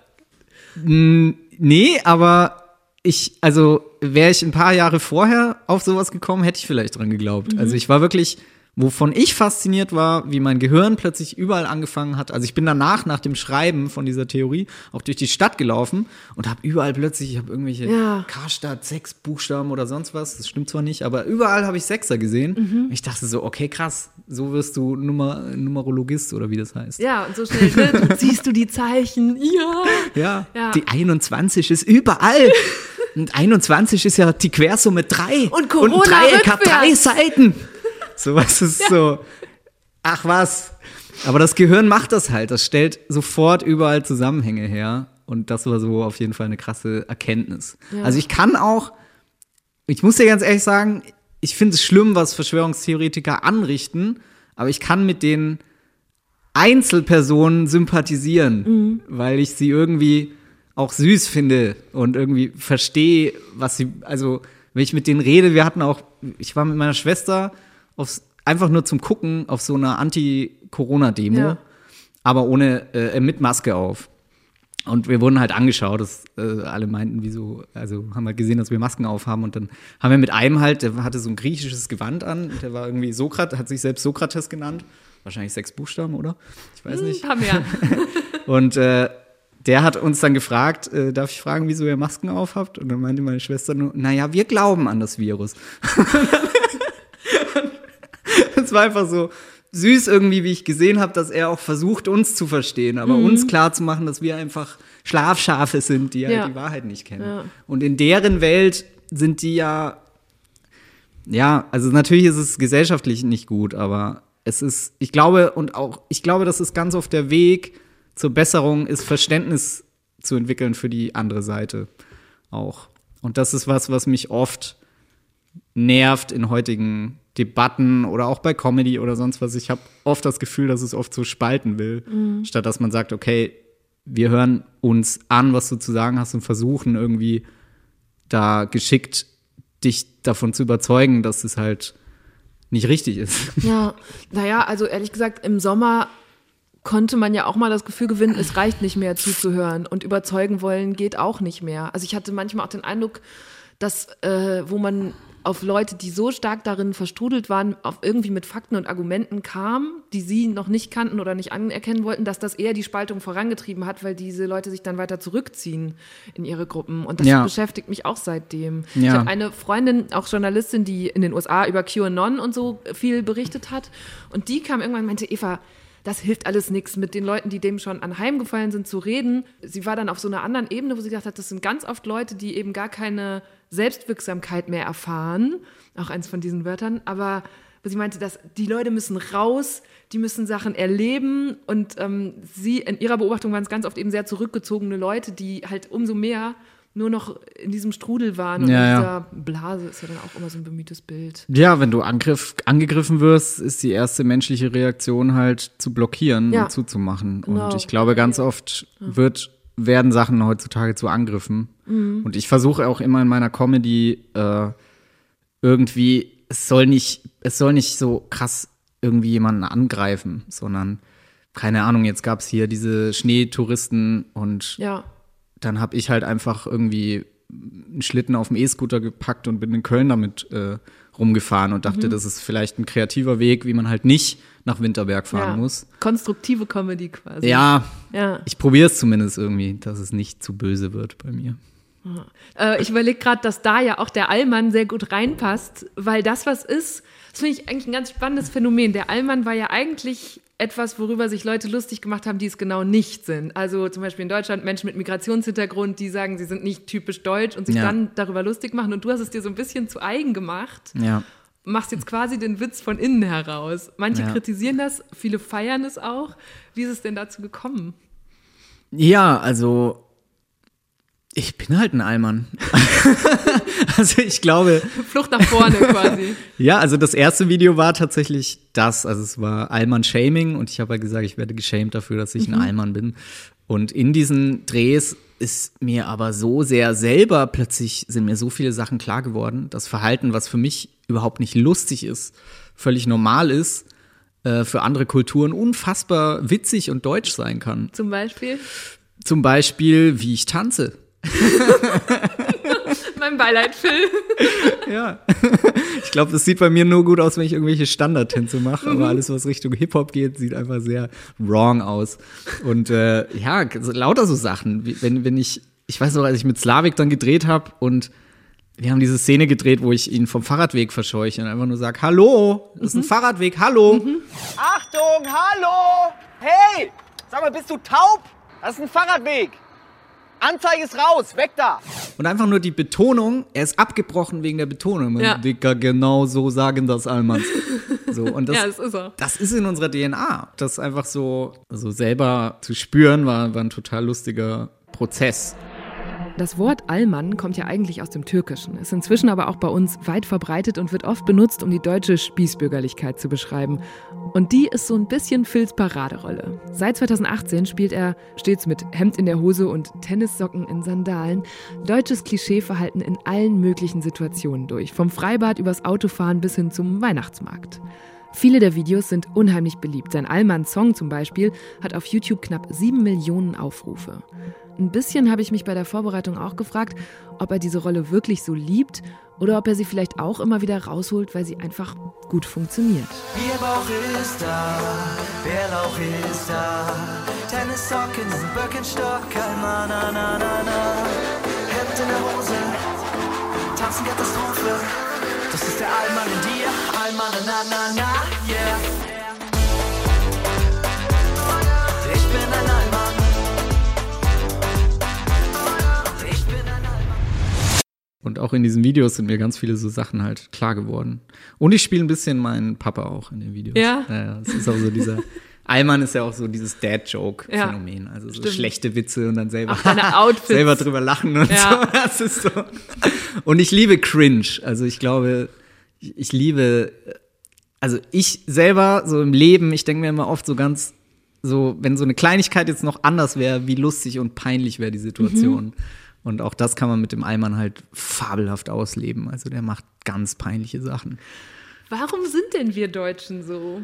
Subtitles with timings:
[0.76, 2.69] Nee, aber
[3.04, 7.10] ich, also wäre ich ein paar Jahre vorher auf sowas gekommen, hätte ich vielleicht dran
[7.10, 7.54] geglaubt.
[7.54, 7.60] Mhm.
[7.60, 8.38] Also ich war wirklich,
[8.82, 12.32] wovon ich fasziniert war, wie mein Gehirn plötzlich überall angefangen hat.
[12.32, 16.06] Also ich bin danach, nach dem Schreiben von dieser Theorie, auch durch die Stadt gelaufen
[16.36, 18.24] und habe überall plötzlich, ich habe irgendwelche Ja.
[18.28, 22.18] Karstadt, sechs Buchstaben oder sonst was, das stimmt zwar nicht, aber überall habe ich Sechser
[22.18, 22.54] gesehen.
[22.58, 22.88] Mhm.
[22.92, 27.00] Ich dachte so, okay, krass, so wirst du Nummer, Numerologist oder wie das heißt.
[27.00, 29.36] Ja, und so schnell ne, siehst du die Zeichen.
[29.42, 29.84] Ja.
[30.16, 30.72] Ja, Ja.
[30.72, 32.50] die 21 ist überall.
[33.16, 35.50] Und 21 ist ja die Quersumme 3.
[35.50, 36.94] Und Corona Und Dreieck hat drei.
[36.94, 37.54] Seiten.
[38.20, 39.20] Sowas ist so.
[40.04, 40.74] Ach was.
[41.26, 42.52] Aber das Gehirn macht das halt.
[42.52, 45.08] Das stellt sofort überall Zusammenhänge her.
[45.26, 47.78] Und das war so auf jeden Fall eine krasse Erkenntnis.
[47.92, 48.04] Ja.
[48.04, 48.92] Also ich kann auch,
[49.88, 51.04] ich muss dir ganz ehrlich sagen,
[51.40, 54.20] ich finde es schlimm, was Verschwörungstheoretiker anrichten,
[54.56, 55.60] aber ich kann mit den
[56.54, 60.34] Einzelpersonen sympathisieren, weil ich sie irgendwie
[60.76, 64.42] auch süß finde und irgendwie verstehe, was sie, also
[64.74, 66.02] wenn ich mit denen rede, wir hatten auch,
[66.38, 67.54] ich war mit meiner Schwester
[68.00, 71.58] aufs, einfach nur zum Gucken auf so einer Anti-Corona-Demo, Ja.
[72.24, 74.10] aber ohne, äh, mit Maske auf.
[74.86, 78.72] Und wir wurden halt angeschaut, dass äh, alle meinten, wieso, also haben halt gesehen, dass
[78.72, 81.90] wir Masken aufhaben und dann haben wir mit einem halt, der hatte so ein griechisches
[81.90, 84.86] Gewand an, der war irgendwie Sokrat, hat sich selbst Sokrates genannt,
[85.24, 86.38] wahrscheinlich sechs Buchstaben, oder?
[86.76, 87.28] Ich weiß nicht.
[87.28, 87.64] Haben wir.
[88.54, 89.10] Und äh,
[89.68, 92.80] der hat uns dann gefragt, äh, darf ich fragen, wieso ihr Masken aufhabt?
[92.80, 95.54] Und dann meinte meine Schwester nur, naja, wir glauben an das Virus.
[98.70, 99.30] Es war einfach so
[99.72, 103.26] süß irgendwie, wie ich gesehen habe, dass er auch versucht, uns zu verstehen, aber Mhm.
[103.26, 106.30] uns klar zu machen, dass wir einfach Schlafschafe sind, die Ja.
[106.42, 107.24] halt die Wahrheit nicht kennen.
[107.24, 107.46] Ja.
[107.68, 110.02] Und in deren Welt sind die ja,
[111.26, 116.02] ja, also natürlich ist es gesellschaftlich nicht gut, aber es ist, ich glaube, und auch,
[116.10, 117.80] ich glaube, das ist ganz oft der Weg
[118.16, 119.84] zur Besserung, ist Verständnis
[120.22, 121.88] zu entwickeln für die andere Seite
[122.50, 122.88] auch.
[123.22, 124.78] Und das ist was, was mich oft
[125.76, 129.56] nervt in heutigen Debatten oder auch bei Comedy oder sonst was.
[129.56, 132.46] Ich habe oft das Gefühl, dass es oft so spalten will, Mhm.
[132.46, 133.54] statt dass man sagt, okay,
[134.06, 137.46] wir hören uns an, was du zu sagen hast und versuchen irgendwie
[138.28, 139.26] da geschickt
[139.84, 141.96] dich davon zu überzeugen, dass es halt
[142.70, 143.40] nicht richtig ist.
[143.64, 143.96] Ja,
[144.32, 146.08] naja, also ehrlich gesagt, im Sommer
[146.84, 150.62] konnte man ja auch mal das Gefühl gewinnen, es reicht nicht mehr zuzuhören und überzeugen
[150.62, 151.94] wollen geht auch nicht mehr.
[151.94, 153.22] Also ich hatte manchmal auch den Eindruck,
[153.80, 155.14] dass äh, wo man
[155.50, 160.04] auf Leute, die so stark darin verstrudelt waren, auf irgendwie mit Fakten und Argumenten kam,
[160.14, 163.88] die sie noch nicht kannten oder nicht anerkennen wollten, dass das eher die Spaltung vorangetrieben
[163.88, 165.96] hat, weil diese Leute sich dann weiter zurückziehen
[166.36, 167.04] in ihre Gruppen.
[167.04, 167.42] Und das Ja.
[167.42, 168.84] beschäftigt mich auch seitdem.
[168.94, 169.02] Ja.
[169.02, 173.24] Ich habe eine Freundin, auch Journalistin, die in den USA über QAnon und so viel
[173.24, 173.90] berichtet hat.
[174.32, 175.60] Und die kam irgendwann und meinte, Eva,
[176.04, 179.46] das hilft alles nichts, mit den Leuten, die dem schon anheimgefallen sind, zu reden.
[179.64, 181.86] Sie war dann auf so einer anderen Ebene, wo sie gedacht hat, das sind ganz
[181.86, 185.56] oft Leute, die eben gar keine Selbstwirksamkeit mehr erfahren.
[185.96, 187.02] Auch eins von diesen Wörtern.
[187.06, 187.44] Aber
[187.84, 191.58] sie meinte, dass die Leute müssen raus, die müssen Sachen erleben.
[191.68, 195.62] Und ähm, sie, in ihrer Beobachtung waren es ganz oft eben sehr zurückgezogene Leute, die
[195.70, 196.56] halt umso mehr
[196.96, 198.64] nur noch in diesem Strudel waren.
[198.64, 198.98] Und Ja, in ja.
[199.30, 201.46] dieser Blase ist ja dann auch immer so ein bemühtes Bild.
[201.48, 206.64] Ja, wenn du Angriff, angegriffen wirst, ist die erste menschliche Reaktion halt zu blockieren Ja.
[206.64, 207.42] und zuzumachen.
[207.44, 207.66] Genau.
[207.68, 209.52] Und ich glaube, ganz oft wird,
[209.86, 211.70] werden Sachen heutzutage zu Angriffen.
[211.86, 212.22] Mhm.
[212.26, 214.70] Und ich versuche auch immer in meiner Comedy äh,
[215.62, 218.70] irgendwie, es soll nicht, es soll nicht so krass
[219.02, 221.00] irgendwie jemanden angreifen, sondern
[221.54, 225.04] keine Ahnung, jetzt gab es hier diese Schneetouristen und Ja.
[225.60, 229.82] dann habe ich halt einfach irgendwie einen Schlitten auf dem E-Scooter gepackt und bin in
[229.84, 230.78] Köln damit äh,
[231.20, 232.12] rumgefahren und dachte, Mhm.
[232.12, 235.58] das ist vielleicht ein kreativer Weg, wie man halt nicht nach Winterberg fahren ja.
[235.58, 235.86] muss.
[236.00, 237.48] Konstruktive Comedy quasi.
[237.48, 238.40] Ja, Ja.
[238.46, 241.56] ich probiere es zumindest irgendwie, dass es nicht zu böse wird bei mir.
[242.58, 246.46] Äh, ich überlege gerade, dass da ja auch der Allmann sehr gut reinpasst, weil das
[246.46, 248.94] was ist, das finde ich eigentlich ein ganz spannendes Phänomen.
[248.94, 252.84] Der Allmann war ja eigentlich etwas, worüber sich Leute lustig gemacht haben, die es genau
[252.84, 253.56] nicht sind.
[253.56, 257.58] Also zum Beispiel in Deutschland Menschen mit Migrationshintergrund, die sagen, sie sind nicht typisch deutsch
[257.58, 257.84] und sich Ja.
[257.84, 258.94] dann darüber lustig machen.
[258.94, 260.92] Und du hast es dir so ein bisschen zu eigen gemacht.
[260.96, 261.24] Ja.
[261.64, 263.90] Machst jetzt quasi den Witz von innen heraus.
[263.98, 264.32] Manche Ja.
[264.32, 266.36] kritisieren das, viele feiern es auch.
[266.74, 267.94] Wie ist es denn dazu gekommen?
[268.92, 270.04] Ja, also
[271.34, 272.48] ich bin halt ein Allmann.
[273.98, 276.36] also ich glaube, Flucht nach vorne quasi.
[276.58, 279.06] Ja, also das erste Video war tatsächlich das.
[279.06, 282.48] Also es war Allmann-Shaming und ich habe halt gesagt, ich werde geschämt dafür, dass ich
[282.48, 282.56] Mhm.
[282.56, 283.16] ein Allmann bin.
[283.68, 288.74] Und in diesen Drehs ist mir aber so sehr selber plötzlich sind mir so viele
[288.74, 289.68] Sachen klar geworden.
[289.70, 292.36] Das Verhalten, was für mich überhaupt nicht lustig ist,
[292.76, 293.86] völlig normal ist,
[294.44, 297.90] äh, für andere Kulturen unfassbar witzig und deutsch sein kann.
[297.94, 298.60] Zum Beispiel.
[299.24, 300.98] Zum Beispiel, wie ich tanze.
[303.20, 304.10] Mein Beileid, Phil.
[304.92, 305.20] Ja.
[306.02, 309.10] Ich glaube, das sieht bei mir nur gut aus, wenn ich irgendwelche Standardtänze mache, aber
[309.10, 312.18] alles, was Richtung Hip-Hop geht, sieht einfach sehr wrong aus.
[312.64, 314.86] Und äh, ja, so, lauter so Sachen.
[314.86, 318.12] Wie, wenn, wenn ich, ich weiß noch, als ich mit Slavik dann gedreht habe und
[318.78, 322.02] wir haben diese Szene gedreht, wo ich ihn vom Fahrradweg verscheuche und einfach nur sage,
[322.02, 324.02] hallo, das ist ein Fahrradweg, hallo.
[324.56, 326.14] Achtung, hallo!
[326.40, 326.90] Hey!
[327.30, 328.24] Sag mal, bist du taub?
[328.62, 329.52] Das ist ein Fahrradweg.
[330.40, 331.80] Anzeige ist raus, weg da!
[332.18, 335.20] Und einfach nur die Betonung, er ist abgebrochen wegen der Betonung.
[335.20, 335.38] Ja.
[335.38, 337.46] Dicker, genau so sagen das Allmanns.
[338.12, 339.14] So, und das, Ja, das ist er.
[339.18, 340.48] Das ist in unserer DNA.
[340.58, 345.56] Das einfach so, so selber zu spüren, war, war ein total lustiger Prozess.
[346.40, 350.00] Das Wort Allmann kommt ja eigentlich aus dem Türkischen, ist inzwischen aber auch bei uns
[350.06, 353.82] weit verbreitet und wird oft benutzt, um die deutsche Spießbürgerlichkeit zu beschreiben.
[354.32, 356.62] Und die ist so ein bisschen Phils Paraderolle.
[356.72, 361.44] Seit 2018 spielt er stets mit Hemd in der Hose und Tennissocken in Sandalen
[361.86, 367.82] deutsches Klischeeverhalten in allen möglichen Situationen durch, vom Freibad übers Autofahren bis hin zum Weihnachtsmarkt.
[368.32, 370.12] Viele der Videos sind unheimlich beliebt.
[370.14, 371.52] Sein Allmann-Song zum Beispiel
[371.82, 374.22] hat auf YouTube knapp sieben Millionen Aufrufe.
[374.78, 376.98] Ein bisschen habe ich mich bei der Vorbereitung auch gefragt,
[377.40, 379.02] ob er diese Rolle wirklich so liebt
[379.40, 381.96] oder ob er sie vielleicht auch immer wieder rausholt, weil sie einfach
[382.30, 383.08] gut funktioniert.
[383.36, 383.90] Bierbauch
[384.22, 384.80] ist da,
[385.44, 385.98] Bärlauch
[386.32, 386.96] ist da,
[387.50, 390.94] Tennissocken, Birkenstock, na na na na na,
[391.74, 392.56] Hemd in der Hose,
[393.76, 394.80] tanzen Katastrophe,
[395.52, 396.69] das ist der Allmann in dir,
[397.10, 398.02] Allmann, na na na,
[398.48, 398.78] yeah.
[402.14, 403.16] Ich bin ein Allmann.
[406.32, 407.82] Ich bin ein Allmann.
[408.22, 411.22] Und auch in diesen Videos sind mir ganz viele so Sachen halt klar geworden.
[411.58, 413.74] Und ich spiele ein bisschen meinen Papa auch in den Videos.
[413.76, 414.06] Ja?
[414.08, 414.40] Ja, ja.
[414.46, 415.18] Es ist auch so dieser.
[415.64, 418.08] Allmann ist ja auch so dieses Dad-Joke-Phänomen.
[418.08, 418.54] Also so stimmt.
[418.54, 419.76] schlechte Witze und dann selber,
[420.48, 421.82] selber drüber lachen und Ja.
[421.82, 421.92] so.
[421.92, 422.50] Das ist so.
[423.46, 424.48] Und ich liebe Cringe.
[424.64, 425.50] Also ich glaube,
[426.00, 426.92] ich, ich liebe,
[427.80, 430.94] also ich selber so im Leben, ich denke mir immer oft so ganz,
[431.42, 434.98] so, wenn so eine Kleinigkeit jetzt noch anders wäre, wie lustig und peinlich wäre die
[434.98, 435.66] Situation.
[435.66, 435.74] Mhm.
[436.24, 439.30] Und auch das kann man mit dem Allmann halt fabelhaft ausleben.
[439.30, 441.18] Also der macht ganz peinliche Sachen.
[441.90, 443.82] Warum sind denn wir Deutschen so?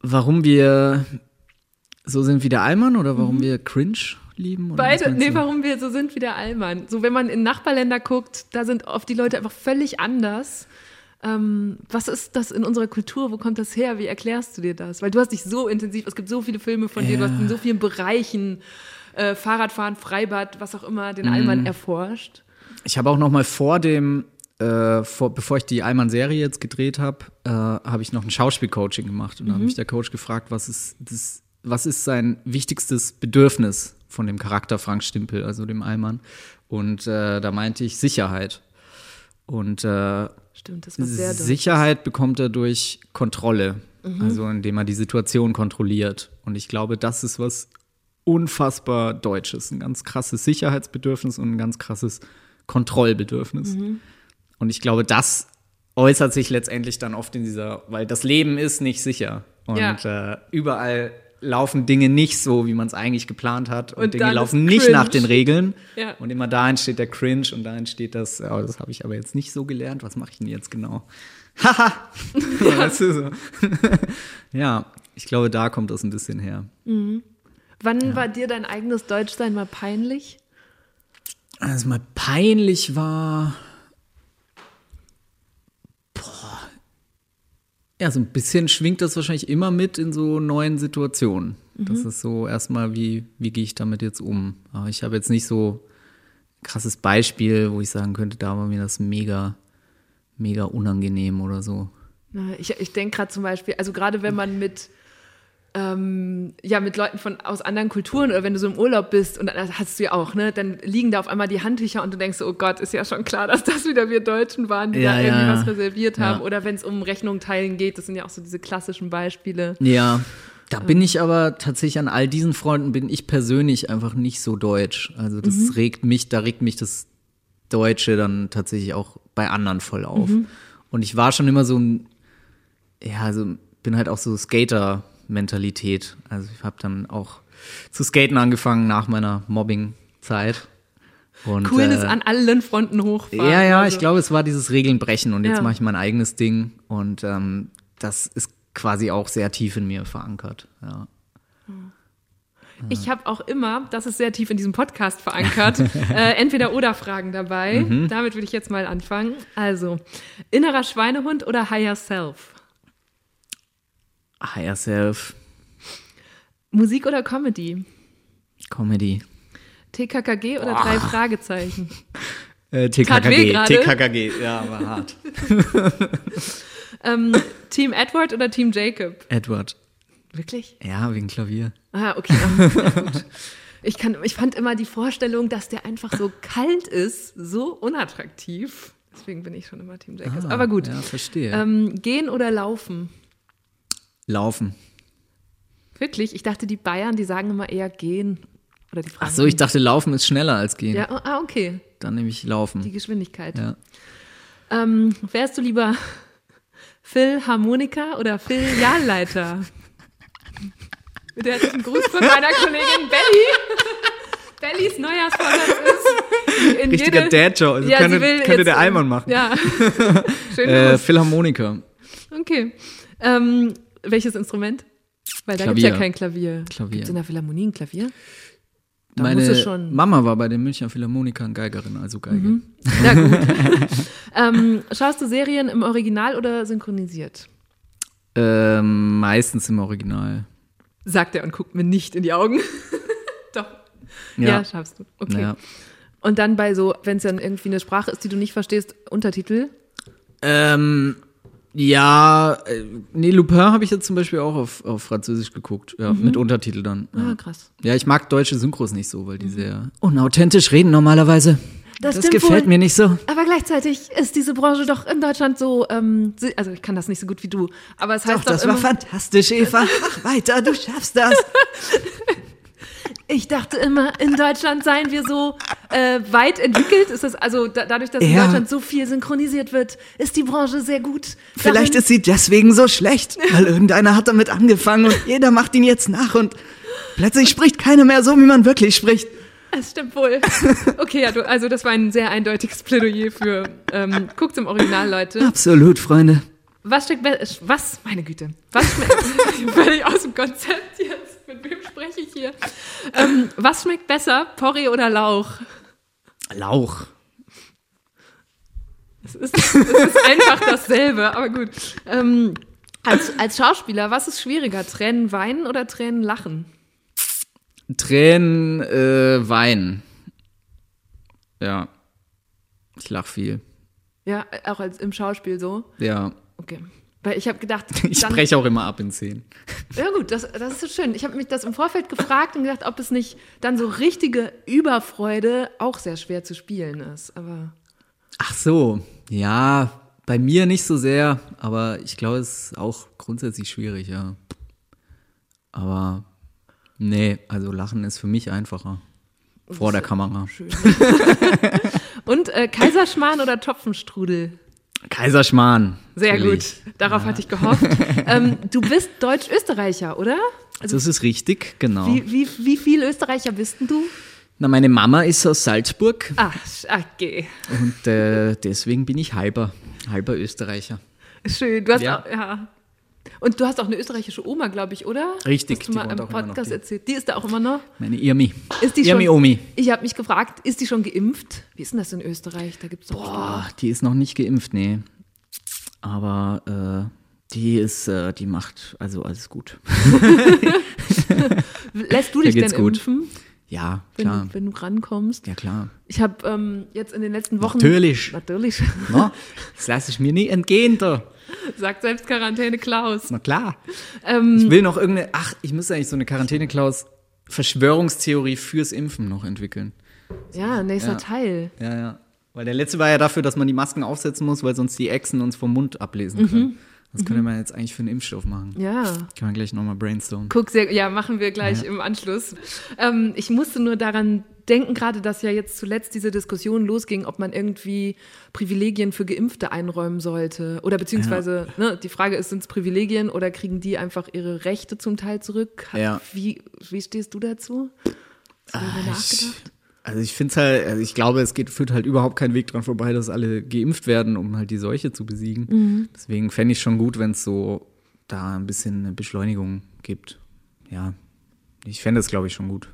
[0.00, 1.04] Warum wir
[2.04, 3.98] so sind wie der Allmann oder warum wir cringe
[4.36, 4.74] lieben?
[4.76, 6.88] Beide, nee, warum wir so sind wie der Allmann.
[6.88, 10.66] So, wenn man in Nachbarländer guckt, da sind oft die Leute einfach völlig anders.
[11.22, 13.30] Ähm, was ist das in unserer Kultur?
[13.30, 13.98] Wo kommt das her?
[13.98, 15.02] Wie erklärst du dir das?
[15.02, 17.40] Weil du hast dich so intensiv, es gibt so viele Filme von dir, du hast
[17.40, 18.60] in so vielen Bereichen,
[19.14, 22.42] äh, Fahrradfahren, Freibad, was auch immer, den Allmann erforscht.
[22.84, 24.26] Ich habe auch noch mal vor dem,
[24.58, 29.06] äh, vor, bevor ich die Allmann-Serie jetzt gedreht habe, äh, habe ich noch ein Schauspielcoaching
[29.06, 29.40] gemacht.
[29.40, 33.96] Und da hat mich der Coach gefragt, was ist, das, was ist sein wichtigstes Bedürfnis
[34.08, 36.20] von dem Charakter Frank Stimpel, also dem Allmann.
[36.68, 38.62] Und äh, da meinte ich Sicherheit.
[39.46, 40.28] Und äh,
[40.66, 41.32] Stimmt, das war sehr.
[41.34, 43.76] Sicherheit bekommt er durch Kontrolle,
[44.20, 46.30] also indem er die Situation kontrolliert.
[46.44, 47.68] Und ich glaube, das ist was
[48.24, 52.20] unfassbar Deutsches, ein ganz krasses Sicherheitsbedürfnis und ein ganz krasses
[52.66, 53.76] Kontrollbedürfnis.
[54.58, 55.48] Und ich glaube, das
[55.94, 60.32] äußert sich letztendlich dann oft in dieser, weil das Leben ist nicht sicher und Ja.
[60.32, 64.32] äh, überall laufen Dinge nicht so, wie man es eigentlich geplant hat und, Und Dinge
[64.32, 66.14] laufen nicht nach den Regeln Ja.
[66.18, 69.14] und immer da entsteht der Cringe und da entsteht das, ja, das habe ich aber
[69.14, 71.06] jetzt nicht so gelernt, was mache ich denn jetzt genau?
[71.62, 71.92] Haha!
[72.60, 73.30] Weißt du, so.
[74.52, 76.64] ja, ich glaube, da kommt das ein bisschen her.
[76.84, 80.38] Wann war dir dein eigenes Deutschsein mal peinlich?
[81.58, 83.54] Als mal peinlich war.
[88.00, 91.56] Ja, so ein bisschen schwingt das wahrscheinlich immer mit in so neuen Situationen.
[91.78, 94.56] Das ist so erstmal, wie, wie gehe ich damit jetzt um?
[94.72, 95.84] Aber ich habe jetzt nicht so
[96.60, 99.56] ein krasses Beispiel, wo ich sagen könnte, da war mir das mega,
[100.38, 101.90] mega unangenehm oder so.
[102.58, 104.88] Ich, ich denke gerade zum Beispiel, also gerade wenn man mit,
[105.76, 109.36] ähm, ja, mit Leuten von, aus anderen Kulturen oder wenn du so im Urlaub bist
[109.38, 112.14] und das hast du ja auch, ne, dann liegen da auf einmal die Handtücher und
[112.14, 114.92] du denkst, so, oh Gott, ist ja schon klar, dass das wieder wir Deutschen waren,
[114.92, 115.52] die Ja, da irgendwie ja.
[115.54, 116.40] was reserviert haben.
[116.40, 119.74] Oder wenn es um Rechnung teilen geht, das sind ja auch so diese klassischen Beispiele.
[119.80, 120.20] Ja,
[120.70, 124.56] da bin ich aber tatsächlich an all diesen Freunden bin ich persönlich einfach nicht so
[124.56, 125.12] deutsch.
[125.18, 125.70] Also das Mhm.
[125.74, 127.06] regt mich, da regt mich das
[127.68, 130.30] Deutsche dann tatsächlich auch bei anderen voll auf.
[130.30, 130.46] Mhm.
[130.90, 132.06] Und ich war schon immer so ein,
[133.02, 133.46] ja, also
[133.82, 134.34] bin halt auch so
[135.26, 136.16] Skater-Mentalität.
[136.28, 137.40] Also ich habe dann auch
[137.90, 140.68] zu skaten angefangen nach meiner Mobbing-Zeit.
[141.44, 143.50] Und, Coolness äh, an allen Fronten hochfahren.
[143.50, 143.94] ja, ja, also.
[143.94, 145.62] ich glaube, es war dieses Regeln brechen und jetzt Ja.
[145.62, 150.06] mache ich mein eigenes Ding und ähm, das ist quasi auch sehr tief in mir
[150.06, 150.66] verankert.
[150.82, 151.06] Ja.
[152.90, 155.78] Ich habe auch immer, das ist sehr tief in diesem Podcast verankert,
[156.10, 157.80] äh, entweder oder Fragen dabei.
[157.80, 158.08] Mhm.
[158.08, 159.34] Damit würde ich jetzt mal anfangen.
[159.54, 159.98] Also,
[160.50, 162.54] innerer Schweinehund oder Higher Self?
[164.42, 165.34] Higher Self,
[166.70, 167.84] Musik oder Comedy?
[168.70, 169.22] Comedy.
[169.92, 171.90] TKKG oder drei Fragezeichen?
[172.72, 173.52] Äh, TKKG.
[173.64, 175.16] TKKG, ja, war hart.
[177.04, 177.32] Ähm,
[177.70, 179.24] Team Edward oder Team Jacob?
[179.28, 179.76] Edward.
[180.32, 180.76] Wirklich?
[180.82, 181.72] Ja, wegen Klavier.
[181.92, 182.34] Ah, okay.
[182.56, 183.24] Gut.
[183.82, 188.94] Ich, kann, ich fand immer die Vorstellung, dass der einfach so kalt ist, so unattraktiv.
[189.12, 190.44] Deswegen bin ich schon immer Team Jacob.
[190.44, 190.88] Ah, Aber gut.
[190.88, 191.52] Ja, verstehe.
[191.52, 193.10] Ähm, gehen oder laufen?
[194.26, 194.74] Laufen.
[195.98, 196.34] Wirklich?
[196.34, 198.40] Ich dachte, die Bayern, die sagen immer eher gehen.
[198.92, 200.96] Oder die Ach so, ich dachte, Laufen ist schneller als gehen.
[200.96, 201.80] Ja, ah, okay.
[202.00, 202.92] Dann nehme ich Die Laufen.
[202.92, 203.56] Geschwindigkeit.
[203.56, 203.76] Ja.
[204.70, 205.94] Ähm, wärst du lieber
[207.02, 209.60] Phil Harmonika oder Phil Jahrleiter?
[211.36, 213.46] Mit herzlichen Gruß von meiner Kollegin Belly.
[214.60, 217.76] Bellys Neujahrsvorsatz ist, in Richtiger jede, Dad-Joke.
[217.76, 219.30] Also Ja, könnte, könnte jetzt- der Allmann machen.
[219.30, 219.54] Ja.
[220.54, 220.98] Schön Äh.
[220.98, 221.82] Philharmoniker.
[222.40, 222.72] Okay.
[223.20, 223.74] Ähm,
[224.06, 224.84] welches Instrument?
[225.44, 226.64] Weil da gibt es ja kein Klavier.
[226.68, 226.90] Klavier.
[226.90, 228.10] Gibt es in der Philharmonie ein Klavier?
[229.16, 229.88] Da Meine.
[229.90, 232.36] Mama war bei den Münchner Philharmonikern Geigerin, also Geige.
[232.36, 232.62] Mhm.
[233.02, 233.88] Ja, gut.
[234.36, 237.48] ähm, schaust du Serien im Original oder synchronisiert?
[238.34, 240.44] Ähm, meistens im Original.
[241.06, 242.60] Sagt er und guckt mir nicht in die Augen.
[243.54, 243.66] Doch.
[244.36, 244.48] Ja.
[244.48, 244.64] Ja.
[244.64, 245.04] schaffst du.
[245.18, 245.40] Okay.
[245.40, 245.56] Ja.
[246.20, 248.94] Und dann bei so, wenn es dann irgendwie eine Sprache ist, die du nicht verstehst,
[249.08, 249.70] Untertitel.
[250.42, 251.16] Ähm,
[251.76, 256.12] ja, äh, nee, Lupin habe ich jetzt zum Beispiel auch auf, auf Französisch geguckt, ja,
[256.14, 257.08] mit Untertitel dann.
[257.14, 257.20] Ja.
[257.22, 257.28] Mhm.
[257.30, 257.70] Ah, krass.
[257.82, 261.58] ja, ich mag deutsche Synchros nicht so, weil die sehr unauthentisch reden normalerweise.
[262.00, 262.68] Das Das, gefällt wohl.
[262.68, 263.04] mir nicht so.
[263.26, 267.20] Aber gleichzeitig ist diese Branche doch in Deutschland so, ähm, also ich kann das nicht
[267.20, 269.84] so gut wie du, aber es heißt Doch, doch, das immer, war fantastisch, Eva.
[270.02, 271.34] Mach weiter, du schaffst das.
[273.28, 275.56] ich dachte immer, in Deutschland seien wir so
[275.90, 277.10] äh, weit entwickelt.
[277.10, 278.44] Ist das also da, dadurch, dass in Ja.
[278.44, 281.36] Deutschland so viel synchronisiert wird, ist die Branche sehr gut.
[281.56, 285.84] Vielleicht ist sie deswegen so schlecht, weil irgendeiner hat damit angefangen und jeder macht ihn
[285.84, 286.54] jetzt nach und
[287.16, 289.28] plötzlich spricht keiner mehr so, wie man wirklich spricht.
[289.78, 290.40] Es stimmt wohl.
[290.98, 295.08] Okay, ja, du, also das war ein sehr eindeutiges Plädoyer für ähm, guckt im Original,
[295.08, 295.44] Leute.
[295.46, 296.42] Absolut, Freunde.
[296.82, 297.24] Was steckt
[297.62, 297.98] was?
[298.04, 298.50] Meine Güte.
[298.72, 301.25] Was schmeckt völlig aus dem Konzept jetzt?
[301.46, 302.52] Mit wem spreche ich hier?
[303.14, 305.60] Ähm, was schmeckt besser, Porree oder Lauch?
[306.54, 307.06] Lauch.
[309.24, 311.70] Es ist, es ist einfach dasselbe, aber gut.
[312.06, 312.54] Ähm,
[313.04, 314.84] als, als Schauspieler, was ist schwieriger?
[314.86, 316.66] Tränen weinen oder Tränen lachen?
[317.96, 320.02] Tränen, äh, weinen.
[321.60, 321.88] Ja.
[322.96, 323.60] Ich lach viel.
[324.24, 325.84] Ja, auch als im Schauspiel so.
[325.98, 326.32] Ja.
[326.56, 326.80] Okay.
[327.26, 329.44] Weil ich habe gedacht, Ich dann- spreche auch immer ab in Szenen.
[329.96, 331.12] Ja gut, das, das ist so schön.
[331.12, 334.52] Ich habe mich das im Vorfeld gefragt und gedacht, ob es nicht dann so richtige
[334.66, 337.36] Überfreude auch sehr schwer zu spielen ist.
[337.36, 337.72] Aber
[338.38, 339.00] Ach so.
[339.28, 339.90] Ja,
[340.24, 344.36] bei mir nicht so sehr, aber ich glaube, es ist auch grundsätzlich schwierig, ja.
[345.72, 346.22] Aber
[346.98, 349.00] nee, also Lachen ist für mich einfacher.
[349.68, 350.46] Vor der Kamera.
[350.46, 350.68] schön.
[352.24, 354.60] und äh, Kaiserschmarrn oder Topfenstrudel?
[355.10, 355.98] Kaiserschmarrn.
[356.14, 356.82] Sehr natürlich.
[356.84, 356.94] gut.
[356.98, 357.82] Darauf hatte ich gehofft.
[358.26, 360.36] ähm, du bist Deutsch-Österreicher, oder?
[360.80, 362.06] Das ist richtig, genau.
[362.06, 364.02] Wie, wie, wie viel Österreicher bist denn du?
[364.58, 366.50] Na, meine Mama ist aus Salzburg Ah,
[367.14, 367.46] okay.
[367.70, 369.72] und äh, deswegen bin ich halber,
[370.10, 370.98] halber Österreicher.
[371.46, 371.84] Schön.
[371.84, 372.20] Du hast Ja.
[372.22, 372.68] auch, ja.
[373.40, 375.34] Und du hast auch eine österreichische Oma, glaube ich, oder?
[375.46, 377.06] Richtig, Hast du die mal im Podcast erzählt.
[377.08, 377.80] Die ist da auch immer noch.
[377.98, 378.52] Meine Irmi.
[378.80, 379.58] Ist die Irmi schon, Omi.
[379.76, 381.62] Ich habe mich gefragt, ist die schon geimpft?
[381.74, 382.78] Wie ist denn das in Österreich?
[382.80, 383.22] Da gibt es doch.
[383.24, 384.98] Boah, die ist noch nicht geimpft, nee.
[386.00, 389.78] Aber äh, die ist, äh, die macht also alles gut.
[391.92, 392.96] Lässt du dich denn gut.
[392.98, 393.24] impfen,
[393.68, 394.44] Ja, wenn, klar.
[394.46, 395.46] du, wenn du rankommst?
[395.46, 395.88] Ja, klar.
[396.06, 397.78] Ich habe ähm, jetzt in den letzten Wochen.
[397.78, 398.32] Natürlich.
[398.32, 398.82] Natürlich.
[399.10, 399.32] Na,
[399.76, 401.22] das lasse ich mir nie entgehen, da.
[401.78, 403.30] Sagt selbst Quarantäne Klaus.
[403.30, 403.76] Na klar.
[404.24, 407.06] Ähm, Ich will noch irgendeine, ach, ich müsste eigentlich so eine Quarantäne-Klaus
[407.48, 409.92] Verschwörungstheorie fürs Impfen noch entwickeln.
[410.52, 411.18] ja, nächster Ja.
[411.18, 411.70] Teil.
[411.80, 412.18] Ja, ja.
[412.54, 415.08] Weil der letzte war ja dafür, dass man die Masken aufsetzen muss, weil sonst die
[415.10, 416.78] Echsen uns vom Mund ablesen können.
[417.12, 418.74] Das könnte man jetzt eigentlich für einen Impfstoff machen.
[418.76, 418.82] Mhm.
[418.82, 419.04] Ja.
[419.04, 420.48] Kann man gleich nochmal brainstormen.
[420.48, 422.54] Guck, sehr, ja, machen wir gleich im Anschluss.
[422.98, 427.38] Ähm, ich musste nur daran denken, gerade, dass ja jetzt zuletzt diese Diskussion losging, ob
[427.38, 428.16] man irgendwie
[428.52, 430.80] Privilegien für Geimpfte einräumen sollte.
[430.82, 434.98] Oder beziehungsweise, ne, die Frage ist, sind es Privilegien oder kriegen die einfach ihre Rechte
[434.98, 435.88] zum Teil zurück?
[435.92, 436.20] Ja.
[436.32, 437.90] Wie, wie stehst du dazu?
[438.72, 439.72] Hast du nachgedacht?
[440.02, 442.68] Also ich finde es halt, also ich glaube, es geht, führt halt überhaupt kein Weg
[442.68, 445.66] dran vorbei, dass alle geimpft werden, um halt die Seuche zu besiegen.
[445.68, 446.08] Mhm.
[446.14, 447.88] Deswegen fände ich schon gut, wenn es so
[448.28, 450.38] da ein bisschen eine Beschleunigung gibt.
[450.90, 451.14] Ja,
[451.84, 452.88] ich fände es, glaube ich, schon gut.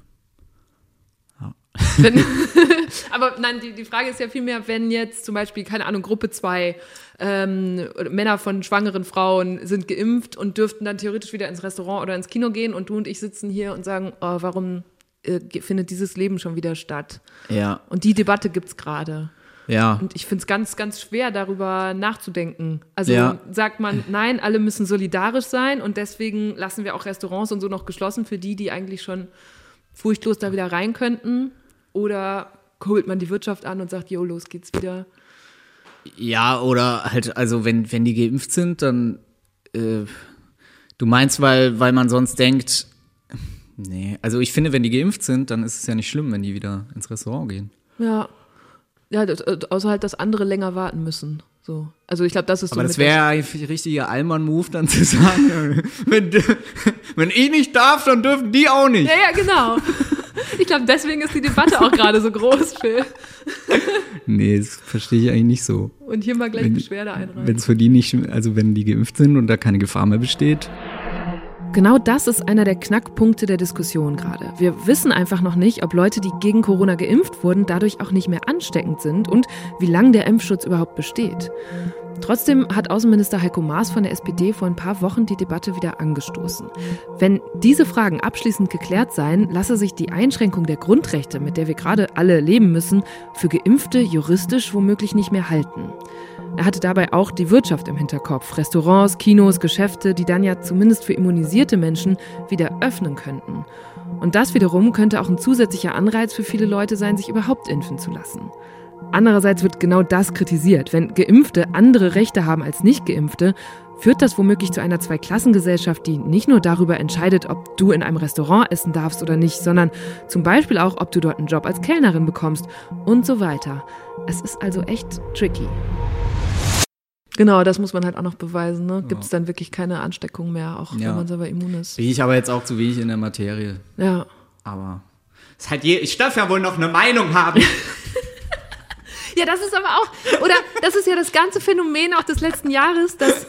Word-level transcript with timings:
Wenn, 1.98 2.22
aber 3.10 3.36
nein, 3.40 3.60
die, 3.60 3.72
die 3.72 3.84
Frage 3.84 4.10
ist 4.10 4.20
ja 4.20 4.28
vielmehr, 4.28 4.68
wenn 4.68 4.90
jetzt 4.90 5.24
zum 5.24 5.34
Beispiel, 5.34 5.64
keine 5.64 5.86
Ahnung, 5.86 6.02
Gruppe 6.02 6.28
2 6.30 6.76
ähm, 7.18 7.88
Männer 8.10 8.36
von 8.38 8.62
schwangeren 8.62 9.04
Frauen 9.04 9.66
sind 9.66 9.88
geimpft 9.88 10.36
und 10.36 10.58
dürften 10.58 10.84
dann 10.84 10.98
theoretisch 10.98 11.32
wieder 11.32 11.48
ins 11.48 11.62
Restaurant 11.62 12.02
oder 12.02 12.14
ins 12.14 12.28
Kino 12.28 12.50
gehen 12.50 12.74
und 12.74 12.88
du 12.90 12.96
und 12.96 13.06
ich 13.06 13.20
sitzen 13.20 13.48
hier 13.50 13.72
und 13.72 13.84
sagen, 13.84 14.12
oh, 14.20 14.36
warum 14.40 14.82
äh, 15.22 15.40
findet 15.60 15.90
dieses 15.90 16.16
Leben 16.16 16.38
schon 16.38 16.56
wieder 16.56 16.74
statt? 16.74 17.20
Ja, 17.48 17.80
Und 17.88 18.04
die 18.04 18.14
Debatte 18.14 18.50
gibt's 18.50 18.76
gerade. 18.76 19.30
ja. 19.66 19.94
Und 20.00 20.14
ich 20.14 20.26
finde 20.26 20.42
es 20.42 20.46
ganz, 20.46 20.76
ganz 20.76 21.00
schwer, 21.00 21.30
darüber 21.30 21.94
nachzudenken. 21.94 22.80
Also 22.96 23.12
Ja. 23.12 23.38
sagt 23.50 23.80
man, 23.80 24.04
nein, 24.08 24.40
alle 24.40 24.58
müssen 24.58 24.84
solidarisch 24.84 25.46
sein 25.46 25.80
und 25.80 25.96
deswegen 25.96 26.54
lassen 26.56 26.84
wir 26.84 26.94
auch 26.94 27.06
Restaurants 27.06 27.50
und 27.52 27.60
so 27.60 27.68
noch 27.68 27.86
geschlossen 27.86 28.26
für 28.26 28.38
die, 28.38 28.56
die 28.56 28.70
eigentlich 28.70 29.02
schon 29.02 29.28
furchtlos 29.94 30.38
da 30.38 30.52
wieder 30.52 30.70
rein 30.72 30.92
könnten. 30.92 31.52
Oder 31.93 32.53
holt 32.84 33.07
man 33.07 33.18
die 33.18 33.30
Wirtschaft 33.30 33.64
an 33.64 33.80
und 33.80 33.90
sagt, 33.90 34.11
jo, 34.11 34.24
los 34.24 34.45
geht's 34.45 34.70
wieder. 34.74 35.07
Ja, 36.16 36.61
oder 36.61 37.05
halt, 37.05 37.36
also 37.36 37.64
wenn, 37.64 37.90
wenn 37.93 38.05
die 38.05 38.14
geimpft 38.14 38.53
sind, 38.53 38.82
dann 38.82 39.18
äh, 39.72 40.05
du 40.99 41.07
meinst, 41.07 41.40
weil, 41.40 41.78
weil 41.78 41.93
man 41.93 42.09
sonst 42.09 42.38
denkt, 42.38 42.86
nee, 43.76 44.18
also 44.22 44.40
ich 44.40 44.53
finde, 44.53 44.72
wenn 44.72 44.82
die 44.82 44.90
geimpft 44.90 45.22
sind, 45.22 45.51
dann 45.51 45.62
ist 45.62 45.76
es 45.80 45.86
ja 45.86 45.95
nicht 45.95 46.09
schlimm, 46.09 46.32
wenn 46.32 46.43
die 46.43 46.55
wieder 46.55 46.86
ins 46.95 47.11
Restaurant 47.11 47.51
gehen. 47.51 47.70
Ja. 47.99 48.28
Ja, 49.11 49.24
äh, 49.24 49.59
außer 49.68 49.90
halt, 49.90 50.05
dass 50.05 50.14
andere 50.14 50.45
länger 50.45 50.74
warten 50.74 51.05
müssen. 51.05 51.43
So. 51.64 51.88
Also 52.09 52.24
ich 52.24 52.32
glaube, 52.32 52.47
das 52.47 52.62
ist 52.62 52.72
Aber 52.72 52.82
so 52.82 52.88
das 52.88 52.99
wäre 52.99 53.22
ein 53.24 53.45
richtiger 53.68 54.09
Allmann-Move, 54.09 54.70
dann 54.70 54.88
zu 54.88 55.05
sagen, 55.05 55.82
wenn, 56.07 56.32
wenn 57.14 57.30
ich 57.30 57.51
nicht 57.51 57.76
darf, 57.76 58.05
dann 58.05 58.22
dürfen 58.22 58.51
die 58.51 58.68
auch 58.68 58.88
nicht. 58.88 59.09
Ja, 59.09 59.30
ja, 59.30 59.32
genau. 59.32 59.76
Ich 60.58 60.66
glaube, 60.66 60.84
deswegen 60.86 61.22
ist 61.22 61.34
die 61.34 61.40
Debatte 61.40 61.80
auch 61.80 61.90
gerade 61.90 62.20
so 62.20 62.30
groß, 62.30 62.74
Phil. 62.80 63.04
Nee, 64.26 64.58
das 64.58 64.68
verstehe 64.76 65.20
ich 65.22 65.30
eigentlich 65.30 65.44
nicht 65.44 65.64
so. 65.64 65.90
Und 66.00 66.24
hier 66.24 66.36
mal 66.36 66.50
gleich 66.50 66.64
Wenn- 66.64 66.74
Beschwerde 66.74 67.12
einreichen. 67.12 67.46
Wenn 67.46 67.56
es 67.56 67.64
für 67.64 67.76
die 67.76 67.88
nicht, 67.88 68.16
also 68.30 68.56
wenn 68.56 68.74
die 68.74 68.84
geimpft 68.84 69.16
sind 69.16 69.36
und 69.36 69.46
da 69.46 69.56
keine 69.56 69.78
Gefahr 69.78 70.06
mehr 70.06 70.18
besteht. 70.18 70.70
Genau 71.72 71.96
das 71.98 72.26
ist 72.26 72.46
einer 72.48 72.64
der 72.64 72.74
Knackpunkte 72.74 73.46
der 73.46 73.56
Diskussion 73.56 74.16
gerade. 74.16 74.52
Wir 74.58 74.86
wissen 74.86 75.10
einfach 75.10 75.40
noch 75.40 75.56
nicht, 75.56 75.82
ob 75.82 75.94
Leute, 75.94 76.20
die 76.20 76.30
gegen 76.40 76.60
Corona 76.60 76.96
geimpft 76.96 77.42
wurden, 77.42 77.64
dadurch 77.64 77.98
auch 78.00 78.12
nicht 78.12 78.28
mehr 78.28 78.46
ansteckend 78.46 79.00
sind 79.00 79.26
und 79.26 79.46
wie 79.80 79.86
lange 79.86 80.12
der 80.12 80.26
Impfschutz 80.26 80.66
überhaupt 80.66 80.96
besteht. 80.96 81.50
Trotzdem 82.22 82.68
hat 82.72 82.90
Außenminister 82.90 83.42
Heiko 83.42 83.60
Maas 83.60 83.90
von 83.90 84.04
der 84.04 84.12
SPD 84.12 84.52
vor 84.52 84.68
ein 84.68 84.76
paar 84.76 85.02
Wochen 85.02 85.26
die 85.26 85.36
Debatte 85.36 85.74
wieder 85.74 86.00
angestoßen. 86.00 86.68
Wenn 87.18 87.40
diese 87.56 87.84
Fragen 87.84 88.20
abschließend 88.20 88.70
geklärt 88.70 89.12
seien, 89.12 89.50
lasse 89.50 89.76
sich 89.76 89.92
die 89.92 90.12
Einschränkung 90.12 90.64
der 90.64 90.76
Grundrechte, 90.76 91.40
mit 91.40 91.56
der 91.56 91.66
wir 91.66 91.74
gerade 91.74 92.16
alle 92.16 92.38
leben 92.38 92.70
müssen, 92.70 93.02
für 93.34 93.48
Geimpfte 93.48 93.98
juristisch 93.98 94.72
womöglich 94.72 95.16
nicht 95.16 95.32
mehr 95.32 95.50
halten. 95.50 95.92
Er 96.56 96.64
hatte 96.64 96.80
dabei 96.80 97.12
auch 97.12 97.32
die 97.32 97.50
Wirtschaft 97.50 97.88
im 97.88 97.96
Hinterkopf. 97.96 98.56
Restaurants, 98.56 99.18
Kinos, 99.18 99.58
Geschäfte, 99.58 100.14
die 100.14 100.24
dann 100.24 100.44
ja 100.44 100.60
zumindest 100.60 101.04
für 101.04 101.14
immunisierte 101.14 101.76
Menschen 101.76 102.18
wieder 102.48 102.78
öffnen 102.80 103.16
könnten. 103.16 103.64
Und 104.20 104.36
das 104.36 104.54
wiederum 104.54 104.92
könnte 104.92 105.20
auch 105.20 105.28
ein 105.28 105.38
zusätzlicher 105.38 105.94
Anreiz 105.94 106.32
für 106.32 106.44
viele 106.44 106.66
Leute 106.66 106.96
sein, 106.96 107.16
sich 107.16 107.28
überhaupt 107.28 107.68
impfen 107.68 107.98
zu 107.98 108.12
lassen. 108.12 108.52
Andererseits 109.12 109.62
wird 109.62 109.78
genau 109.78 110.02
das 110.02 110.32
kritisiert. 110.34 110.92
Wenn 110.92 111.14
Geimpfte 111.14 111.66
andere 111.74 112.14
Rechte 112.14 112.46
haben 112.46 112.62
als 112.62 112.82
Nicht-Geimpfte, 112.82 113.54
führt 114.00 114.22
das 114.22 114.36
womöglich 114.38 114.72
zu 114.72 114.80
einer 114.80 114.98
Zweiklassengesellschaft, 115.00 116.06
die 116.06 116.18
nicht 116.18 116.48
nur 116.48 116.60
darüber 116.60 116.98
entscheidet, 116.98 117.48
ob 117.48 117.76
du 117.76 117.92
in 117.92 118.02
einem 118.02 118.16
Restaurant 118.16 118.72
essen 118.72 118.92
darfst 118.92 119.22
oder 119.22 119.36
nicht, 119.36 119.56
sondern 119.58 119.90
zum 120.28 120.42
Beispiel 120.42 120.78
auch, 120.78 120.96
ob 121.00 121.12
du 121.12 121.20
dort 121.20 121.38
einen 121.38 121.46
Job 121.46 121.66
als 121.66 121.80
Kellnerin 121.82 122.26
bekommst 122.26 122.64
und 123.04 123.24
so 123.26 123.38
weiter. 123.38 123.84
Es 124.26 124.40
ist 124.40 124.60
also 124.62 124.80
echt 124.82 125.20
tricky. 125.34 125.68
Genau, 127.36 127.64
das 127.64 127.78
muss 127.78 127.92
man 127.92 128.04
halt 128.04 128.16
auch 128.16 128.22
noch 128.22 128.34
beweisen. 128.34 128.86
Ne? 128.86 129.04
Gibt 129.08 129.24
es 129.24 129.30
dann 129.30 129.46
wirklich 129.46 129.70
keine 129.70 130.00
Ansteckung 130.00 130.52
mehr, 130.52 130.78
auch 130.80 130.94
Ja. 130.96 131.10
wenn 131.10 131.16
man 131.16 131.26
selber 131.28 131.48
immun 131.48 131.74
ist. 131.74 131.96
Bin 131.96 132.06
ich 132.08 132.22
aber 132.22 132.34
jetzt 132.34 132.50
auch 132.50 132.64
zu 132.64 132.78
wenig 132.78 132.98
in 132.98 133.08
der 133.08 133.16
Materie. 133.16 133.76
Ja. 133.96 134.26
Aber 134.64 135.00
es 135.58 135.70
hat 135.70 135.84
je, 135.84 135.96
ich 135.98 136.16
darf 136.18 136.36
ja 136.36 136.48
wohl 136.48 136.60
noch 136.60 136.76
eine 136.76 136.88
Meinung 136.88 137.32
haben. 137.34 137.62
Ja, 139.36 139.46
das 139.46 139.60
ist 139.60 139.74
aber 139.74 139.88
auch, 139.98 140.42
oder 140.42 140.54
das 140.80 140.94
ist 140.94 141.06
ja 141.06 141.16
das 141.16 141.32
ganze 141.32 141.60
Phänomen 141.60 142.14
auch 142.14 142.22
des 142.22 142.40
letzten 142.40 142.70
Jahres, 142.70 143.16
dass 143.16 143.46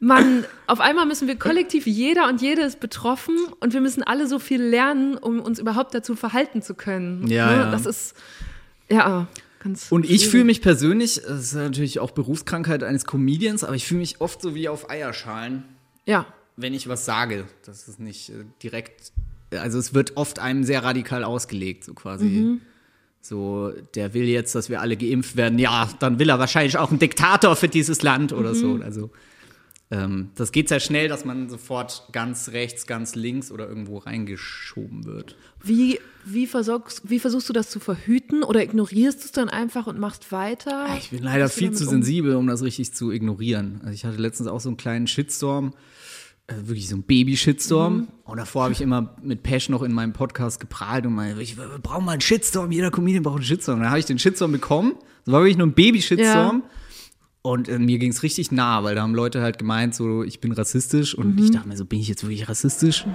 man, 0.00 0.44
auf 0.66 0.80
einmal 0.80 1.06
müssen 1.06 1.28
wir 1.28 1.38
kollektiv, 1.38 1.86
jeder 1.86 2.28
und 2.28 2.40
jede 2.40 2.62
ist 2.62 2.80
betroffen 2.80 3.36
und 3.60 3.72
wir 3.74 3.80
müssen 3.80 4.02
alle 4.02 4.26
so 4.26 4.38
viel 4.38 4.62
lernen, 4.62 5.16
um 5.16 5.40
uns 5.40 5.58
überhaupt 5.58 5.94
dazu 5.94 6.16
verhalten 6.16 6.62
zu 6.62 6.74
können. 6.74 7.26
Ja, 7.26 7.50
ne? 7.50 7.56
ja. 7.58 7.70
Das 7.70 7.86
ist, 7.86 8.14
ja, 8.90 9.28
ganz. 9.62 9.92
Und 9.92 10.08
ich 10.08 10.28
fühle 10.28 10.44
mich 10.44 10.62
persönlich, 10.62 11.22
das 11.26 11.40
ist 11.40 11.54
natürlich 11.54 12.00
auch 12.00 12.12
Berufskrankheit 12.12 12.82
eines 12.82 13.04
Comedians, 13.04 13.62
aber 13.62 13.76
ich 13.76 13.86
fühle 13.86 14.00
mich 14.00 14.20
oft 14.20 14.40
so 14.40 14.54
wie 14.54 14.68
auf 14.68 14.90
Eierschalen, 14.90 15.64
Ja, 16.06 16.26
wenn 16.56 16.74
ich 16.74 16.88
was 16.88 17.04
sage. 17.04 17.44
Das 17.64 17.88
ist 17.88 18.00
nicht 18.00 18.30
äh, 18.30 18.44
direkt, 18.62 19.12
also 19.50 19.78
es 19.78 19.94
wird 19.94 20.16
oft 20.16 20.38
einem 20.38 20.64
sehr 20.64 20.82
radikal 20.82 21.24
ausgelegt, 21.24 21.84
so 21.84 21.94
quasi. 21.94 22.26
Mhm. 22.26 22.60
So, 23.20 23.72
der 23.94 24.14
will 24.14 24.24
jetzt, 24.24 24.54
dass 24.54 24.70
wir 24.70 24.80
alle 24.80 24.96
geimpft 24.96 25.36
werden. 25.36 25.58
Ja, 25.58 25.88
dann 25.98 26.18
will 26.18 26.30
er 26.30 26.38
wahrscheinlich 26.38 26.78
auch 26.78 26.90
einen 26.90 26.98
Diktator 26.98 27.54
für 27.54 27.68
dieses 27.68 28.02
Land 28.02 28.32
oder 28.32 28.54
so. 28.54 28.68
Mhm. 28.68 28.82
Also, 28.82 29.10
ähm, 29.92 30.30
das 30.36 30.52
geht 30.52 30.68
sehr 30.68 30.78
schnell, 30.78 31.08
dass 31.08 31.24
man 31.24 31.50
sofort 31.50 32.08
ganz 32.12 32.50
rechts, 32.50 32.86
ganz 32.86 33.16
links 33.16 33.50
oder 33.50 33.68
irgendwo 33.68 33.98
reingeschoben 33.98 35.04
wird. 35.04 35.36
wie, 35.62 35.98
wie, 36.24 36.46
versorgst, 36.46 37.10
wie 37.10 37.18
versuchst 37.18 37.48
du 37.48 37.52
das 37.52 37.70
zu 37.70 37.80
verhüten 37.80 38.44
oder 38.44 38.62
ignorierst 38.62 39.20
du 39.20 39.24
es 39.24 39.32
dann 39.32 39.48
einfach 39.48 39.88
und 39.88 39.98
machst 39.98 40.30
weiter? 40.30 40.86
Ich 40.96 41.10
bin 41.10 41.24
leider 41.24 41.48
viel 41.48 41.72
zu 41.72 41.84
um? 41.84 41.90
sensibel, 41.90 42.36
um 42.36 42.46
das 42.46 42.62
richtig 42.62 42.94
zu 42.94 43.10
ignorieren. 43.10 43.80
Also 43.82 43.94
ich 43.94 44.04
hatte 44.04 44.18
letztens 44.18 44.48
auch 44.48 44.60
so 44.60 44.68
einen 44.68 44.76
kleinen 44.76 45.08
Shitstorm, 45.08 45.74
äh, 46.50 46.68
wirklich 46.68 46.88
so 46.88 46.94
einen 46.96 47.04
Baby-Shitstorm. 47.04 47.96
Mhm. 47.96 48.08
Und 48.24 48.36
davor 48.38 48.64
habe 48.64 48.72
ich 48.72 48.80
immer 48.80 49.16
mit 49.22 49.42
Pesh 49.42 49.68
noch 49.68 49.82
in 49.82 49.92
meinem 49.92 50.12
Podcast 50.12 50.60
geprahlt 50.60 51.06
und 51.06 51.14
meinte, 51.14 51.40
ich 51.40 51.56
wir 51.56 51.78
brauchen 51.82 52.04
mal 52.04 52.12
einen 52.12 52.20
Shitstorm, 52.20 52.70
jeder 52.72 52.90
Comedian 52.90 53.22
braucht 53.22 53.36
einen 53.36 53.44
Shitstorm. 53.44 53.76
Und 53.78 53.82
dann 53.82 53.90
habe 53.90 54.00
ich 54.00 54.06
den 54.06 54.18
Shitstorm 54.18 54.52
bekommen. 54.52 54.94
Das 55.24 55.32
war 55.32 55.40
wirklich 55.40 55.56
nur 55.58 55.66
ein 55.66 55.72
Baby-Shitstorm. 55.74 56.62
Und 57.42 57.68
äh, 57.70 57.78
mir 57.78 57.98
ging 57.98 58.10
es 58.10 58.22
richtig 58.22 58.52
nah, 58.52 58.84
weil 58.84 58.94
da 58.94 59.02
haben 59.02 59.14
Leute 59.14 59.40
halt 59.40 59.56
gemeint, 59.58 59.94
so 59.94 60.22
ich 60.22 60.40
bin 60.40 60.52
rassistisch. 60.52 61.14
Und 61.14 61.36
Mhm. 61.36 61.44
ich 61.44 61.50
dachte 61.50 61.68
mir 61.68 61.76
so, 61.76 61.86
bin 61.86 61.98
ich 62.00 62.08
jetzt 62.08 62.22
wirklich 62.22 62.48
rassistisch? 62.48 63.06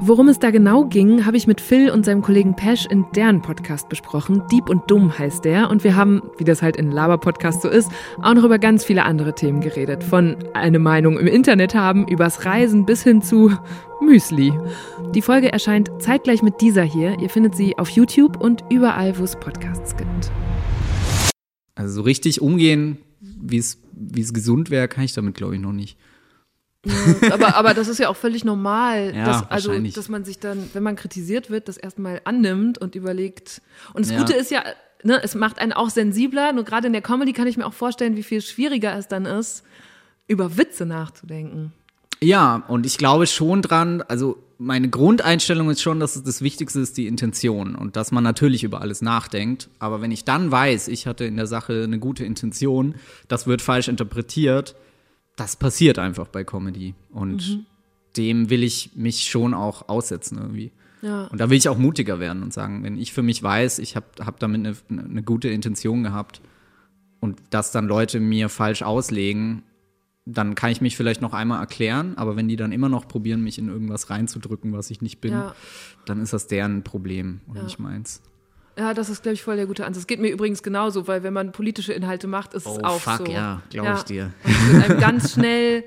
Worum 0.00 0.28
es 0.28 0.38
da 0.38 0.50
genau 0.50 0.84
ging, 0.84 1.26
habe 1.26 1.36
ich 1.36 1.46
mit 1.46 1.60
Phil 1.60 1.90
und 1.90 2.04
seinem 2.04 2.22
Kollegen 2.22 2.54
Pesch 2.54 2.86
in 2.86 3.04
deren 3.16 3.42
Podcast 3.42 3.88
besprochen. 3.88 4.42
Dieb 4.50 4.68
und 4.68 4.90
Dumm 4.90 5.18
heißt 5.18 5.44
der. 5.44 5.70
Und 5.70 5.82
wir 5.82 5.96
haben, 5.96 6.22
wie 6.38 6.44
das 6.44 6.62
halt 6.62 6.76
in 6.76 6.92
Laber-Podcast 6.92 7.62
so 7.62 7.68
ist, 7.68 7.90
auch 8.22 8.34
noch 8.34 8.44
über 8.44 8.58
ganz 8.58 8.84
viele 8.84 9.04
andere 9.04 9.34
Themen 9.34 9.60
geredet. 9.60 10.04
Von 10.04 10.36
eine 10.54 10.78
Meinung 10.78 11.18
im 11.18 11.26
Internet 11.26 11.74
haben, 11.74 12.06
übers 12.06 12.44
Reisen 12.44 12.86
bis 12.86 13.02
hin 13.02 13.22
zu 13.22 13.52
Müsli. 14.00 14.52
Die 15.14 15.22
Folge 15.22 15.52
erscheint 15.52 15.90
zeitgleich 15.98 16.42
mit 16.42 16.60
dieser 16.60 16.84
hier. 16.84 17.18
Ihr 17.18 17.28
findet 17.28 17.56
sie 17.56 17.76
auf 17.76 17.90
YouTube 17.90 18.40
und 18.40 18.64
überall, 18.70 19.18
wo 19.18 19.24
es 19.24 19.34
Podcasts 19.34 19.96
gibt. 19.96 20.30
Also 21.74 21.94
so 21.94 22.02
richtig 22.02 22.40
umgehen, 22.40 22.98
wie 23.20 23.58
es 23.58 23.78
wie 23.98 24.20
es 24.20 24.32
gesund 24.32 24.70
wäre, 24.70 24.88
kann 24.88 25.04
ich 25.04 25.12
damit, 25.12 25.34
glaube 25.34 25.56
ich, 25.56 25.60
noch 25.60 25.72
nicht. 25.72 25.98
Aber, 27.30 27.56
aber 27.56 27.74
das 27.74 27.88
ist 27.88 27.98
ja 27.98 28.08
auch 28.08 28.16
völlig 28.16 28.44
normal, 28.44 29.14
Ja, 29.14 29.24
dass, 29.24 29.50
also, 29.50 29.78
dass 29.78 30.08
man 30.08 30.24
sich 30.24 30.38
dann, 30.38 30.70
wenn 30.72 30.82
man 30.82 30.96
kritisiert 30.96 31.50
wird, 31.50 31.68
das 31.68 31.76
erstmal 31.76 32.20
annimmt 32.24 32.78
und 32.78 32.94
überlegt. 32.94 33.62
Und 33.94 34.04
das 34.06 34.12
Ja. 34.12 34.18
Gute 34.18 34.34
ist 34.34 34.50
ja, 34.50 34.62
ne, 35.02 35.20
es 35.22 35.34
macht 35.34 35.58
einen 35.58 35.72
auch 35.72 35.90
sensibler. 35.90 36.52
Nur 36.52 36.64
gerade 36.64 36.86
in 36.86 36.92
der 36.92 37.02
Comedy 37.02 37.32
kann 37.32 37.46
ich 37.46 37.56
mir 37.56 37.66
auch 37.66 37.74
vorstellen, 37.74 38.16
wie 38.16 38.22
viel 38.22 38.40
schwieriger 38.40 38.96
es 38.96 39.08
dann 39.08 39.26
ist, 39.26 39.62
über 40.26 40.56
Witze 40.56 40.86
nachzudenken. 40.86 41.72
Ja, 42.20 42.64
und 42.68 42.84
ich 42.84 42.98
glaube 42.98 43.26
schon 43.26 43.62
dran, 43.62 44.02
also 44.02 44.38
meine 44.58 44.90
Grundeinstellung 44.90 45.70
ist 45.70 45.80
schon, 45.82 46.00
dass 46.00 46.20
das 46.20 46.42
Wichtigste 46.42 46.80
ist, 46.80 46.96
die 46.96 47.06
Intention 47.06 47.76
und 47.76 47.94
dass 47.94 48.10
man 48.10 48.24
natürlich 48.24 48.64
über 48.64 48.80
alles 48.80 49.02
nachdenkt. 49.02 49.68
Aber 49.78 50.02
wenn 50.02 50.10
ich 50.10 50.24
dann 50.24 50.50
weiß, 50.50 50.88
ich 50.88 51.06
hatte 51.06 51.24
in 51.24 51.36
der 51.36 51.46
Sache 51.46 51.84
eine 51.84 52.00
gute 52.00 52.24
Intention, 52.24 52.96
das 53.28 53.46
wird 53.46 53.62
falsch 53.62 53.86
interpretiert, 53.86 54.74
das 55.38 55.56
passiert 55.56 55.98
einfach 55.98 56.28
bei 56.28 56.44
Comedy. 56.44 56.94
Und 57.10 57.64
dem 58.16 58.50
will 58.50 58.62
ich 58.62 58.90
mich 58.94 59.24
schon 59.24 59.54
auch 59.54 59.88
aussetzen 59.88 60.36
irgendwie. 60.38 60.72
Ja. 61.00 61.26
Und 61.26 61.40
da 61.40 61.48
will 61.48 61.56
ich 61.56 61.68
auch 61.68 61.78
mutiger 61.78 62.18
werden 62.18 62.42
und 62.42 62.52
sagen, 62.52 62.82
wenn 62.82 62.98
ich 62.98 63.12
für 63.12 63.22
mich 63.22 63.42
weiß, 63.42 63.78
ich 63.78 63.94
habe 63.96 64.06
hab 64.26 64.40
damit 64.40 64.66
eine, 64.66 64.76
eine 65.08 65.22
gute 65.22 65.48
Intention 65.48 66.02
gehabt 66.02 66.40
und 67.20 67.40
das 67.50 67.70
dann 67.70 67.86
Leute 67.86 68.18
mir 68.18 68.48
falsch 68.48 68.82
auslegen, 68.82 69.62
dann 70.26 70.54
kann 70.56 70.70
ich 70.70 70.80
mich 70.80 70.96
vielleicht 70.96 71.22
noch 71.22 71.32
einmal 71.32 71.60
erklären, 71.60 72.18
aber 72.18 72.36
wenn 72.36 72.48
die 72.48 72.56
dann 72.56 72.72
immer 72.72 72.88
noch 72.88 73.06
probieren, 73.08 73.42
mich 73.42 73.58
in 73.58 73.68
irgendwas 73.68 74.10
reinzudrücken, 74.10 74.72
was 74.72 74.90
ich 74.90 75.00
nicht 75.00 75.20
bin, 75.20 75.32
Ja. 75.32 75.54
dann 76.04 76.20
ist 76.20 76.32
das 76.32 76.48
deren 76.48 76.82
Problem 76.82 77.40
und 77.46 77.56
Ja. 77.56 77.62
nicht 77.62 77.78
meins. 77.78 78.20
Ja, 78.78 78.94
das 78.94 79.08
ist, 79.08 79.22
glaube 79.22 79.34
ich, 79.34 79.42
voll 79.42 79.56
der 79.56 79.66
gute 79.66 79.84
Ansatz. 79.84 80.02
Es 80.02 80.06
geht 80.06 80.20
mir 80.20 80.30
übrigens 80.30 80.62
genauso, 80.62 81.08
weil 81.08 81.22
wenn 81.24 81.32
man 81.32 81.50
politische 81.52 81.92
Inhalte 81.92 82.28
macht, 82.28 82.54
ist 82.54 82.64
es 82.66 82.72
Oh, 82.72 82.80
auch 82.84 83.00
fuck, 83.00 83.26
so. 83.26 83.32
ja, 83.32 83.60
glaub 83.70 83.96
ich 83.98 84.02
dir. 84.04 84.30
Und 84.44 84.52
es 84.78 84.84
einem 84.90 85.00
ganz 85.00 85.32
schnell 85.32 85.84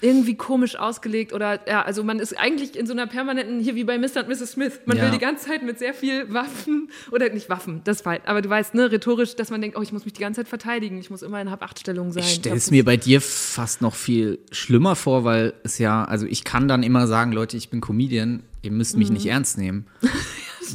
irgendwie 0.00 0.36
komisch 0.36 0.76
ausgelegt 0.76 1.32
oder 1.32 1.66
ja, 1.68 1.82
also 1.82 2.04
man 2.04 2.20
ist 2.20 2.38
eigentlich 2.38 2.78
in 2.78 2.86
so 2.86 2.92
einer 2.92 3.08
permanenten, 3.08 3.58
hier 3.58 3.74
wie 3.74 3.82
bei 3.82 3.98
Mr. 3.98 4.18
und 4.20 4.28
Mrs. 4.28 4.52
Smith, 4.52 4.80
man 4.86 4.96
Ja. 4.96 5.02
will 5.04 5.10
die 5.10 5.18
ganze 5.18 5.46
Zeit 5.46 5.64
mit 5.64 5.80
sehr 5.80 5.92
viel 5.92 6.32
Waffen 6.32 6.88
oder 7.10 7.28
nicht 7.30 7.48
Waffen, 7.48 7.80
das 7.82 8.04
war, 8.06 8.18
aber 8.26 8.40
du 8.40 8.48
weißt, 8.48 8.74
ne, 8.76 8.92
rhetorisch, 8.92 9.34
dass 9.34 9.50
man 9.50 9.60
denkt, 9.60 9.76
oh, 9.76 9.82
ich 9.82 9.90
muss 9.92 10.04
mich 10.04 10.12
die 10.14 10.20
ganze 10.20 10.38
Zeit 10.42 10.48
verteidigen, 10.48 10.98
ich 10.98 11.10
muss 11.10 11.22
immer 11.22 11.40
in 11.42 11.50
Hab-Acht-Stellung 11.50 12.12
sein. 12.12 12.22
Ich 12.22 12.34
stelle 12.34 12.54
es 12.56 12.70
mir 12.70 12.84
bei 12.84 12.96
dir 12.96 13.20
fast 13.20 13.80
noch 13.82 13.96
viel 13.96 14.38
schlimmer 14.52 14.94
vor, 14.94 15.24
weil 15.24 15.54
es 15.64 15.78
ja, 15.78 16.04
also 16.04 16.26
ich 16.26 16.44
kann 16.44 16.68
dann 16.68 16.84
immer 16.84 17.08
sagen, 17.08 17.32
Leute, 17.32 17.56
ich 17.56 17.68
bin 17.68 17.80
Comedian, 17.80 18.44
ihr 18.62 18.70
müsst 18.70 18.96
mich 18.96 19.08
Mhm. 19.08 19.14
nicht 19.14 19.26
ernst 19.26 19.58
nehmen. 19.58 19.86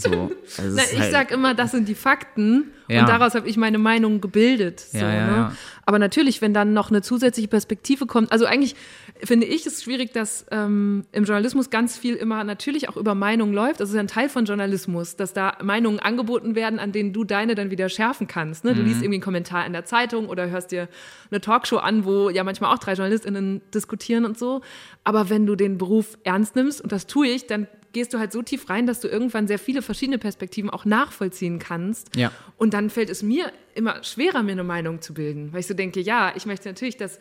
so, 0.01 0.09
also 0.57 0.75
Na, 0.77 0.83
ich 0.91 0.99
halt- 0.99 1.11
sag 1.11 1.31
immer, 1.31 1.53
das 1.53 1.71
sind 1.71 1.87
die 1.87 1.95
Fakten 1.95 2.71
Ja. 2.87 3.01
und 3.01 3.09
daraus 3.09 3.35
habe 3.35 3.47
ich 3.47 3.57
meine 3.57 3.77
Meinung 3.77 4.19
gebildet. 4.21 4.79
So, 4.79 4.97
Ja, 4.97 5.13
ja, 5.13 5.27
ne? 5.27 5.51
Aber 5.85 5.99
natürlich, 5.99 6.41
wenn 6.41 6.53
dann 6.53 6.73
noch 6.73 6.89
eine 6.91 7.01
zusätzliche 7.01 7.49
Perspektive 7.49 8.05
kommt, 8.05 8.31
also 8.31 8.45
eigentlich 8.45 8.75
finde 9.21 9.45
ich 9.47 9.65
es 9.65 9.83
schwierig, 9.83 10.13
dass 10.13 10.45
ähm, 10.51 11.03
im 11.11 11.25
Journalismus 11.25 11.69
ganz 11.69 11.97
viel 11.97 12.15
immer 12.15 12.43
natürlich 12.45 12.87
auch 12.89 12.95
über 12.97 13.15
Meinungen 13.15 13.53
läuft. 13.53 13.79
Das 13.81 13.89
ist 13.89 13.95
ja 13.95 13.99
ein 14.01 14.07
Teil 14.07 14.29
von 14.29 14.45
Journalismus, 14.45 15.17
dass 15.17 15.33
da 15.33 15.57
Meinungen 15.61 15.99
angeboten 15.99 16.55
werden, 16.55 16.79
an 16.79 16.91
denen 16.93 17.11
du 17.11 17.23
deine 17.25 17.55
dann 17.55 17.69
wieder 17.69 17.89
schärfen 17.89 18.27
kannst. 18.27 18.63
Ne? 18.63 18.73
Du 18.73 18.81
Mhm. 18.81 18.87
liest 18.87 19.01
irgendwie 19.01 19.15
einen 19.15 19.23
Kommentar 19.23 19.65
in 19.65 19.73
der 19.73 19.83
Zeitung 19.85 20.29
oder 20.29 20.49
hörst 20.49 20.71
dir 20.71 20.87
eine 21.31 21.41
Talkshow 21.41 21.77
an, 21.77 22.05
wo 22.05 22.29
ja 22.29 22.43
manchmal 22.45 22.73
auch 22.73 22.79
drei 22.79 22.93
JournalistInnen 22.93 23.61
diskutieren 23.73 24.23
und 24.25 24.37
so. 24.37 24.61
Aber 25.03 25.29
wenn 25.29 25.45
du 25.45 25.55
den 25.55 25.77
Beruf 25.77 26.17
ernst 26.23 26.55
nimmst, 26.55 26.79
und 26.81 26.91
das 26.93 27.07
tue 27.07 27.27
ich, 27.27 27.47
dann 27.47 27.67
gehst 27.93 28.13
du 28.13 28.19
halt 28.19 28.31
so 28.31 28.41
tief 28.41 28.69
rein, 28.69 28.85
dass 28.85 28.99
du 28.99 29.07
irgendwann 29.07 29.47
sehr 29.47 29.59
viele 29.59 29.81
verschiedene 29.81 30.17
Perspektiven 30.17 30.69
auch 30.69 30.85
nachvollziehen 30.85 31.59
kannst. 31.59 32.15
Ja. 32.15 32.31
Und 32.57 32.73
dann 32.73 32.89
fällt 32.89 33.09
es 33.09 33.23
mir 33.23 33.51
immer 33.75 34.03
schwerer, 34.03 34.43
mir 34.43 34.51
eine 34.53 34.63
Meinung 34.63 35.01
zu 35.01 35.13
bilden, 35.13 35.53
weil 35.53 35.61
ich 35.61 35.67
so 35.67 35.73
denke, 35.73 36.01
ja, 36.01 36.33
ich 36.35 36.45
möchte 36.45 36.67
natürlich, 36.67 36.97
dass 36.97 37.19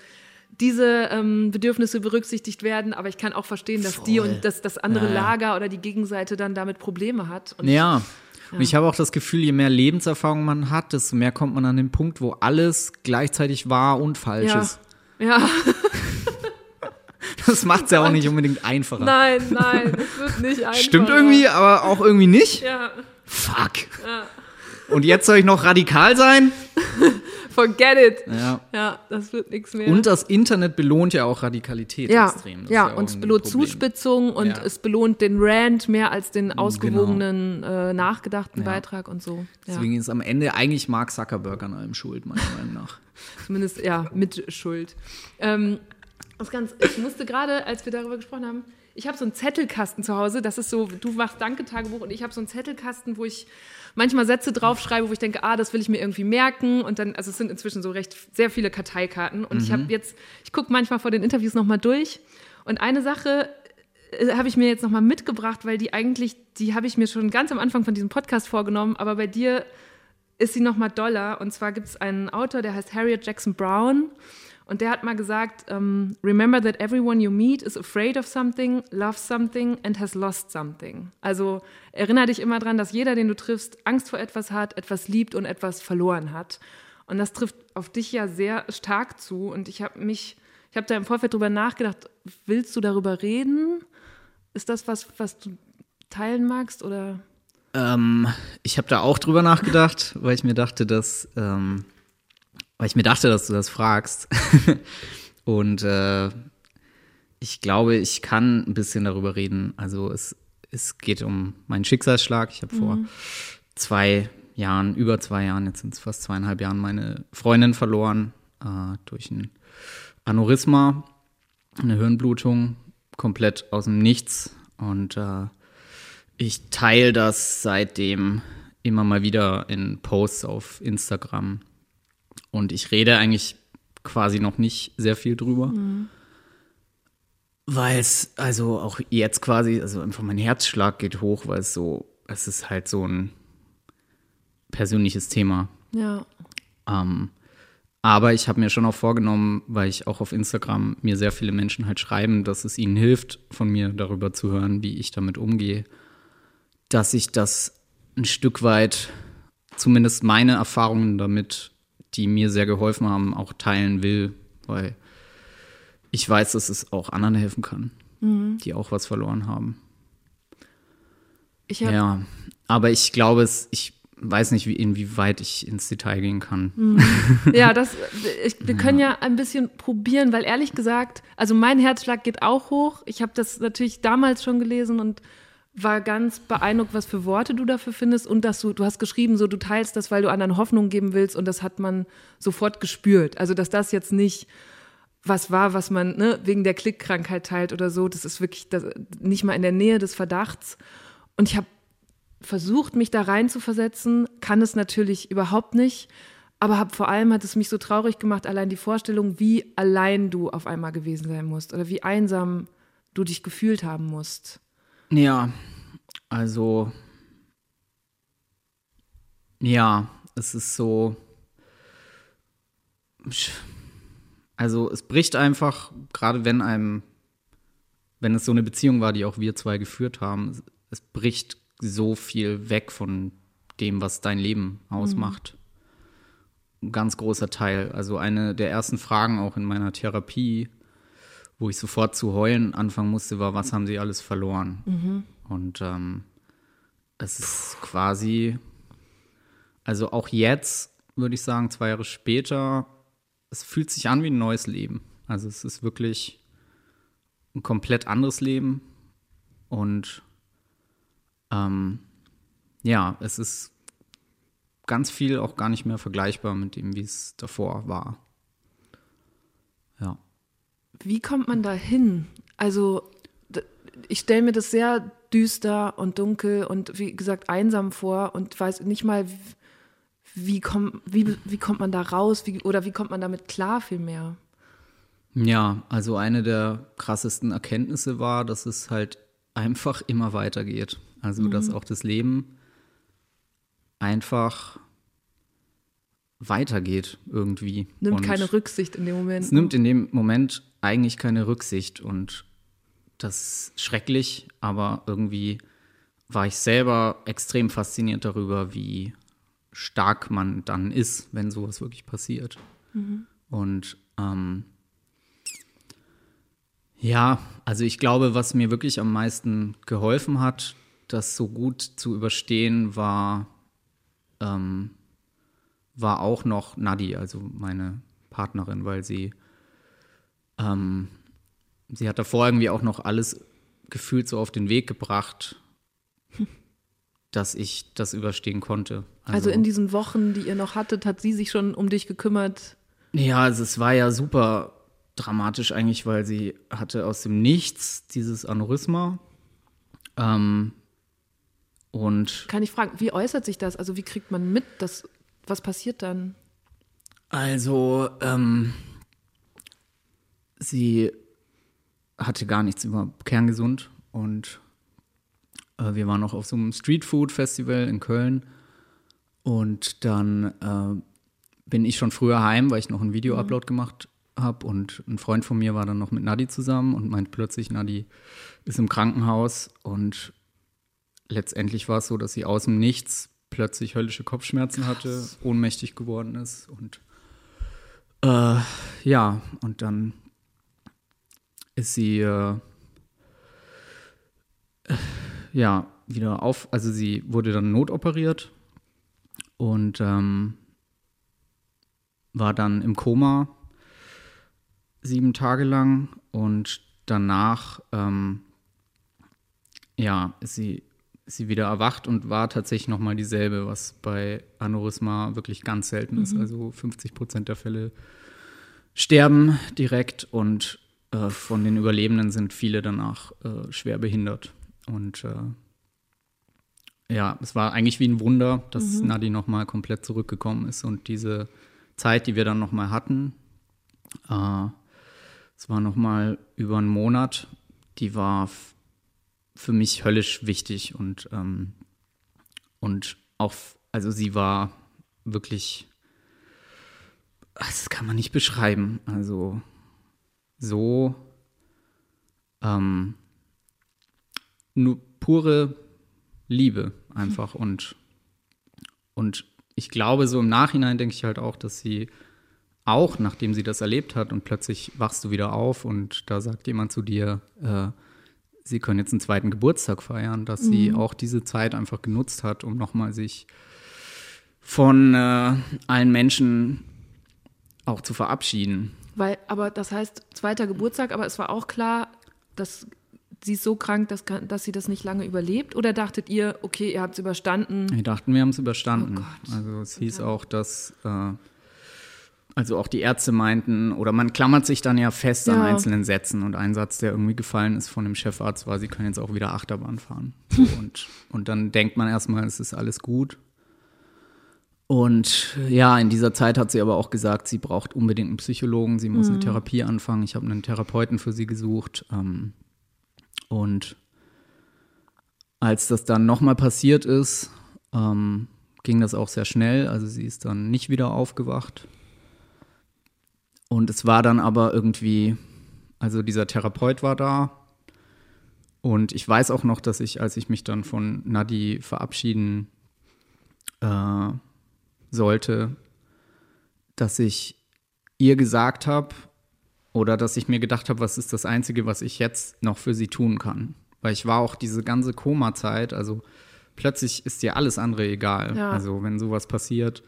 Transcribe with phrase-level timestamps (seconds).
[0.60, 4.28] diese ähm, Bedürfnisse berücksichtigt werden, aber ich kann auch verstehen, dass die Voll.
[4.28, 5.14] und dass das andere Ja.
[5.14, 7.54] Lager oder die Gegenseite dann damit Probleme hat.
[7.58, 8.02] Und Ja.
[8.50, 11.64] Und ich habe auch das Gefühl, je mehr Lebenserfahrung man hat, desto mehr kommt man
[11.64, 14.60] an den Punkt, wo alles gleichzeitig wahr und falsch ja.
[14.60, 14.78] ist.
[15.18, 15.38] Ja,
[17.46, 19.04] Das macht es ja auch nicht unbedingt einfacher.
[19.04, 20.80] nein, nein, es wird nicht einfach.
[20.80, 22.62] Stimmt irgendwie, aber auch irgendwie nicht.
[22.62, 22.90] Ja,
[23.24, 23.72] Fuck.
[24.06, 24.24] ja.
[24.88, 26.52] Und jetzt soll ich noch radikal sein?
[27.50, 28.16] Forget it.
[28.26, 28.60] Ja.
[28.74, 29.88] Ja, das wird nichts mehr.
[29.88, 32.62] Und das Internet belohnt ja auch Radikalität ja, extrem.
[32.62, 33.46] Das ja, auch und es belohnt.
[33.46, 34.52] Zuspitzung und Ja.
[34.54, 34.66] Genau.
[34.66, 38.70] es belohnt den Rant mehr als den ausgewogenen, äh, nachgedachten Ja.
[38.70, 39.36] Beitrag und so.
[39.66, 39.74] Ja.
[39.74, 42.98] Deswegen ist am Ende eigentlich Mark Zuckerberg an allem schuld, meiner Meinung nach.
[43.46, 44.94] Zumindest, ja, mit Schuld.
[45.38, 45.78] Ähm,
[46.42, 48.64] das ganz, ich musste gerade, als wir darüber gesprochen haben,
[48.94, 50.42] ich habe so einen Zettelkasten zu Hause.
[50.42, 53.46] Das ist so, du machst Danke-Tagebuch und ich habe so einen Zettelkasten, wo ich
[53.94, 56.82] manchmal Sätze draufschreibe, wo ich denke, ah, das will ich mir irgendwie merken.
[56.82, 59.44] Und dann, also es sind inzwischen so recht sehr viele Karteikarten.
[59.46, 59.72] Und ich Mhm.
[59.72, 62.20] habe jetzt, ich gucke manchmal vor den Interviews nochmal durch.
[62.64, 63.48] Und eine Sache
[64.10, 67.30] äh, habe ich mir jetzt nochmal mitgebracht, weil die eigentlich, die habe ich mir schon
[67.30, 69.64] ganz am Anfang von diesem Podcast vorgenommen, aber bei dir
[70.38, 71.40] ist sie noch mal doller.
[71.40, 74.10] Und zwar gibt es einen Autor, der heißt Harriet Jackson Brown.
[74.64, 78.82] Und der hat mal gesagt, ähm, remember that everyone you meet is afraid of something,
[78.90, 81.10] loves something and has lost something.
[81.20, 81.60] Also
[81.92, 85.34] erinnere dich immer dran, dass jeder, den du triffst, Angst vor etwas hat, etwas liebt
[85.34, 86.60] und etwas verloren hat.
[87.06, 89.48] Und das trifft auf dich ja sehr stark zu.
[89.48, 90.36] Und ich habe mich,
[90.72, 92.08] Ich habe da im Vorfeld drüber nachgedacht,
[92.46, 93.84] willst du darüber reden?
[94.54, 95.58] Ist das was, was du
[96.08, 97.20] teilen magst oder?
[97.74, 98.26] Ähm,
[98.62, 101.84] ich habe da auch drüber nachgedacht, weil ich mir dachte, dass, ähm,
[102.82, 104.26] weil ich mir dachte, dass du das fragst.
[105.44, 106.30] Und äh,
[107.38, 109.72] ich glaube, ich kann ein bisschen darüber reden.
[109.76, 110.34] Also es,
[110.72, 112.50] es geht um meinen Schicksalsschlag.
[112.50, 112.98] Ich habe vor
[113.76, 118.32] zwei Jahren, über zwei Jahren, jetzt sind es fast zweieinhalb Jahren, meine Freundin verloren
[118.64, 119.52] äh, durch ein
[120.24, 121.04] Aneurysma,
[121.78, 122.74] eine Hirnblutung,
[123.16, 124.56] komplett aus dem Nichts.
[124.76, 125.46] Und äh,
[126.36, 128.42] ich teile das seitdem
[128.82, 131.60] immer mal wieder in Posts auf Instagram.
[132.52, 133.56] Und ich rede eigentlich
[134.04, 135.72] quasi noch nicht sehr viel drüber.
[137.66, 142.06] Weil es, also auch jetzt quasi, also einfach mein Herzschlag geht hoch, weil es so,
[142.28, 143.32] es ist halt so ein
[144.70, 145.68] persönliches Thema.
[145.94, 146.26] Ja.
[146.88, 147.30] Ähm,
[148.02, 151.52] aber ich habe mir schon auch vorgenommen, weil ich auch auf Instagram mir sehr viele
[151.52, 155.38] Menschen halt schreiben, dass es ihnen hilft, von mir darüber zu hören, wie ich damit
[155.38, 155.84] umgehe,
[156.88, 157.80] dass ich das
[158.16, 159.08] ein Stück weit,
[159.76, 161.71] zumindest meine Erfahrungen damit,
[162.14, 164.34] die mir sehr geholfen haben, auch teilen will,
[164.66, 164.94] weil
[166.10, 167.90] ich weiß, dass es auch anderen helfen kann,
[168.20, 169.80] die auch was verloren haben.
[171.66, 172.22] Ich habe Ja,
[172.68, 176.72] aber ich glaube, es, ich weiß nicht, wie, inwieweit ich ins Detail gehen kann.
[177.54, 177.96] Ja, das,
[178.44, 182.70] ich, wir können ja ein bisschen probieren, weil ehrlich gesagt, also mein Herzschlag geht auch
[182.70, 183.02] hoch.
[183.06, 185.20] Ich habe das natürlich damals schon gelesen und
[185.74, 189.36] war ganz beeindruckt, was für Worte du dafür findest und dass du, du hast geschrieben,
[189.38, 192.06] so du teilst das, weil du anderen Hoffnung geben willst und das hat man
[192.38, 193.38] sofort gespürt.
[193.38, 194.48] Also, dass das jetzt nicht
[195.24, 198.84] was war, was man ne, wegen der Klickkrankheit teilt oder so, das ist wirklich das,
[199.20, 200.76] nicht mal in der Nähe des Verdachts.
[201.36, 201.66] Und ich habe
[202.40, 206.08] versucht, mich da rein zu versetzen, kann es natürlich überhaupt nicht,
[206.58, 210.30] aber hab, vor allem hat es mich so traurig gemacht, allein die Vorstellung, wie allein
[210.30, 212.68] du auf einmal gewesen sein musst oder wie einsam
[213.14, 214.60] du dich gefühlt haben musst.
[215.12, 215.50] Ja,
[216.30, 216.90] also
[219.60, 221.16] ja, es ist so.
[224.56, 227.02] Also es bricht einfach, gerade wenn einem,
[228.20, 232.14] wenn es so eine Beziehung war, die auch wir zwei geführt haben, es, bricht so
[232.14, 233.32] viel weg von
[233.80, 235.58] dem, was dein Leben ausmacht.
[236.82, 237.92] Ein ganz großer Teil.
[237.92, 240.70] Also eine der ersten Fragen auch in meiner Therapie,
[241.62, 244.82] wo ich sofort zu heulen anfangen musste, war, was haben sie alles verloren?
[245.48, 246.24] Und ähm,
[247.18, 248.58] es ist quasi,
[249.84, 252.88] also auch jetzt, würde ich sagen, zwei Jahre später,
[253.50, 255.02] es fühlt sich an wie ein neues Leben.
[255.28, 256.40] Also es ist wirklich
[257.54, 258.80] ein komplett anderes Leben.
[259.68, 260.22] Und
[261.52, 262.00] ähm,
[262.82, 263.72] ja, es ist
[264.86, 268.18] ganz viel auch gar nicht mehr vergleichbar mit dem, wie es davor war.
[271.04, 272.26] Wie kommt man da hin?
[272.56, 273.10] Also,
[274.08, 278.82] ich stelle mir das sehr düster und dunkel und wie gesagt einsam vor und weiß
[278.82, 279.26] nicht mal,
[280.34, 283.80] wie, komm, wie, wie kommt man da raus wie, oder wie kommt man damit klar
[283.80, 284.36] vielmehr?
[285.34, 289.18] Ja, also eine der krassesten Erkenntnisse war, dass es halt
[289.54, 290.98] einfach immer weitergeht.
[291.20, 292.58] Also, dass auch das Leben
[293.98, 294.78] einfach
[296.40, 297.86] weitergeht irgendwie.
[298.00, 299.44] Nimmt Und keine Rücksicht in dem Moment.
[299.44, 302.44] Es nimmt in dem Moment eigentlich keine Rücksicht und
[303.18, 303.36] das
[303.68, 305.58] ist schrecklich, aber irgendwie
[306.28, 309.14] war ich selber extrem fasziniert darüber, wie
[309.72, 312.58] stark man dann ist, wenn sowas wirklich passiert.
[313.50, 314.64] Und ähm,
[316.98, 320.74] ja, also ich glaube, was mir wirklich am meisten geholfen hat,
[321.08, 323.46] das so gut zu überstehen, war,
[324.40, 324.90] ähm,
[325.94, 329.32] war auch noch Nadi, also meine Partnerin, weil sie,
[330.58, 331.08] ähm,
[331.88, 333.44] sie hat davor irgendwie auch noch alles
[333.90, 335.56] gefühlt so auf den Weg gebracht,
[337.30, 339.04] dass ich das überstehen konnte.
[339.24, 342.76] Also in diesen Wochen, die ihr noch hattet, hat sie sich schon um dich gekümmert.
[343.12, 344.72] Ja, also es war ja super
[345.16, 349.18] dramatisch eigentlich, weil sie hatte aus dem Nichts dieses Aneurysma.
[350.16, 350.72] Ähm,
[351.90, 353.76] und Kann ich fragen, wie äußert sich das?
[353.76, 355.04] Also wie kriegt man mit, dass,
[355.46, 356.34] was passiert dann?
[357.32, 358.74] also ähm,
[360.62, 361.12] sie
[362.18, 364.60] hatte gar nichts über kerngesund und
[365.78, 368.46] äh, wir waren noch auf so einem Streetfood-Festival in Köln
[369.42, 371.02] und dann äh,
[371.66, 374.08] bin ich schon früher heim, weil ich noch einen Video-Upload gemacht
[374.38, 377.70] habe und ein Freund von mir war dann noch mit Nadi zusammen und meint plötzlich,
[377.70, 378.06] Nadi
[378.64, 380.32] ist im Krankenhaus und
[381.28, 386.36] letztendlich war es so, dass sie aus dem Nichts plötzlich höllische Kopfschmerzen hatte, ohnmächtig geworden
[386.36, 387.00] ist und
[388.24, 388.60] äh,
[389.02, 390.12] ja, und dann
[391.74, 392.54] ist sie äh,
[395.52, 398.52] ja wieder auf, also sie wurde dann notoperiert
[399.56, 400.54] und ähm,
[402.32, 403.48] war dann im Koma
[405.02, 408.40] sieben Tage lang und danach ähm,
[409.96, 410.82] ja, ist sie,
[411.26, 416.20] ist sie wieder erwacht und war tatsächlich nochmal dieselbe, was bei Aneurysma wirklich ganz selten
[416.20, 416.36] ist.
[416.36, 417.92] Also 50 Prozent der Fälle
[418.94, 420.78] sterben direkt und
[421.12, 424.52] äh, von den Überlebenden sind viele danach äh, schwer behindert.
[424.86, 430.84] Und äh, ja, es war eigentlich wie ein Wunder, dass Nadi nochmal komplett zurückgekommen ist
[430.84, 431.48] und diese
[431.96, 433.34] Zeit, die wir dann nochmal hatten,
[434.28, 434.66] äh,
[435.56, 437.46] es war nochmal über einen Monat,
[437.98, 438.50] die war
[439.54, 441.74] für mich höllisch wichtig und, ähm,
[442.80, 443.54] und auch,
[443.92, 444.72] also sie war
[445.24, 445.86] wirklich,
[447.54, 449.60] das kann man nicht beschreiben, also
[450.62, 451.14] so
[452.62, 453.14] ähm,
[454.74, 455.74] nur pure
[456.48, 457.96] Liebe einfach und
[459.14, 459.44] und
[459.74, 462.08] ich glaube so im Nachhinein denke ich halt auch, dass sie
[462.84, 466.68] auch nachdem sie das erlebt hat und plötzlich wachst du wieder auf und da sagt
[466.68, 467.88] jemand zu dir, äh,
[468.64, 472.62] sie können jetzt einen zweiten Geburtstag feiern, dass sie auch diese Zeit einfach genutzt hat,
[472.62, 473.48] um nochmal sich
[474.60, 475.56] von äh,
[475.88, 476.84] allen Menschen
[477.84, 478.92] auch zu verabschieden.
[479.14, 482.08] Weil, aber das heißt, zweiter Geburtstag, aber es war auch klar,
[482.56, 482.86] dass
[483.44, 485.74] sie ist so krank, dass, dass sie das nicht lange überlebt?
[485.76, 487.88] Oder dachtet ihr, okay, ihr habt es überstanden?
[487.92, 489.18] Wir dachten, wir haben es überstanden.
[489.18, 491.32] Oh also es hieß auch, dass äh,
[492.54, 495.64] also auch die Ärzte meinten, oder man klammert sich dann ja fest an Ja.
[495.64, 499.08] einzelnen Sätzen und ein Satz, der irgendwie gefallen ist von dem Chefarzt, war, sie können
[499.08, 500.34] jetzt auch wieder Achterbahn fahren.
[500.50, 503.38] So, und, und dann denkt man erstmal, es ist alles gut.
[504.86, 508.98] Und ja, in dieser Zeit hat sie aber auch gesagt, sie braucht unbedingt einen Psychologen,
[508.98, 510.22] sie muss eine Therapie anfangen.
[510.22, 512.04] Ich habe einen Therapeuten für sie gesucht.
[512.12, 512.52] Ähm,
[513.48, 513.96] und
[515.60, 517.50] als das dann nochmal passiert ist,
[517.94, 518.48] ähm,
[518.82, 519.86] ging das auch sehr schnell.
[519.86, 521.86] Also sie ist dann nicht wieder aufgewacht.
[523.68, 525.36] Und es war dann aber irgendwie,
[525.98, 527.52] also dieser Therapeut war da.
[528.82, 532.66] Und ich weiß auch noch, dass ich, als ich mich dann von Nadi verabschieden
[533.80, 534.30] äh,
[535.12, 535.76] sollte,
[536.96, 537.56] dass ich
[538.18, 539.14] ihr gesagt habe
[539.92, 542.94] oder dass ich mir gedacht habe, was ist das Einzige, was ich jetzt noch für
[542.94, 543.74] sie tun kann.
[544.00, 546.22] Weil ich war auch diese ganze Koma-Zeit, also
[546.74, 548.56] plötzlich ist dir alles andere egal.
[548.56, 548.70] Ja.
[548.72, 550.02] Also wenn sowas passiert,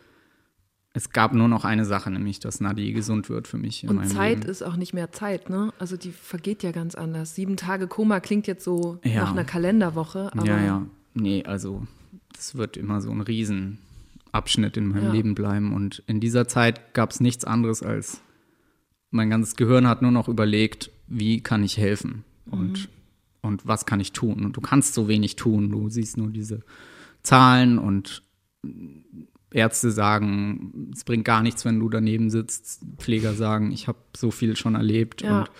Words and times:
es 0.94 1.10
gab 1.10 1.32
nur 1.34 1.48
noch 1.48 1.64
eine 1.64 1.84
Sache, 1.84 2.10
nämlich 2.10 2.40
dass 2.40 2.60
Nadi 2.60 2.92
gesund 2.92 3.28
wird 3.28 3.46
für 3.48 3.58
mich 3.58 3.86
Und 3.88 4.08
Zeit 4.08 4.38
Leben. 4.40 4.48
ist 4.50 4.62
auch 4.62 4.76
nicht 4.76 4.94
mehr 4.94 5.10
Zeit, 5.12 5.50
ne? 5.50 5.72
Also 5.78 5.96
die 5.96 6.12
vergeht 6.12 6.62
ja 6.62 6.70
ganz 6.72 6.94
anders. 6.94 7.34
Sieben 7.34 7.56
Tage 7.56 7.88
Koma 7.88 8.20
klingt 8.20 8.46
jetzt 8.46 8.64
so 8.64 8.98
Ja. 9.04 9.22
nach 9.22 9.32
einer 9.32 9.44
Kalenderwoche, 9.44 10.30
aber 10.32 10.46
ja, 10.46 10.60
ja. 10.62 10.86
Nee, 11.14 11.44
also 11.44 11.86
das 12.32 12.54
wird 12.56 12.76
immer 12.76 13.00
so 13.00 13.10
ein 13.10 13.20
Riesenabschnitt 14.34 14.76
in 14.76 14.88
meinem 14.88 15.06
Ja. 15.06 15.12
Leben 15.12 15.34
bleiben. 15.34 15.72
Und 15.72 16.02
in 16.06 16.20
dieser 16.20 16.48
Zeit 16.48 16.94
gab 16.94 17.10
es 17.10 17.20
nichts 17.20 17.44
anderes 17.44 17.82
als 17.82 18.20
mein 19.10 19.30
ganzes 19.30 19.54
Gehirn 19.54 19.86
hat 19.86 20.02
nur 20.02 20.10
noch 20.10 20.26
überlegt, 20.26 20.90
wie 21.06 21.40
kann 21.40 21.62
ich 21.62 21.78
helfen 21.78 22.24
und, 22.50 22.88
und 23.42 23.64
was 23.64 23.86
kann 23.86 24.00
ich 24.00 24.10
tun. 24.10 24.44
Und 24.44 24.56
du 24.56 24.60
kannst 24.60 24.92
so 24.92 25.06
wenig 25.06 25.36
tun. 25.36 25.70
Du 25.70 25.88
siehst 25.88 26.16
nur 26.16 26.30
diese 26.30 26.62
Zahlen 27.22 27.78
und 27.78 28.24
Ärzte 29.52 29.92
sagen, 29.92 30.90
es 30.92 31.04
bringt 31.04 31.24
gar 31.24 31.42
nichts, 31.42 31.64
wenn 31.64 31.78
du 31.78 31.88
daneben 31.88 32.28
sitzt. 32.28 32.80
Pfleger 32.98 33.34
sagen, 33.34 33.70
ich 33.70 33.86
habe 33.86 33.98
so 34.16 34.32
viel 34.32 34.56
schon 34.56 34.74
erlebt. 34.74 35.22
Ja. 35.22 35.42
Und 35.42 35.50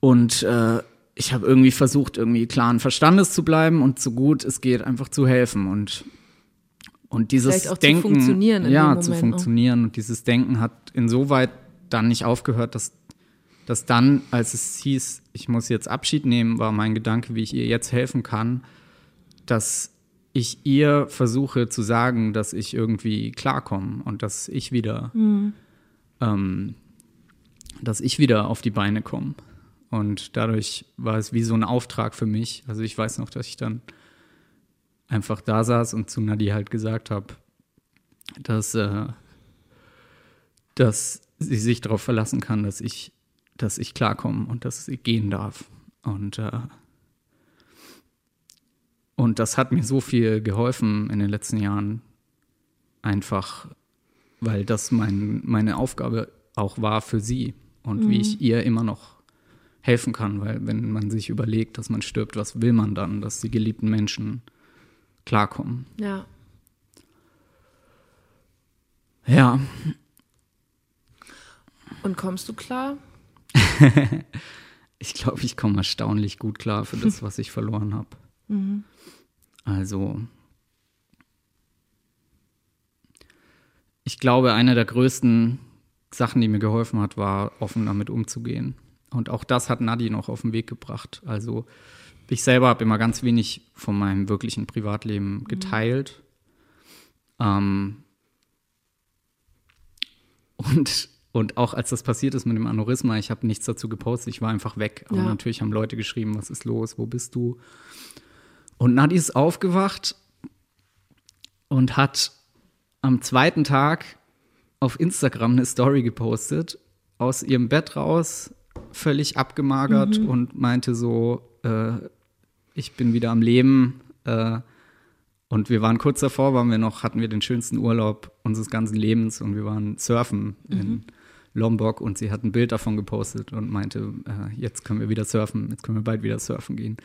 und 0.00 0.42
äh, 0.44 0.80
ich 1.16 1.32
habe 1.32 1.44
irgendwie 1.44 1.72
versucht, 1.72 2.16
irgendwie 2.16 2.46
klaren 2.46 2.78
Verstandes 2.78 3.32
zu 3.32 3.44
bleiben 3.44 3.82
und 3.82 3.98
so 3.98 4.12
gut 4.12 4.44
es 4.44 4.60
geht, 4.60 4.82
einfach 4.82 5.08
zu 5.08 5.26
helfen. 5.26 5.66
Und, 5.66 6.04
und 7.08 7.32
dieses 7.32 7.66
auch 7.66 7.74
zu 7.74 7.80
Denken. 7.80 8.02
funktionieren 8.02 8.70
ja, 8.70 8.94
dem 8.94 9.02
zu 9.02 9.10
Moment, 9.10 9.24
ne? 9.24 9.30
funktionieren. 9.30 9.84
Und 9.84 9.96
dieses 9.96 10.24
Denken 10.24 10.60
hat 10.60 10.72
insoweit 10.92 11.50
dann 11.88 12.08
nicht 12.08 12.24
aufgehört, 12.24 12.74
dass, 12.74 12.92
dass 13.66 13.86
dann, 13.86 14.22
als 14.30 14.54
es 14.54 14.76
hieß, 14.78 15.22
ich 15.32 15.48
muss 15.48 15.68
jetzt 15.68 15.88
Abschied 15.88 16.26
nehmen, 16.26 16.58
war 16.58 16.72
mein 16.72 16.94
Gedanke, 16.94 17.34
wie 17.34 17.42
ich 17.42 17.54
ihr 17.54 17.66
jetzt 17.66 17.92
helfen 17.92 18.22
kann, 18.22 18.62
dass 19.46 19.92
ich 20.34 20.58
ihr 20.64 21.06
versuche 21.08 21.68
zu 21.68 21.82
sagen, 21.82 22.32
dass 22.32 22.52
ich 22.52 22.74
irgendwie 22.74 23.32
klarkomme 23.32 24.02
und 24.04 24.22
dass 24.22 24.48
ich 24.48 24.70
wieder, 24.70 25.10
ähm, 26.20 26.74
dass 27.80 28.00
ich 28.00 28.18
wieder 28.18 28.48
auf 28.48 28.60
die 28.60 28.70
Beine 28.70 29.00
komme. 29.00 29.34
Und 29.90 30.36
dadurch 30.36 30.84
war 30.98 31.16
es 31.16 31.32
wie 31.32 31.42
so 31.42 31.54
ein 31.54 31.64
Auftrag 31.64 32.14
für 32.14 32.26
mich. 32.26 32.62
Also 32.66 32.82
ich 32.82 32.96
weiß 32.96 33.18
noch, 33.18 33.30
dass 33.30 33.46
ich 33.48 33.56
dann 33.56 33.80
einfach 35.08 35.40
da 35.40 35.64
saß 35.64 35.94
und 35.94 36.10
zu 36.10 36.20
Nadi 36.20 36.46
halt 36.46 36.70
gesagt 36.70 37.10
habe, 37.10 37.34
dass, 38.40 38.74
äh, 38.74 39.06
dass 40.74 41.22
sie 41.38 41.56
sich 41.56 41.80
darauf 41.80 42.02
verlassen 42.02 42.40
kann, 42.40 42.62
dass 42.62 42.80
ich, 42.80 43.12
dass 43.56 43.78
ich 43.78 43.94
klarkomme 43.94 44.46
und 44.46 44.64
dass 44.64 44.84
sie 44.84 44.96
gehen 44.96 45.30
darf. 45.30 45.64
Und, 46.02 46.38
äh, 46.38 46.60
und 49.16 49.38
das 49.38 49.56
hat 49.56 49.72
mir 49.72 49.82
so 49.82 50.00
viel 50.00 50.42
geholfen 50.42 51.10
in 51.10 51.18
den 51.18 51.30
letzten 51.30 51.56
Jahren. 51.56 52.02
Einfach, 53.00 53.68
weil 54.40 54.64
das 54.64 54.90
mein, 54.90 55.40
meine 55.44 55.76
Aufgabe 55.76 56.30
auch 56.54 56.80
war 56.80 57.00
für 57.00 57.20
sie 57.20 57.54
und 57.82 58.08
wie 58.08 58.20
ich 58.20 58.40
ihr 58.40 58.64
immer 58.64 58.82
noch 58.82 59.18
helfen 59.80 60.12
kann, 60.12 60.40
weil 60.40 60.66
wenn 60.66 60.90
man 60.90 61.10
sich 61.10 61.30
überlegt, 61.30 61.78
dass 61.78 61.88
man 61.88 62.02
stirbt, 62.02 62.36
was 62.36 62.60
will 62.60 62.72
man 62.72 62.94
dann, 62.94 63.20
dass 63.20 63.40
die 63.40 63.50
geliebten 63.50 63.88
Menschen 63.88 64.42
klarkommen? 65.28 65.84
ja. 66.00 66.24
Ja, 69.26 69.60
Und 72.02 72.16
kommst 72.16 72.48
du 72.48 72.54
klar? 72.54 72.96
ich 74.98 75.12
glaube, 75.12 75.42
ich 75.42 75.54
komme 75.54 75.76
erstaunlich 75.76 76.38
gut 76.38 76.58
klar 76.58 76.86
für 76.86 76.96
das, 76.96 77.22
was 77.22 77.38
ich 77.38 77.50
verloren 77.50 77.94
habe. 77.94 78.08
Also, 79.66 80.18
ich 84.04 84.18
glaube, 84.18 84.54
eine 84.54 84.74
der 84.74 84.86
größten 84.86 85.58
Sachen, 86.10 86.40
die 86.40 86.48
mir 86.48 86.58
geholfen 86.58 87.00
hat, 87.00 87.18
war, 87.18 87.52
offen 87.60 87.84
damit 87.84 88.08
umzugehen. 88.08 88.76
Und 89.10 89.28
auch 89.28 89.44
das 89.44 89.68
hat 89.68 89.82
Nadi 89.82 90.08
noch 90.08 90.30
auf 90.30 90.40
den 90.40 90.54
Weg 90.54 90.68
gebracht. 90.68 91.20
Also, 91.26 91.66
ich 92.28 92.42
selber 92.42 92.68
habe 92.68 92.84
immer 92.84 92.98
ganz 92.98 93.22
wenig 93.22 93.70
von 93.74 93.98
meinem 93.98 94.28
wirklichen 94.28 94.66
Privatleben 94.66 95.44
geteilt. 95.44 96.22
Ähm, 97.40 98.04
und 100.56 101.08
und 101.30 101.56
auch 101.56 101.74
als 101.74 101.90
das 101.90 102.02
passiert 102.02 102.34
ist 102.34 102.46
mit 102.46 102.56
dem 102.56 102.66
Aneurysma, 102.66 103.16
ich 103.18 103.30
habe 103.30 103.46
nichts 103.46 103.66
dazu 103.66 103.88
gepostet, 103.88 104.34
ich 104.34 104.40
war 104.40 104.48
einfach 104.50 104.76
weg. 104.76 105.04
Aber 105.08 105.18
Ja. 105.18 105.24
natürlich 105.24 105.60
haben 105.60 105.72
Leute 105.72 105.96
geschrieben, 105.96 106.34
was 106.36 106.50
ist 106.50 106.64
los, 106.64 106.98
wo 106.98 107.06
bist 107.06 107.34
du? 107.34 107.58
Und 108.78 108.94
Nadi 108.94 109.14
ist 109.14 109.36
aufgewacht 109.36 110.16
und 111.68 111.96
hat 111.96 112.32
am 113.02 113.20
zweiten 113.22 113.62
Tag 113.62 114.04
auf 114.80 114.98
Instagram 114.98 115.52
eine 115.52 115.66
Story 115.66 116.02
gepostet, 116.02 116.78
aus 117.18 117.42
ihrem 117.42 117.68
Bett 117.68 117.94
raus, 117.94 118.52
völlig 118.90 119.36
abgemagert 119.36 120.18
und 120.18 120.58
meinte 120.58 120.94
so, 120.94 121.58
äh, 121.62 121.98
ich 122.78 122.92
bin 122.92 123.12
wieder 123.12 123.30
am 123.30 123.42
Leben. 123.42 124.00
Äh, 124.24 124.60
und 125.48 125.70
wir 125.70 125.82
waren 125.82 125.98
kurz 125.98 126.20
davor, 126.20 126.54
waren 126.54 126.70
wir 126.70 126.78
noch, 126.78 127.02
hatten 127.02 127.20
wir 127.20 127.28
den 127.28 127.42
schönsten 127.42 127.78
Urlaub 127.78 128.30
unseres 128.44 128.70
ganzen 128.70 128.96
Lebens 128.96 129.40
und 129.40 129.56
wir 129.56 129.64
waren 129.64 129.96
surfen 129.98 130.56
in 130.68 131.04
Lombok 131.54 132.00
und 132.00 132.18
sie 132.18 132.30
hat 132.30 132.44
ein 132.44 132.52
Bild 132.52 132.70
davon 132.70 132.96
gepostet 132.96 133.52
und 133.52 133.70
meinte, 133.70 134.12
äh, 134.26 134.54
jetzt 134.54 134.84
können 134.84 135.00
wir 135.00 135.08
wieder 135.08 135.24
surfen, 135.24 135.70
jetzt 135.70 135.82
können 135.82 135.98
wir 135.98 136.04
bald 136.04 136.22
wieder 136.22 136.38
surfen 136.38 136.76
gehen. 136.76 136.98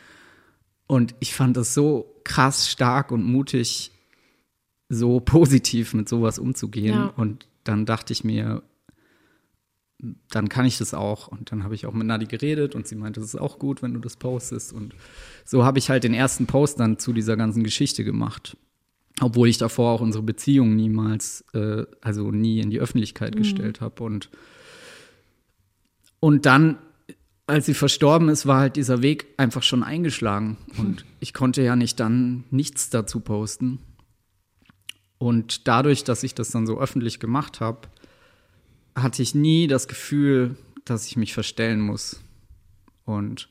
Und 0.86 1.14
ich 1.20 1.34
fand 1.34 1.56
das 1.56 1.72
so 1.72 2.20
krass 2.24 2.70
stark 2.70 3.10
und 3.10 3.24
mutig, 3.24 3.90
so 4.90 5.20
positiv 5.20 5.94
mit 5.94 6.08
sowas 6.08 6.38
umzugehen. 6.38 6.94
Ja. 6.94 7.06
Und 7.16 7.48
dann 7.64 7.86
dachte 7.86 8.12
ich 8.12 8.24
mir, 8.24 8.62
dann 10.30 10.48
kann 10.48 10.66
ich 10.66 10.78
das 10.78 10.94
auch. 10.94 11.28
Und 11.28 11.52
dann 11.52 11.64
habe 11.64 11.74
ich 11.74 11.86
auch 11.86 11.92
mit 11.92 12.06
Nadi 12.06 12.26
geredet 12.26 12.74
und 12.74 12.86
sie 12.86 12.96
meinte, 12.96 13.20
das 13.20 13.30
ist 13.30 13.40
auch 13.40 13.58
gut, 13.58 13.82
wenn 13.82 13.94
du 13.94 14.00
das 14.00 14.16
postest. 14.16 14.72
Und 14.72 14.94
so 15.44 15.64
habe 15.64 15.78
ich 15.78 15.90
halt 15.90 16.04
den 16.04 16.14
ersten 16.14 16.46
Post 16.46 16.80
dann 16.80 16.98
zu 16.98 17.12
dieser 17.12 17.36
ganzen 17.36 17.64
Geschichte 17.64 18.04
gemacht. 18.04 18.56
Obwohl 19.20 19.48
ich 19.48 19.58
davor 19.58 19.92
auch 19.92 20.00
unsere 20.00 20.24
Beziehung 20.24 20.74
niemals, 20.74 21.44
äh, 21.54 21.84
also 22.00 22.32
nie 22.32 22.60
in 22.60 22.70
die 22.70 22.80
Öffentlichkeit 22.80 23.36
gestellt 23.36 23.80
habe. 23.80 24.02
Und, 24.02 24.28
und 26.18 26.46
dann, 26.46 26.78
als 27.46 27.66
sie 27.66 27.74
verstorben 27.74 28.28
ist, 28.28 28.46
war 28.46 28.58
halt 28.58 28.76
dieser 28.76 29.02
Weg 29.02 29.26
einfach 29.36 29.62
schon 29.62 29.84
eingeschlagen. 29.84 30.56
Und 30.78 31.04
ich 31.20 31.32
konnte 31.32 31.62
ja 31.62 31.76
nicht 31.76 32.00
dann 32.00 32.44
nichts 32.50 32.90
dazu 32.90 33.20
posten. 33.20 33.78
Und 35.18 35.68
dadurch, 35.68 36.02
dass 36.02 36.24
ich 36.24 36.34
das 36.34 36.50
dann 36.50 36.66
so 36.66 36.80
öffentlich 36.80 37.20
gemacht 37.20 37.60
habe, 37.60 37.88
hatte 38.94 39.22
ich 39.22 39.34
nie 39.34 39.66
das 39.66 39.88
Gefühl, 39.88 40.56
dass 40.84 41.06
ich 41.06 41.16
mich 41.16 41.34
verstellen 41.34 41.80
muss. 41.80 42.20
Und 43.04 43.48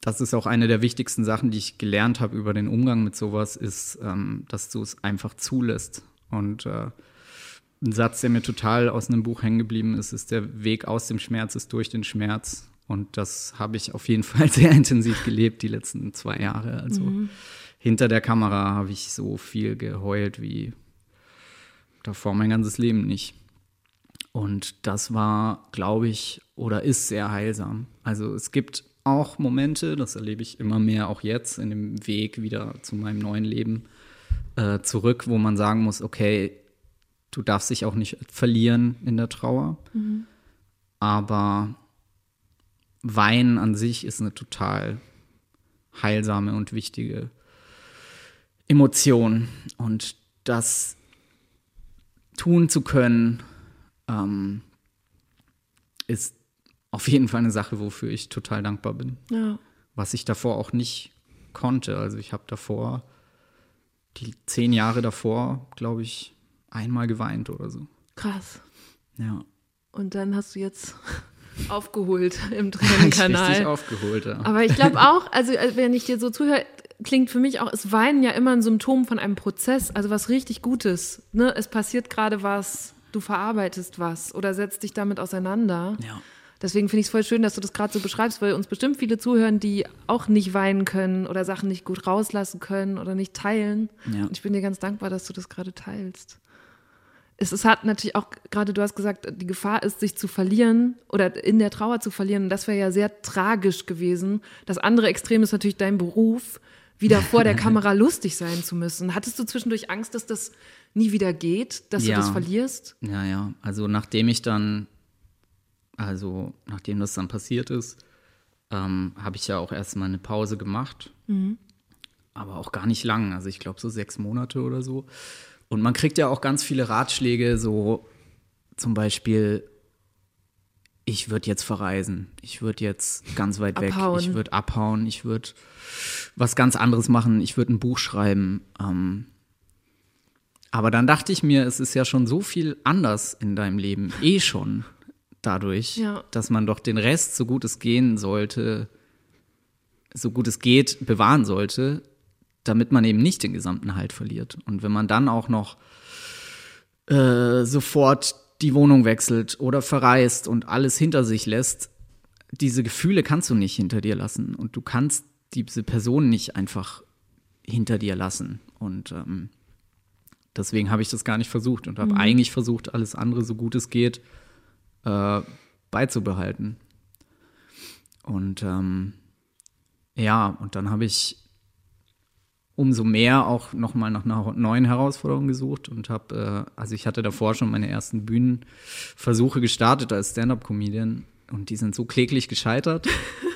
das 0.00 0.20
ist 0.20 0.34
auch 0.34 0.46
eine 0.46 0.68
der 0.68 0.82
wichtigsten 0.82 1.24
Sachen, 1.24 1.50
die 1.50 1.58
ich 1.58 1.78
gelernt 1.78 2.20
habe 2.20 2.36
über 2.36 2.52
den 2.52 2.68
Umgang 2.68 3.04
mit 3.04 3.16
sowas, 3.16 3.56
ist, 3.56 3.98
ähm, 4.02 4.44
dass 4.48 4.70
du 4.70 4.82
es 4.82 5.02
einfach 5.02 5.34
zulässt. 5.34 6.02
Und 6.30 6.66
äh, 6.66 6.90
ein 7.82 7.92
Satz, 7.92 8.20
der 8.20 8.30
mir 8.30 8.42
total 8.42 8.88
aus 8.88 9.08
einem 9.08 9.22
Buch 9.22 9.42
hängen 9.42 9.58
geblieben 9.58 9.94
ist, 9.98 10.12
ist, 10.12 10.30
der 10.30 10.62
Weg 10.62 10.86
aus 10.86 11.08
dem 11.08 11.18
Schmerz 11.18 11.54
ist 11.54 11.72
durch 11.72 11.88
den 11.88 12.04
Schmerz. 12.04 12.68
Und 12.86 13.16
das 13.16 13.54
habe 13.58 13.76
ich 13.76 13.94
auf 13.94 14.08
jeden 14.08 14.22
Fall 14.24 14.50
sehr 14.50 14.70
intensiv 14.72 15.24
gelebt 15.24 15.62
die 15.62 15.68
letzten 15.68 16.12
zwei 16.12 16.36
Jahre. 16.36 16.82
Also 16.82 17.10
hinter 17.78 18.08
der 18.08 18.20
Kamera 18.20 18.70
habe 18.70 18.90
ich 18.90 19.12
so 19.12 19.36
viel 19.36 19.76
geheult 19.76 20.40
wie 20.40 20.72
davor 22.02 22.34
mein 22.34 22.50
ganzes 22.50 22.78
Leben 22.78 23.06
nicht. 23.06 23.34
Und 24.34 24.84
das 24.84 25.14
war, 25.14 25.68
glaube 25.70 26.08
ich, 26.08 26.42
oder 26.56 26.82
ist 26.82 27.06
sehr 27.06 27.30
heilsam. 27.30 27.86
Also 28.02 28.34
es 28.34 28.50
gibt 28.50 28.82
auch 29.04 29.38
Momente, 29.38 29.94
das 29.94 30.16
erlebe 30.16 30.42
ich 30.42 30.58
immer 30.58 30.80
mehr 30.80 31.08
auch 31.08 31.20
jetzt 31.20 31.56
in 31.56 31.70
dem 31.70 32.04
Weg 32.08 32.42
wieder 32.42 32.74
zu 32.82 32.96
meinem 32.96 33.20
neuen 33.20 33.44
Leben 33.44 33.84
äh, 34.56 34.80
zurück, 34.80 35.28
wo 35.28 35.38
man 35.38 35.56
sagen 35.56 35.82
muss, 35.82 36.02
okay, 36.02 36.50
du 37.30 37.42
darfst 37.42 37.70
dich 37.70 37.84
auch 37.84 37.94
nicht 37.94 38.16
verlieren 38.28 38.96
in 39.04 39.16
der 39.16 39.28
Trauer. 39.28 39.78
Aber 40.98 41.76
Weinen 43.02 43.56
an 43.56 43.76
sich 43.76 44.04
ist 44.04 44.20
eine 44.20 44.34
total 44.34 45.00
heilsame 46.02 46.56
und 46.56 46.72
wichtige 46.72 47.30
Emotion. 48.66 49.46
Und 49.76 50.16
das 50.42 50.96
tun 52.36 52.68
zu 52.68 52.80
können, 52.80 53.44
ähm, 54.08 54.62
ist 56.06 56.34
auf 56.90 57.08
jeden 57.08 57.28
Fall 57.28 57.40
eine 57.40 57.50
Sache, 57.50 57.80
wofür 57.80 58.10
ich 58.10 58.28
total 58.28 58.62
dankbar 58.62 58.94
bin. 58.94 59.16
Ja. 59.30 59.58
Was 59.94 60.14
ich 60.14 60.24
davor 60.24 60.56
auch 60.56 60.72
nicht 60.72 61.12
konnte. 61.52 61.96
Also 61.98 62.18
ich 62.18 62.32
habe 62.32 62.44
davor, 62.46 63.02
die 64.16 64.34
zehn 64.46 64.72
Jahre 64.72 65.02
davor, 65.02 65.66
glaube 65.76 66.02
ich, 66.02 66.34
einmal 66.70 67.06
geweint 67.06 67.50
oder 67.50 67.70
so. 67.70 67.86
Krass. 68.16 68.60
Ja. 69.16 69.44
Und 69.92 70.14
dann 70.14 70.36
hast 70.36 70.54
du 70.54 70.60
jetzt 70.60 70.94
aufgeholt 71.68 72.38
im 72.50 72.68
Ich 72.68 72.80
richtig 72.80 73.14
Tränenkanal. 73.14 73.66
aufgeholt. 73.66 74.26
Ja. 74.26 74.44
Aber 74.44 74.64
ich 74.64 74.74
glaube 74.74 75.00
auch, 75.00 75.30
also 75.32 75.52
äh, 75.52 75.76
wenn 75.76 75.94
ich 75.94 76.04
dir 76.04 76.18
so 76.18 76.30
zuhöre, 76.30 76.64
klingt 77.02 77.30
für 77.30 77.40
mich 77.40 77.60
auch, 77.60 77.72
ist 77.72 77.92
Weinen 77.92 78.22
ja 78.22 78.30
immer 78.30 78.52
ein 78.52 78.62
Symptom 78.62 79.04
von 79.04 79.18
einem 79.18 79.34
Prozess, 79.34 79.90
also 79.90 80.10
was 80.10 80.28
richtig 80.28 80.62
Gutes. 80.62 81.22
Ne? 81.32 81.54
Es 81.56 81.68
passiert 81.68 82.10
gerade 82.10 82.42
was, 82.42 82.93
du 83.14 83.20
verarbeitest 83.20 83.98
was 83.98 84.34
oder 84.34 84.54
setzt 84.54 84.82
dich 84.82 84.92
damit 84.92 85.20
auseinander. 85.20 85.96
ja. 86.02 86.20
Deswegen 86.64 86.88
finde 86.88 87.00
ich 87.00 87.06
es 87.08 87.10
voll 87.10 87.24
schön, 87.24 87.42
dass 87.42 87.54
du 87.54 87.60
das 87.60 87.74
gerade 87.74 87.92
so 87.92 88.00
beschreibst, 88.00 88.40
weil 88.40 88.54
uns 88.54 88.68
bestimmt 88.68 88.96
viele 88.96 89.18
zuhören, 89.18 89.60
die 89.60 89.84
auch 90.06 90.28
nicht 90.28 90.54
weinen 90.54 90.86
können 90.86 91.26
oder 91.26 91.44
Sachen 91.44 91.68
nicht 91.68 91.84
gut 91.84 92.06
rauslassen 92.06 92.58
können 92.58 92.96
oder 92.96 93.14
nicht 93.14 93.34
teilen. 93.34 93.90
Ja. 94.10 94.22
Und 94.22 94.32
ich 94.32 94.40
bin 94.40 94.54
dir 94.54 94.62
ganz 94.62 94.78
dankbar, 94.78 95.10
dass 95.10 95.26
du 95.26 95.34
das 95.34 95.50
gerade 95.50 95.74
teilst. 95.74 96.38
Es, 97.36 97.52
es 97.52 97.66
hat 97.66 97.84
natürlich 97.84 98.16
auch, 98.16 98.28
gerade 98.50 98.72
du 98.72 98.80
hast 98.80 98.94
gesagt, 98.94 99.26
die 99.30 99.46
Gefahr 99.46 99.82
ist, 99.82 100.00
sich 100.00 100.16
zu 100.16 100.26
verlieren 100.26 100.94
oder 101.10 101.44
in 101.44 101.58
der 101.58 101.70
Trauer 101.70 102.00
zu 102.00 102.10
verlieren. 102.10 102.44
Und 102.44 102.48
das 102.48 102.66
wäre 102.66 102.78
ja 102.78 102.90
sehr 102.90 103.20
tragisch 103.20 103.84
gewesen. 103.84 104.40
Das 104.64 104.78
andere 104.78 105.08
Extrem 105.08 105.42
ist 105.42 105.52
natürlich 105.52 105.76
dein 105.76 105.98
Beruf, 105.98 106.60
wieder 106.98 107.20
vor 107.20 107.44
der 107.44 107.54
Kamera 107.56 107.92
lustig 107.92 108.36
sein 108.36 108.62
zu 108.62 108.74
müssen. 108.74 109.14
Hattest 109.14 109.38
du 109.38 109.44
zwischendurch 109.44 109.90
Angst, 109.90 110.14
dass 110.14 110.24
das 110.24 110.52
nie 110.94 111.12
wieder 111.12 111.32
geht, 111.32 111.92
dass 111.92 112.06
Ja. 112.06 112.16
du 112.16 112.20
das 112.22 112.30
verlierst? 112.30 112.96
Ja, 113.00 113.24
ja. 113.24 113.52
Also 113.60 113.88
nachdem 113.88 114.28
ich 114.28 114.42
dann, 114.42 114.86
also 115.96 116.52
nachdem 116.66 117.00
das 117.00 117.14
dann 117.14 117.28
passiert 117.28 117.70
ist, 117.70 118.04
ähm, 118.70 119.12
habe 119.16 119.36
ich 119.36 119.46
ja 119.46 119.58
auch 119.58 119.72
erstmal 119.72 120.08
eine 120.08 120.18
Pause 120.18 120.56
gemacht. 120.56 121.12
Aber 122.34 122.56
auch 122.56 122.72
gar 122.72 122.86
nicht 122.86 123.04
lang. 123.04 123.32
Also 123.32 123.48
ich 123.48 123.58
glaube 123.60 123.80
so 123.80 123.88
sechs 123.88 124.18
Monate 124.18 124.62
oder 124.62 124.82
so. 124.82 125.06
Und 125.68 125.80
man 125.82 125.92
kriegt 125.94 126.18
ja 126.18 126.28
auch 126.28 126.40
ganz 126.40 126.62
viele 126.62 126.88
Ratschläge, 126.88 127.58
so 127.58 128.06
zum 128.76 128.94
Beispiel, 128.94 129.68
ich 131.04 131.30
würde 131.30 131.46
jetzt 131.46 131.62
verreisen, 131.62 132.30
ich 132.40 132.62
würde 132.62 132.82
jetzt 132.84 133.36
ganz 133.36 133.60
weit 133.60 133.80
weg, 133.80 133.94
Abhauen. 133.94 134.20
ich 134.20 134.34
würde 134.34 134.52
abhauen, 134.52 135.06
ich 135.06 135.24
würde 135.24 135.50
was 136.34 136.56
ganz 136.56 136.76
anderes 136.76 137.08
machen, 137.08 137.40
ich 137.40 137.56
würde 137.56 137.72
ein 137.74 137.78
Buch 137.78 137.98
schreiben. 137.98 138.62
Ähm, 138.80 139.26
aber 140.74 140.90
dann 140.90 141.06
dachte 141.06 141.30
ich 141.30 141.44
mir, 141.44 141.64
es 141.66 141.78
ist 141.78 141.94
ja 141.94 142.04
schon 142.04 142.26
so 142.26 142.40
viel 142.40 142.76
anders 142.82 143.32
in 143.32 143.54
deinem 143.54 143.78
Leben, 143.78 144.12
eh 144.22 144.40
schon 144.40 144.84
dadurch, 145.40 145.98
Ja. 145.98 146.24
dass 146.32 146.50
man 146.50 146.66
doch 146.66 146.80
den 146.80 146.98
Rest, 146.98 147.36
so 147.36 147.46
gut 147.46 147.64
es 147.64 147.78
gehen 147.78 148.18
sollte, 148.18 148.88
so 150.12 150.32
gut 150.32 150.48
es 150.48 150.58
geht, 150.58 151.06
bewahren 151.06 151.44
sollte, 151.44 152.02
damit 152.64 152.90
man 152.90 153.04
eben 153.04 153.22
nicht 153.22 153.44
den 153.44 153.52
gesamten 153.52 153.94
Halt 153.94 154.12
verliert. 154.12 154.58
Und 154.66 154.82
wenn 154.82 154.90
man 154.90 155.06
dann 155.06 155.28
auch 155.28 155.48
noch 155.48 155.76
äh, 157.06 157.62
sofort 157.64 158.34
die 158.60 158.74
Wohnung 158.74 159.04
wechselt 159.04 159.60
oder 159.60 159.80
verreist 159.80 160.48
und 160.48 160.66
alles 160.66 160.98
hinter 160.98 161.22
sich 161.22 161.46
lässt, 161.46 161.88
diese 162.50 162.82
Gefühle 162.82 163.22
kannst 163.22 163.48
du 163.48 163.54
nicht 163.54 163.76
hinter 163.76 164.00
dir 164.00 164.16
lassen 164.16 164.56
und 164.56 164.74
du 164.74 164.80
kannst 164.80 165.24
diese 165.54 165.84
Person 165.84 166.28
nicht 166.28 166.56
einfach 166.56 167.04
hinter 167.64 167.98
dir 167.98 168.16
lassen. 168.16 168.58
Und 168.80 169.12
ähm, 169.12 169.50
deswegen 170.56 170.90
habe 170.90 171.02
ich 171.02 171.10
das 171.10 171.24
gar 171.24 171.38
nicht 171.38 171.50
versucht 171.50 171.88
und 171.88 171.98
habe 171.98 172.16
eigentlich 172.16 172.50
versucht, 172.52 172.94
alles 172.94 173.14
andere, 173.14 173.44
so 173.44 173.54
gut 173.54 173.74
es 173.74 173.90
geht, 173.90 174.20
äh, 175.04 175.42
beizubehalten. 175.90 176.76
Und 178.22 178.62
ähm, 178.62 179.14
ja, 180.16 180.46
und 180.46 180.76
dann 180.76 180.90
habe 180.90 181.04
ich 181.04 181.38
umso 182.76 183.04
mehr 183.04 183.46
auch 183.46 183.72
nochmal 183.72 184.10
nach 184.10 184.24
einer 184.24 184.52
neuen 184.52 184.84
Herausforderung 184.84 185.46
gesucht 185.46 185.88
und 185.88 186.08
habe, 186.08 186.66
äh, 186.66 186.80
also 186.80 186.94
ich 186.94 187.06
hatte 187.06 187.22
davor 187.22 187.54
schon 187.54 187.70
meine 187.70 187.88
ersten 187.88 188.26
Bühnenversuche 188.26 189.60
gestartet 189.60 190.12
als 190.12 190.30
Stand-up-Comedian 190.30 191.24
und 191.52 191.70
die 191.70 191.76
sind 191.76 191.94
so 191.94 192.04
kläglich 192.04 192.48
gescheitert, 192.48 193.06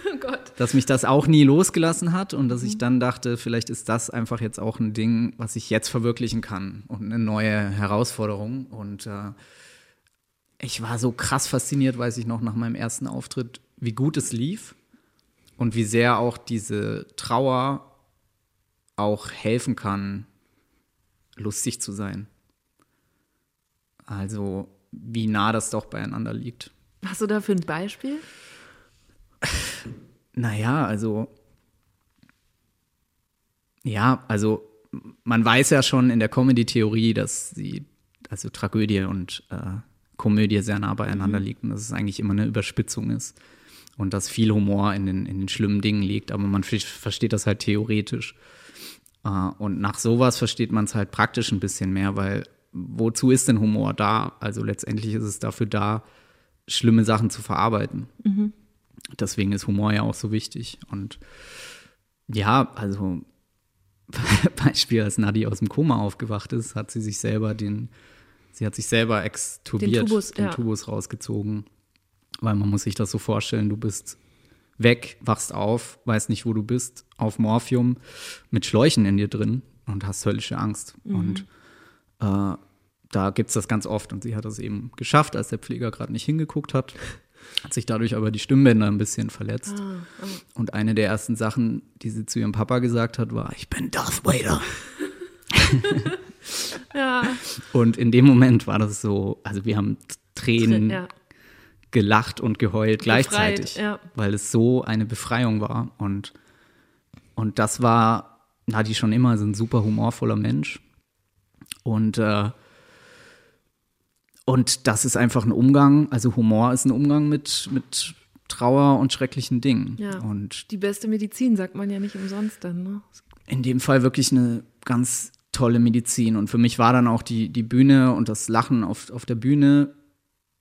dass 0.59 0.75
mich 0.75 0.87
das 0.87 1.05
auch 1.05 1.29
nie 1.29 1.45
losgelassen 1.45 2.13
hat 2.13 2.35
und 2.35 2.49
dass 2.49 2.65
ich 2.65 2.79
dann 2.79 2.99
dachte, 2.99 3.37
vielleicht 3.37 3.71
ist 3.71 3.89
das 3.89 4.11
einfach 4.11 4.41
jetzt 4.41 4.59
auch 4.59 4.81
ein 4.81 4.93
Ding, 4.93 5.33
was 5.37 5.55
ich 5.55 5.71
jetzt 5.71 5.89
verwirklichen 5.89 6.41
kann 6.41 6.83
und 6.89 7.05
eine 7.05 7.21
neue 7.21 7.71
Herausforderung 7.71 8.67
und 8.67 9.07
äh, 9.07 9.31
ich 10.61 10.83
war 10.83 10.99
so 10.99 11.13
krass 11.13 11.47
fasziniert, 11.47 11.97
weiß 11.97 12.19
ich 12.19 12.27
noch, 12.27 12.41
nach 12.41 12.57
meinem 12.57 12.75
ersten 12.75 13.07
Auftritt, 13.07 13.61
wie 13.77 13.93
gut 13.93 14.17
es 14.17 14.33
lief 14.33 14.75
und 15.57 15.77
wie 15.77 15.85
sehr 15.85 16.19
auch 16.19 16.37
diese 16.37 17.07
Trauer 17.15 17.95
auch 18.97 19.31
helfen 19.31 19.77
kann, 19.77 20.27
lustig 21.37 21.81
zu 21.81 21.93
sein. 21.93 22.27
Also 24.07 24.69
wie 24.91 25.29
nah 25.29 25.53
das 25.53 25.71
doch 25.71 25.85
beieinander 25.85 26.35
liegt. 26.35 26.73
Hast 27.07 27.21
du 27.21 27.29
dafür 27.29 27.55
ein 27.55 27.61
Beispiel? 27.61 28.19
Naja, 30.39 30.87
also. 30.87 31.29
Ja, 33.85 34.25
also 34.29 34.63
man 35.25 35.45
weiß 35.45 35.71
ja 35.71 35.83
schon 35.83 36.11
in 36.11 36.19
der 36.19 36.29
Comedy-Theorie, 36.29 37.15
dass 37.15 37.51
sie, 37.51 37.85
also 38.29 38.49
Tragödie 38.49 39.03
und 39.03 39.45
äh, 39.51 39.79
Komödie 40.17 40.61
sehr 40.63 40.79
nah 40.79 40.95
beieinander 40.95 41.41
liegt 41.41 41.63
und 41.63 41.71
dass 41.71 41.81
es 41.81 41.93
eigentlich 41.93 42.21
immer 42.21 42.33
eine 42.33 42.47
Überspitzung 42.47 43.11
ist 43.11 43.41
und 43.97 44.15
dass 44.15 44.29
viel 44.29 44.51
Humor 44.51 44.95
in 44.95 45.07
den, 45.07 45.27
in 45.27 45.39
den 45.39 45.49
schlimmen 45.49 45.81
Dingen 45.81 46.03
liegt, 46.03 46.33
aber 46.33 46.45
man 46.45 46.65
ver- 46.65 46.79
versteht 46.81 47.33
das 47.33 47.47
halt 47.47 47.61
theoretisch. 47.61 48.35
Äh, 49.25 49.29
und 49.59 49.81
nach 49.81 49.99
sowas 49.99 50.39
versteht 50.39 50.73
man 50.73 50.85
es 50.85 50.95
halt 50.95 51.11
praktisch 51.11 51.53
ein 51.53 51.61
bisschen 51.61 51.93
mehr, 51.93 52.17
weil 52.17 52.45
wozu 52.73 53.31
ist 53.31 53.49
denn 53.49 53.61
Humor 53.61 53.95
da? 53.95 54.37
Also 54.41 54.63
letztendlich 54.65 55.15
ist 55.15 55.25
es 55.25 55.39
dafür 55.39 55.67
da, 55.67 56.05
schlimme 56.67 57.05
Sachen 57.05 57.31
zu 57.31 57.43
verarbeiten. 57.43 58.07
Deswegen 59.19 59.53
ist 59.53 59.67
Humor 59.67 59.93
ja 59.93 60.03
auch 60.03 60.15
so 60.15 60.33
wichtig. 60.33 60.79
Und 60.91 61.19
ja, 62.29 62.73
also 62.75 63.23
Beispiel, 64.65 65.03
als 65.03 65.19
Nadi 65.19 65.47
aus 65.47 65.59
dem 65.59 65.69
Koma 65.69 65.99
aufgewacht 65.99 66.53
ist, 66.53 66.75
hat 66.75 66.91
sie 66.91 67.01
sich 67.01 67.19
selber 67.19 67.55
den, 67.55 67.91
sie 68.53 68.67
hat 68.67 68.75
sich 68.75 68.87
selber 68.87 69.25
extubiert, 69.25 69.95
Den 69.95 70.07
Tubus, 70.07 70.33
ja. 70.37 70.51
Tubus 70.51 70.89
rausgezogen. 70.89 71.65
Weil 72.41 72.55
man 72.55 72.69
muss 72.69 72.85
sich 72.85 72.95
das 72.95 73.11
so 73.11 73.19
vorstellen, 73.19 73.69
du 73.69 73.77
bist 73.77 74.19
weg, 74.79 75.17
wachst 75.21 75.53
auf, 75.53 75.99
weißt 76.05 76.29
nicht, 76.29 76.47
wo 76.47 76.53
du 76.53 76.63
bist, 76.63 77.05
auf 77.17 77.39
Morphium 77.39 77.97
mit 78.51 78.65
Schläuchen 78.65 79.07
in 79.07 79.17
dir 79.17 79.29
drin 79.29 79.63
und 79.87 80.07
hast 80.07 80.25
höllische 80.25 80.57
Angst. 80.57 80.95
Und 81.05 81.47
äh, 82.21 82.57
da 83.11 83.31
gibt 83.31 83.49
es 83.49 83.55
das 83.55 83.67
ganz 83.69 83.87
oft. 83.87 84.13
Und 84.13 84.23
sie 84.23 84.37
hat 84.37 84.45
das 84.45 84.59
eben 84.59 84.93
geschafft, 84.97 85.35
als 85.35 85.49
der 85.49 85.59
Pfleger 85.59 85.91
gerade 85.91 86.13
nicht 86.13 86.25
hingeguckt 86.25 86.75
hat. 86.75 86.95
Hat 87.65 87.75
sich 87.75 87.87
dadurch 87.87 88.15
aber 88.15 88.31
die 88.31 88.39
Stimmbänder 88.39 88.87
ein 88.87 88.99
bisschen 88.99 89.31
verletzt. 89.31 89.83
Und 90.55 90.75
eine 90.75 90.95
der 90.95 91.09
ersten 91.09 91.37
Sachen, 91.37 91.83
die 92.03 92.11
sie 92.11 92.25
zu 92.27 92.39
ihrem 92.39 92.53
Papa 92.53 92.79
gesagt 92.79 93.19
hat, 93.19 93.35
war, 93.35 93.53
ich 93.57 93.69
bin 93.69 93.91
Darth 93.91 94.25
Vader. 94.25 94.61
Ja. 96.95 97.23
Und 97.73 97.97
in 97.97 98.11
dem 98.11 98.25
Moment 98.25 98.67
war 98.67 98.79
das 98.79 99.01
so, 99.01 99.41
also 99.45 99.65
wir 99.65 99.77
haben 99.77 99.97
Tränen 100.35 100.91
ja. 100.91 101.09
gelacht 101.91 102.41
und 102.41 102.59
geheult 102.59 103.03
gleichzeitig, 103.03 103.77
ja. 103.77 103.99
weil 104.15 104.35
es 104.35 104.51
so 104.51 104.83
eine 104.83 105.05
Befreiung 105.05 105.61
war. 105.61 105.91
Und, 105.99 106.33
und 107.35 107.59
das 107.59 107.83
war 107.83 108.41
Nadi 108.67 108.95
schon 108.95 109.13
immer 109.13 109.37
so 109.39 109.45
ein 109.45 109.55
super 109.55 109.83
humorvoller 109.83 110.37
Mensch. 110.37 110.81
Und, 111.83 112.19
äh, 112.19 112.51
und 114.49 114.87
das 114.87 115.05
ist 115.05 115.15
einfach 115.15 115.45
ein 115.45 115.53
Umgang, 115.53 116.11
also 116.11 116.35
Humor 116.35 116.73
ist 116.73 116.87
ein 116.87 116.91
Umgang 116.91 117.29
mit, 117.29 117.69
mit 117.71 118.15
Trauer 118.49 118.99
und 118.99 119.13
schrecklichen 119.13 119.61
Dingen. 119.61 119.97
Ja. 119.99 120.21
Und 120.21 120.71
Die 120.71 120.79
beste 120.79 121.07
Medizin 121.07 121.55
sagt 121.55 121.75
man 121.75 121.91
ja 121.91 122.01
nicht 122.01 122.17
umsonst 122.17 122.65
dann, 122.65 122.83
ne? 122.83 123.03
in 123.47 123.63
dem 123.63 123.79
Fall 123.79 124.03
wirklich 124.03 124.33
eine 124.33 124.63
ganz 124.87 125.33
tolle 125.53 125.79
Medizin. 125.81 126.37
Und 126.37 126.49
für 126.49 126.57
mich 126.57 126.79
war 126.79 126.95
dann 126.95 127.09
auch 127.09 127.21
die, 127.21 127.51
die 127.51 127.63
Bühne 127.63 128.15
und 128.15 128.31
das 128.31 128.49
Lachen 128.49 128.85
auf, 128.85 129.11
auf 129.11 129.27
der 129.27 129.35
Bühne, 129.35 129.93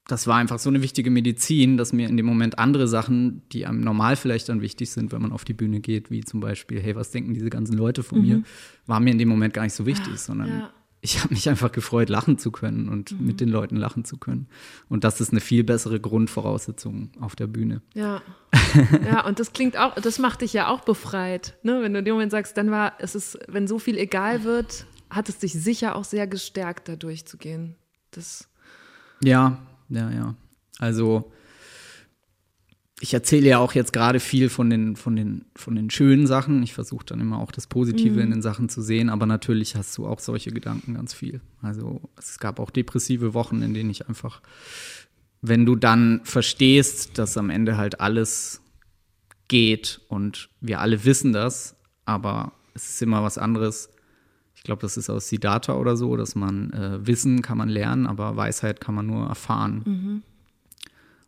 das 0.09 0.27
war 0.27 0.35
einfach 0.35 0.59
so 0.59 0.69
eine 0.69 0.81
wichtige 0.81 1.09
Medizin, 1.09 1.77
dass 1.77 1.93
mir 1.93 2.09
in 2.09 2.17
dem 2.17 2.25
Moment 2.25 2.59
andere 2.59 2.89
Sachen, 2.89 3.43
die 3.53 3.65
einem 3.65 3.79
normal 3.79 4.17
vielleicht 4.17 4.49
dann 4.49 4.59
wichtig 4.59 4.91
sind, 4.91 5.13
wenn 5.13 5.21
man 5.21 5.31
auf 5.31 5.45
die 5.45 5.53
Bühne 5.53 5.79
geht, 5.79 6.11
wie 6.11 6.25
zum 6.25 6.41
Beispiel, 6.41 6.81
hey, 6.81 6.97
was 6.97 7.11
denken 7.11 7.33
diese 7.33 7.49
ganzen 7.49 7.77
Leute 7.77 8.03
von 8.03 8.21
mir, 8.21 8.43
war 8.85 8.99
mir 8.99 9.11
in 9.11 9.17
dem 9.17 9.29
Moment 9.29 9.53
gar 9.53 9.63
nicht 9.63 9.75
so 9.75 9.85
wichtig, 9.85 10.19
sondern 10.19 10.49
Ja. 10.49 10.73
Ich 11.07 11.23
habe 11.23 11.33
mich 11.33 11.47
einfach 11.47 11.71
gefreut, 11.71 12.09
lachen 12.09 12.37
zu 12.37 12.51
können 12.51 12.89
und 12.89 13.19
mit 13.21 13.39
den 13.39 13.47
Leuten 13.47 13.77
lachen 13.77 14.03
zu 14.03 14.17
können. 14.17 14.47
Und 14.89 15.05
das 15.05 15.21
ist 15.21 15.31
eine 15.31 15.39
viel 15.39 15.63
bessere 15.63 16.01
Grundvoraussetzung 16.01 17.11
auf 17.21 17.33
der 17.37 17.47
Bühne. 17.47 17.81
Ja. 17.93 18.21
ja, 19.05 19.25
und 19.25 19.39
das 19.39 19.53
klingt 19.53 19.77
auch, 19.77 19.95
das 19.95 20.19
macht 20.19 20.41
dich 20.41 20.51
ja 20.51 20.67
auch 20.67 20.81
befreit, 20.81 21.57
ne? 21.63 21.81
Wenn 21.81 21.93
du 21.93 21.99
in 21.99 22.05
dem 22.05 22.15
Moment 22.15 22.31
sagst, 22.31 22.57
dann 22.57 22.71
war, 22.71 22.93
es 22.99 23.15
ist, 23.15 23.39
wenn 23.47 23.67
so 23.67 23.79
viel 23.79 23.97
egal 23.97 24.43
wird, 24.43 24.85
hat 25.09 25.29
es 25.29 25.37
dich 25.37 25.53
sicher 25.53 25.95
auch 25.95 26.03
sehr 26.03 26.27
gestärkt, 26.27 26.89
da 26.89 26.97
durchzugehen. 26.97 27.75
Das, 28.11 28.49
Ja, 29.23 29.59
ja, 29.87 30.11
ja. 30.11 30.35
Also 30.79 31.31
ich 32.99 33.13
erzähle 33.13 33.47
ja 33.47 33.59
auch 33.59 33.73
jetzt 33.73 33.93
gerade 33.93 34.19
viel 34.19 34.49
von 34.49 34.69
den, 34.69 34.95
von 34.95 35.15
den, 35.15 35.45
von 35.55 35.75
den 35.75 35.89
schönen 35.89 36.25
Sachen. 36.25 36.63
Ich 36.63 36.73
versuche 36.73 37.05
dann 37.05 37.19
immer 37.19 37.39
auch 37.39 37.51
das 37.51 37.67
Positive 37.67 38.19
in 38.21 38.31
den 38.31 38.41
Sachen 38.41 38.69
zu 38.69 38.81
sehen, 38.81 39.09
aber 39.09 39.27
natürlich 39.27 39.75
hast 39.75 39.95
du 39.97 40.07
auch 40.07 40.19
solche 40.19 40.51
Gedanken 40.51 40.95
ganz 40.95 41.13
viel. 41.13 41.41
Also 41.61 42.01
es 42.17 42.39
gab 42.39 42.59
auch 42.59 42.71
depressive 42.71 43.35
Wochen, 43.35 43.61
in 43.61 43.75
denen 43.75 43.91
ich 43.91 44.07
einfach, 44.07 44.41
wenn 45.41 45.65
du 45.65 45.75
dann 45.75 46.21
verstehst, 46.23 47.19
dass 47.19 47.37
am 47.37 47.51
Ende 47.51 47.77
halt 47.77 48.01
alles 48.01 48.61
geht 49.47 50.01
und 50.07 50.49
wir 50.59 50.79
alle 50.81 51.05
wissen 51.05 51.33
das, 51.33 51.75
aber 52.05 52.53
es 52.73 52.89
ist 52.89 53.01
immer 53.03 53.21
was 53.21 53.37
anderes. 53.37 53.89
Ich 54.55 54.63
glaube, 54.63 54.81
das 54.81 54.97
ist 54.97 55.11
aus 55.11 55.29
Siddhartha 55.29 55.75
oder 55.75 55.95
so, 55.95 56.17
dass 56.17 56.33
man 56.33 56.73
äh, 56.73 57.05
Wissen 57.05 57.43
kann 57.43 57.59
man 57.59 57.69
lernen, 57.69 58.07
aber 58.07 58.35
Weisheit 58.35 58.81
kann 58.81 58.95
man 58.95 59.05
nur 59.05 59.27
erfahren. 59.27 60.23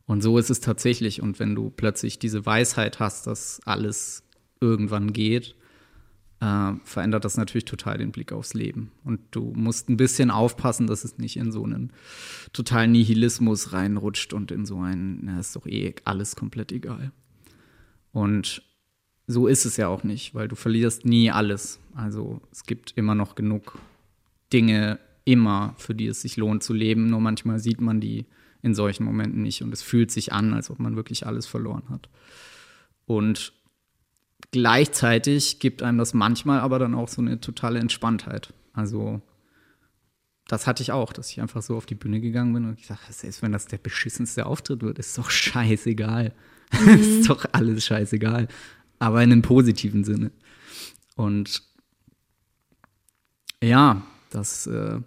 Und 0.09 0.23
so 0.23 0.39
ist 0.39 0.49
es 0.49 0.59
tatsächlich. 0.59 1.21
Und 1.21 1.37
wenn 1.37 1.53
du 1.53 1.69
plötzlich 1.69 2.17
diese 2.17 2.43
Weisheit 2.43 2.99
hast, 2.99 3.27
dass 3.27 3.61
alles 3.65 4.23
irgendwann 4.59 5.13
geht, 5.13 5.55
äh, 6.39 6.71
verändert 6.83 7.25
das 7.25 7.37
natürlich 7.37 7.65
total 7.65 7.99
den 7.99 8.11
Blick 8.11 8.31
aufs 8.31 8.55
Leben. 8.55 8.91
Und 9.03 9.19
du 9.29 9.53
musst 9.55 9.87
ein 9.87 9.97
bisschen 9.97 10.31
aufpassen, 10.31 10.87
dass 10.87 11.03
es 11.03 11.19
nicht 11.19 11.37
in 11.37 11.51
so 11.51 11.63
einen 11.63 11.93
totalen 12.53 12.91
Nihilismus 12.91 13.71
reinrutscht 13.71 14.33
und 14.33 14.49
in 14.49 14.65
so 14.65 14.79
einen, 14.79 15.25
na, 15.25 15.39
ist 15.39 15.55
doch 15.55 15.67
eh 15.67 15.93
alles 16.05 16.35
komplett 16.35 16.71
egal. 16.71 17.11
Und 18.11 18.63
so 19.27 19.45
ist 19.45 19.65
es 19.65 19.77
ja 19.77 19.89
auch 19.89 20.03
nicht, 20.03 20.33
weil 20.33 20.47
du 20.47 20.55
verlierst 20.55 21.05
nie 21.05 21.29
alles. 21.29 21.79
Also 21.93 22.41
es 22.51 22.63
gibt 22.63 22.93
immer 22.95 23.13
noch 23.13 23.35
genug 23.35 23.77
Dinge, 24.51 24.97
immer, 25.23 25.75
für 25.77 25.93
die 25.93 26.07
es 26.07 26.21
sich 26.21 26.35
lohnt 26.35 26.63
zu 26.63 26.73
leben. 26.73 27.05
Nur 27.05 27.21
manchmal 27.21 27.59
sieht 27.59 27.79
man 27.79 28.01
die 28.01 28.25
in 28.61 28.75
solchen 28.75 29.05
Momenten 29.05 29.41
nicht 29.41 29.61
und 29.61 29.73
es 29.73 29.81
fühlt 29.81 30.11
sich 30.11 30.33
an, 30.33 30.53
als 30.53 30.69
ob 30.69 30.79
man 30.79 30.95
wirklich 30.95 31.25
alles 31.25 31.45
verloren 31.45 31.83
hat. 31.89 32.09
Und 33.05 33.53
gleichzeitig 34.51 35.59
gibt 35.59 35.81
einem 35.81 35.97
das 35.97 36.13
manchmal 36.13 36.59
aber 36.59 36.79
dann 36.79 36.95
auch 36.95 37.07
so 37.07 37.21
eine 37.21 37.39
totale 37.39 37.79
Entspanntheit. 37.79 38.53
Also 38.73 39.21
das 40.47 40.65
hatte 40.65 40.81
ich 40.81 40.91
auch, 40.91 41.13
dass 41.13 41.29
ich 41.29 41.41
einfach 41.41 41.61
so 41.61 41.77
auf 41.77 41.85
die 41.85 41.95
Bühne 41.95 42.19
gegangen 42.19 42.53
bin 42.53 42.65
und 42.65 42.79
ich 42.79 42.87
dachte, 42.87 43.13
selbst 43.13 43.41
wenn 43.41 43.51
das 43.51 43.67
der 43.67 43.77
beschissenste 43.77 44.45
Auftritt 44.45 44.81
wird, 44.81 44.99
ist 44.99 45.17
doch 45.17 45.29
scheißegal. 45.29 46.33
ist 46.99 47.29
doch 47.29 47.45
alles 47.51 47.85
scheißegal. 47.85 48.47
Aber 48.97 49.23
in 49.23 49.31
einem 49.31 49.41
positiven 49.41 50.03
Sinne. 50.03 50.31
Und 51.15 51.61
ja, 53.61 54.01
das 54.31 54.67
äh, 54.67 54.99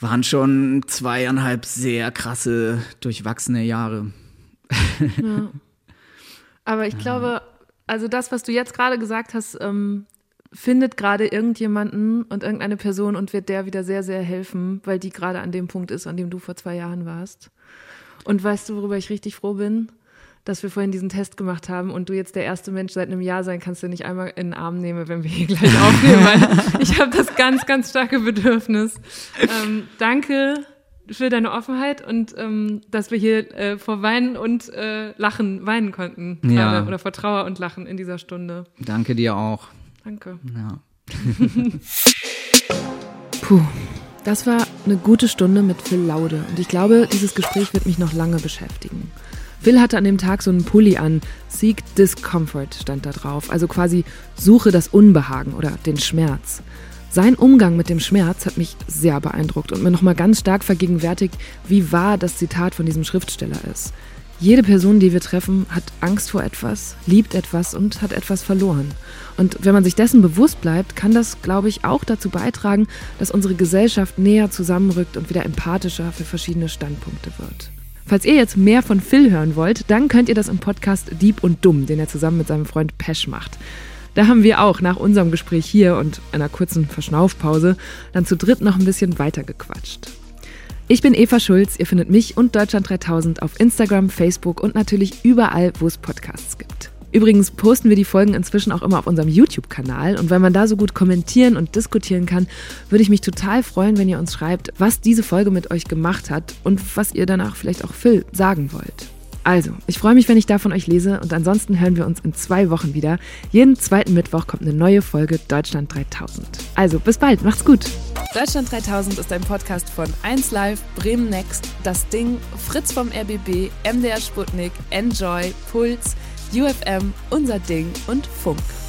waren 0.00 0.22
schon 0.22 0.82
zweieinhalb 0.86 1.64
sehr 1.64 2.10
krasse, 2.10 2.82
durchwachsene 3.00 3.62
Jahre. 3.62 4.12
aber 6.64 6.86
ich 6.86 6.98
glaube, 6.98 7.42
also 7.86 8.08
das, 8.08 8.32
was 8.32 8.42
du 8.42 8.52
jetzt 8.52 8.74
gerade 8.74 8.98
gesagt 8.98 9.34
hast, 9.34 9.58
ähm, 9.60 10.06
findet 10.52 10.96
gerade 10.96 11.26
irgendjemanden 11.26 12.22
und 12.22 12.42
irgendeine 12.44 12.76
Person 12.76 13.16
und 13.16 13.32
wird 13.32 13.48
der 13.48 13.66
wieder 13.66 13.82
sehr, 13.84 14.02
sehr 14.02 14.22
helfen, 14.22 14.80
weil 14.84 14.98
die 14.98 15.10
gerade 15.10 15.40
an 15.40 15.52
dem 15.52 15.68
Punkt 15.68 15.90
ist, 15.90 16.06
an 16.06 16.16
dem 16.16 16.30
du 16.30 16.38
vor 16.38 16.56
zwei 16.56 16.76
Jahren 16.76 17.04
warst. 17.04 17.50
Und 18.24 18.42
weißt 18.42 18.68
du, 18.68 18.76
worüber 18.76 18.96
ich 18.96 19.10
richtig 19.10 19.34
froh 19.34 19.54
bin? 19.54 19.90
Dass 20.44 20.62
wir 20.62 20.70
vorhin 20.70 20.90
diesen 20.90 21.08
Test 21.08 21.36
gemacht 21.36 21.68
haben 21.70 21.90
und 21.90 22.08
du 22.10 22.12
jetzt 22.12 22.36
der 22.36 22.44
erste 22.44 22.70
Mensch 22.70 22.92
seit 22.92 23.08
einem 23.08 23.22
Jahr 23.22 23.44
sein 23.44 23.60
kannst, 23.60 23.82
den 23.82 23.92
ich 23.92 24.04
einmal 24.04 24.28
in 24.36 24.48
den 24.48 24.54
Arm 24.54 24.78
nehme, 24.78 25.08
wenn 25.08 25.22
wir 25.22 25.30
hier 25.30 25.46
gleich 25.46 25.80
aufnehmen, 25.82 26.24
weil 26.24 26.82
ich 26.82 27.00
habe 27.00 27.16
das 27.16 27.34
ganz, 27.34 27.64
ganz 27.64 27.90
starke 27.90 28.20
Bedürfnis. 28.20 29.00
Ähm, 29.40 29.84
danke 29.98 30.66
für 31.10 31.28
deine 31.28 31.52
Offenheit 31.52 32.06
und 32.06 32.34
ähm, 32.36 32.80
dass 32.90 33.10
wir 33.10 33.18
hier 33.18 33.54
äh, 33.54 33.78
vor 33.78 34.02
Weinen 34.02 34.36
und 34.36 34.68
äh, 34.70 35.12
Lachen 35.16 35.66
weinen 35.66 35.92
konnten. 35.92 36.40
Ja. 36.42 36.72
gerade, 36.72 36.86
Oder 36.86 36.98
vor 36.98 37.12
Trauer 37.12 37.44
und 37.44 37.58
Lachen 37.58 37.86
in 37.86 37.96
dieser 37.96 38.18
Stunde. 38.18 38.64
Danke 38.78 39.14
dir 39.14 39.36
auch. 39.36 39.68
Danke. 40.04 40.38
Ja. 40.54 40.80
Puh, 43.42 43.60
das 44.24 44.46
war 44.46 44.66
eine 44.86 44.96
gute 44.96 45.28
Stunde 45.28 45.62
mit 45.62 45.82
Phil 45.82 46.00
Laude 46.00 46.44
und 46.48 46.58
ich 46.58 46.68
glaube, 46.68 47.08
dieses 47.12 47.34
Gespräch 47.34 47.74
wird 47.74 47.84
mich 47.86 47.98
noch 47.98 48.12
lange 48.12 48.38
beschäftigen. 48.38 49.10
Phil 49.64 49.80
hatte 49.80 49.96
an 49.96 50.04
dem 50.04 50.18
Tag 50.18 50.42
so 50.42 50.50
einen 50.50 50.62
Pulli 50.62 50.98
an, 50.98 51.22
Seek 51.48 51.82
Discomfort 51.94 52.74
stand 52.78 53.06
da 53.06 53.12
drauf, 53.12 53.50
also 53.50 53.66
quasi 53.66 54.04
suche 54.34 54.70
das 54.70 54.88
Unbehagen 54.88 55.54
oder 55.54 55.70
den 55.86 55.96
Schmerz. 55.96 56.60
Sein 57.08 57.34
Umgang 57.34 57.74
mit 57.74 57.88
dem 57.88 57.98
Schmerz 57.98 58.44
hat 58.44 58.58
mich 58.58 58.76
sehr 58.86 59.18
beeindruckt 59.22 59.72
und 59.72 59.82
mir 59.82 59.90
nochmal 59.90 60.14
ganz 60.14 60.40
stark 60.40 60.64
vergegenwärtigt, 60.64 61.38
wie 61.66 61.92
wahr 61.92 62.18
das 62.18 62.36
Zitat 62.36 62.74
von 62.74 62.84
diesem 62.84 63.04
Schriftsteller 63.04 63.56
ist. 63.72 63.94
Jede 64.38 64.62
Person, 64.62 65.00
die 65.00 65.14
wir 65.14 65.22
treffen, 65.22 65.64
hat 65.70 65.84
Angst 66.02 66.32
vor 66.32 66.42
etwas, 66.42 66.96
liebt 67.06 67.34
etwas 67.34 67.72
und 67.74 68.02
hat 68.02 68.12
etwas 68.12 68.42
verloren. 68.42 68.90
Und 69.38 69.56
wenn 69.62 69.72
man 69.72 69.84
sich 69.84 69.94
dessen 69.94 70.20
bewusst 70.20 70.60
bleibt, 70.60 70.94
kann 70.94 71.14
das, 71.14 71.40
glaube 71.40 71.70
ich, 71.70 71.86
auch 71.86 72.04
dazu 72.04 72.28
beitragen, 72.28 72.86
dass 73.18 73.30
unsere 73.30 73.54
Gesellschaft 73.54 74.18
näher 74.18 74.50
zusammenrückt 74.50 75.16
und 75.16 75.30
wieder 75.30 75.46
empathischer 75.46 76.12
für 76.12 76.24
verschiedene 76.24 76.68
Standpunkte 76.68 77.32
wird. 77.38 77.73
Falls 78.06 78.24
ihr 78.24 78.34
jetzt 78.34 78.56
mehr 78.56 78.82
von 78.82 79.00
Phil 79.00 79.30
hören 79.30 79.56
wollt, 79.56 79.90
dann 79.90 80.08
könnt 80.08 80.28
ihr 80.28 80.34
das 80.34 80.48
im 80.48 80.58
Podcast 80.58 81.08
Dieb 81.20 81.42
und 81.42 81.64
Dumm, 81.64 81.86
den 81.86 81.98
er 81.98 82.08
zusammen 82.08 82.38
mit 82.38 82.48
seinem 82.48 82.66
Freund 82.66 82.98
Pesch 82.98 83.26
macht. 83.26 83.58
Da 84.14 84.28
haben 84.28 84.42
wir 84.42 84.62
auch 84.62 84.80
nach 84.80 84.96
unserem 84.96 85.30
Gespräch 85.30 85.66
hier 85.66 85.96
und 85.96 86.20
einer 86.32 86.48
kurzen 86.48 86.86
Verschnaufpause 86.86 87.76
dann 88.12 88.26
zu 88.26 88.36
dritt 88.36 88.60
noch 88.60 88.78
ein 88.78 88.84
bisschen 88.84 89.18
weiter 89.18 89.42
gequatscht. 89.42 90.08
Ich 90.86 91.00
bin 91.00 91.14
Eva 91.14 91.40
Schulz. 91.40 91.78
Ihr 91.78 91.86
findet 91.86 92.10
mich 92.10 92.36
und 92.36 92.54
Deutschland 92.54 92.88
3000 92.88 93.42
auf 93.42 93.58
Instagram, 93.58 94.10
Facebook 94.10 94.62
und 94.62 94.74
natürlich 94.74 95.24
überall, 95.24 95.72
wo 95.80 95.86
es 95.86 95.96
Podcasts 95.96 96.58
gibt. 96.58 96.93
Übrigens 97.14 97.52
posten 97.52 97.90
wir 97.90 97.96
die 97.96 98.04
Folgen 98.04 98.34
inzwischen 98.34 98.72
auch 98.72 98.82
immer 98.82 98.98
auf 98.98 99.06
unserem 99.06 99.28
YouTube-Kanal. 99.28 100.18
Und 100.18 100.30
weil 100.30 100.40
man 100.40 100.52
da 100.52 100.66
so 100.66 100.76
gut 100.76 100.94
kommentieren 100.94 101.56
und 101.56 101.76
diskutieren 101.76 102.26
kann, 102.26 102.48
würde 102.90 103.02
ich 103.02 103.08
mich 103.08 103.20
total 103.20 103.62
freuen, 103.62 103.96
wenn 103.98 104.08
ihr 104.08 104.18
uns 104.18 104.32
schreibt, 104.32 104.72
was 104.78 105.00
diese 105.00 105.22
Folge 105.22 105.52
mit 105.52 105.70
euch 105.70 105.84
gemacht 105.84 106.28
hat 106.28 106.56
und 106.64 106.80
was 106.96 107.14
ihr 107.14 107.24
danach 107.24 107.54
vielleicht 107.54 107.84
auch 107.84 107.92
Phil 107.94 108.24
sagen 108.32 108.72
wollt. 108.72 109.06
Also, 109.44 109.70
ich 109.86 109.98
freue 109.98 110.14
mich, 110.14 110.28
wenn 110.28 110.38
ich 110.38 110.46
da 110.46 110.58
von 110.58 110.72
euch 110.72 110.88
lese 110.88 111.20
und 111.20 111.32
ansonsten 111.32 111.78
hören 111.78 111.96
wir 111.96 112.04
uns 112.06 112.18
in 112.18 112.34
zwei 112.34 112.68
Wochen 112.68 112.94
wieder. 112.94 113.18
Jeden 113.52 113.76
zweiten 113.76 114.14
Mittwoch 114.14 114.48
kommt 114.48 114.62
eine 114.62 114.72
neue 114.72 115.00
Folge 115.00 115.38
Deutschland 115.46 115.94
3000. 115.94 116.48
Also, 116.74 116.98
bis 116.98 117.18
bald, 117.18 117.44
macht's 117.44 117.64
gut. 117.64 117.86
Deutschland 118.34 118.72
3000 118.72 119.18
ist 119.18 119.32
ein 119.32 119.42
Podcast 119.42 119.88
von 119.88 120.06
1Live, 120.24 120.78
Bremen 120.96 121.30
Next, 121.30 121.68
Das 121.84 122.08
Ding, 122.08 122.38
Fritz 122.58 122.90
vom 122.90 123.08
RBB, 123.08 123.70
MDR 123.84 124.20
Sputnik, 124.20 124.72
Enjoy, 124.90 125.54
Puls, 125.70 126.16
UFM, 126.54 127.12
Unser 127.30 127.58
Ding 127.58 127.92
und 128.06 128.26
Funk. 128.26 128.83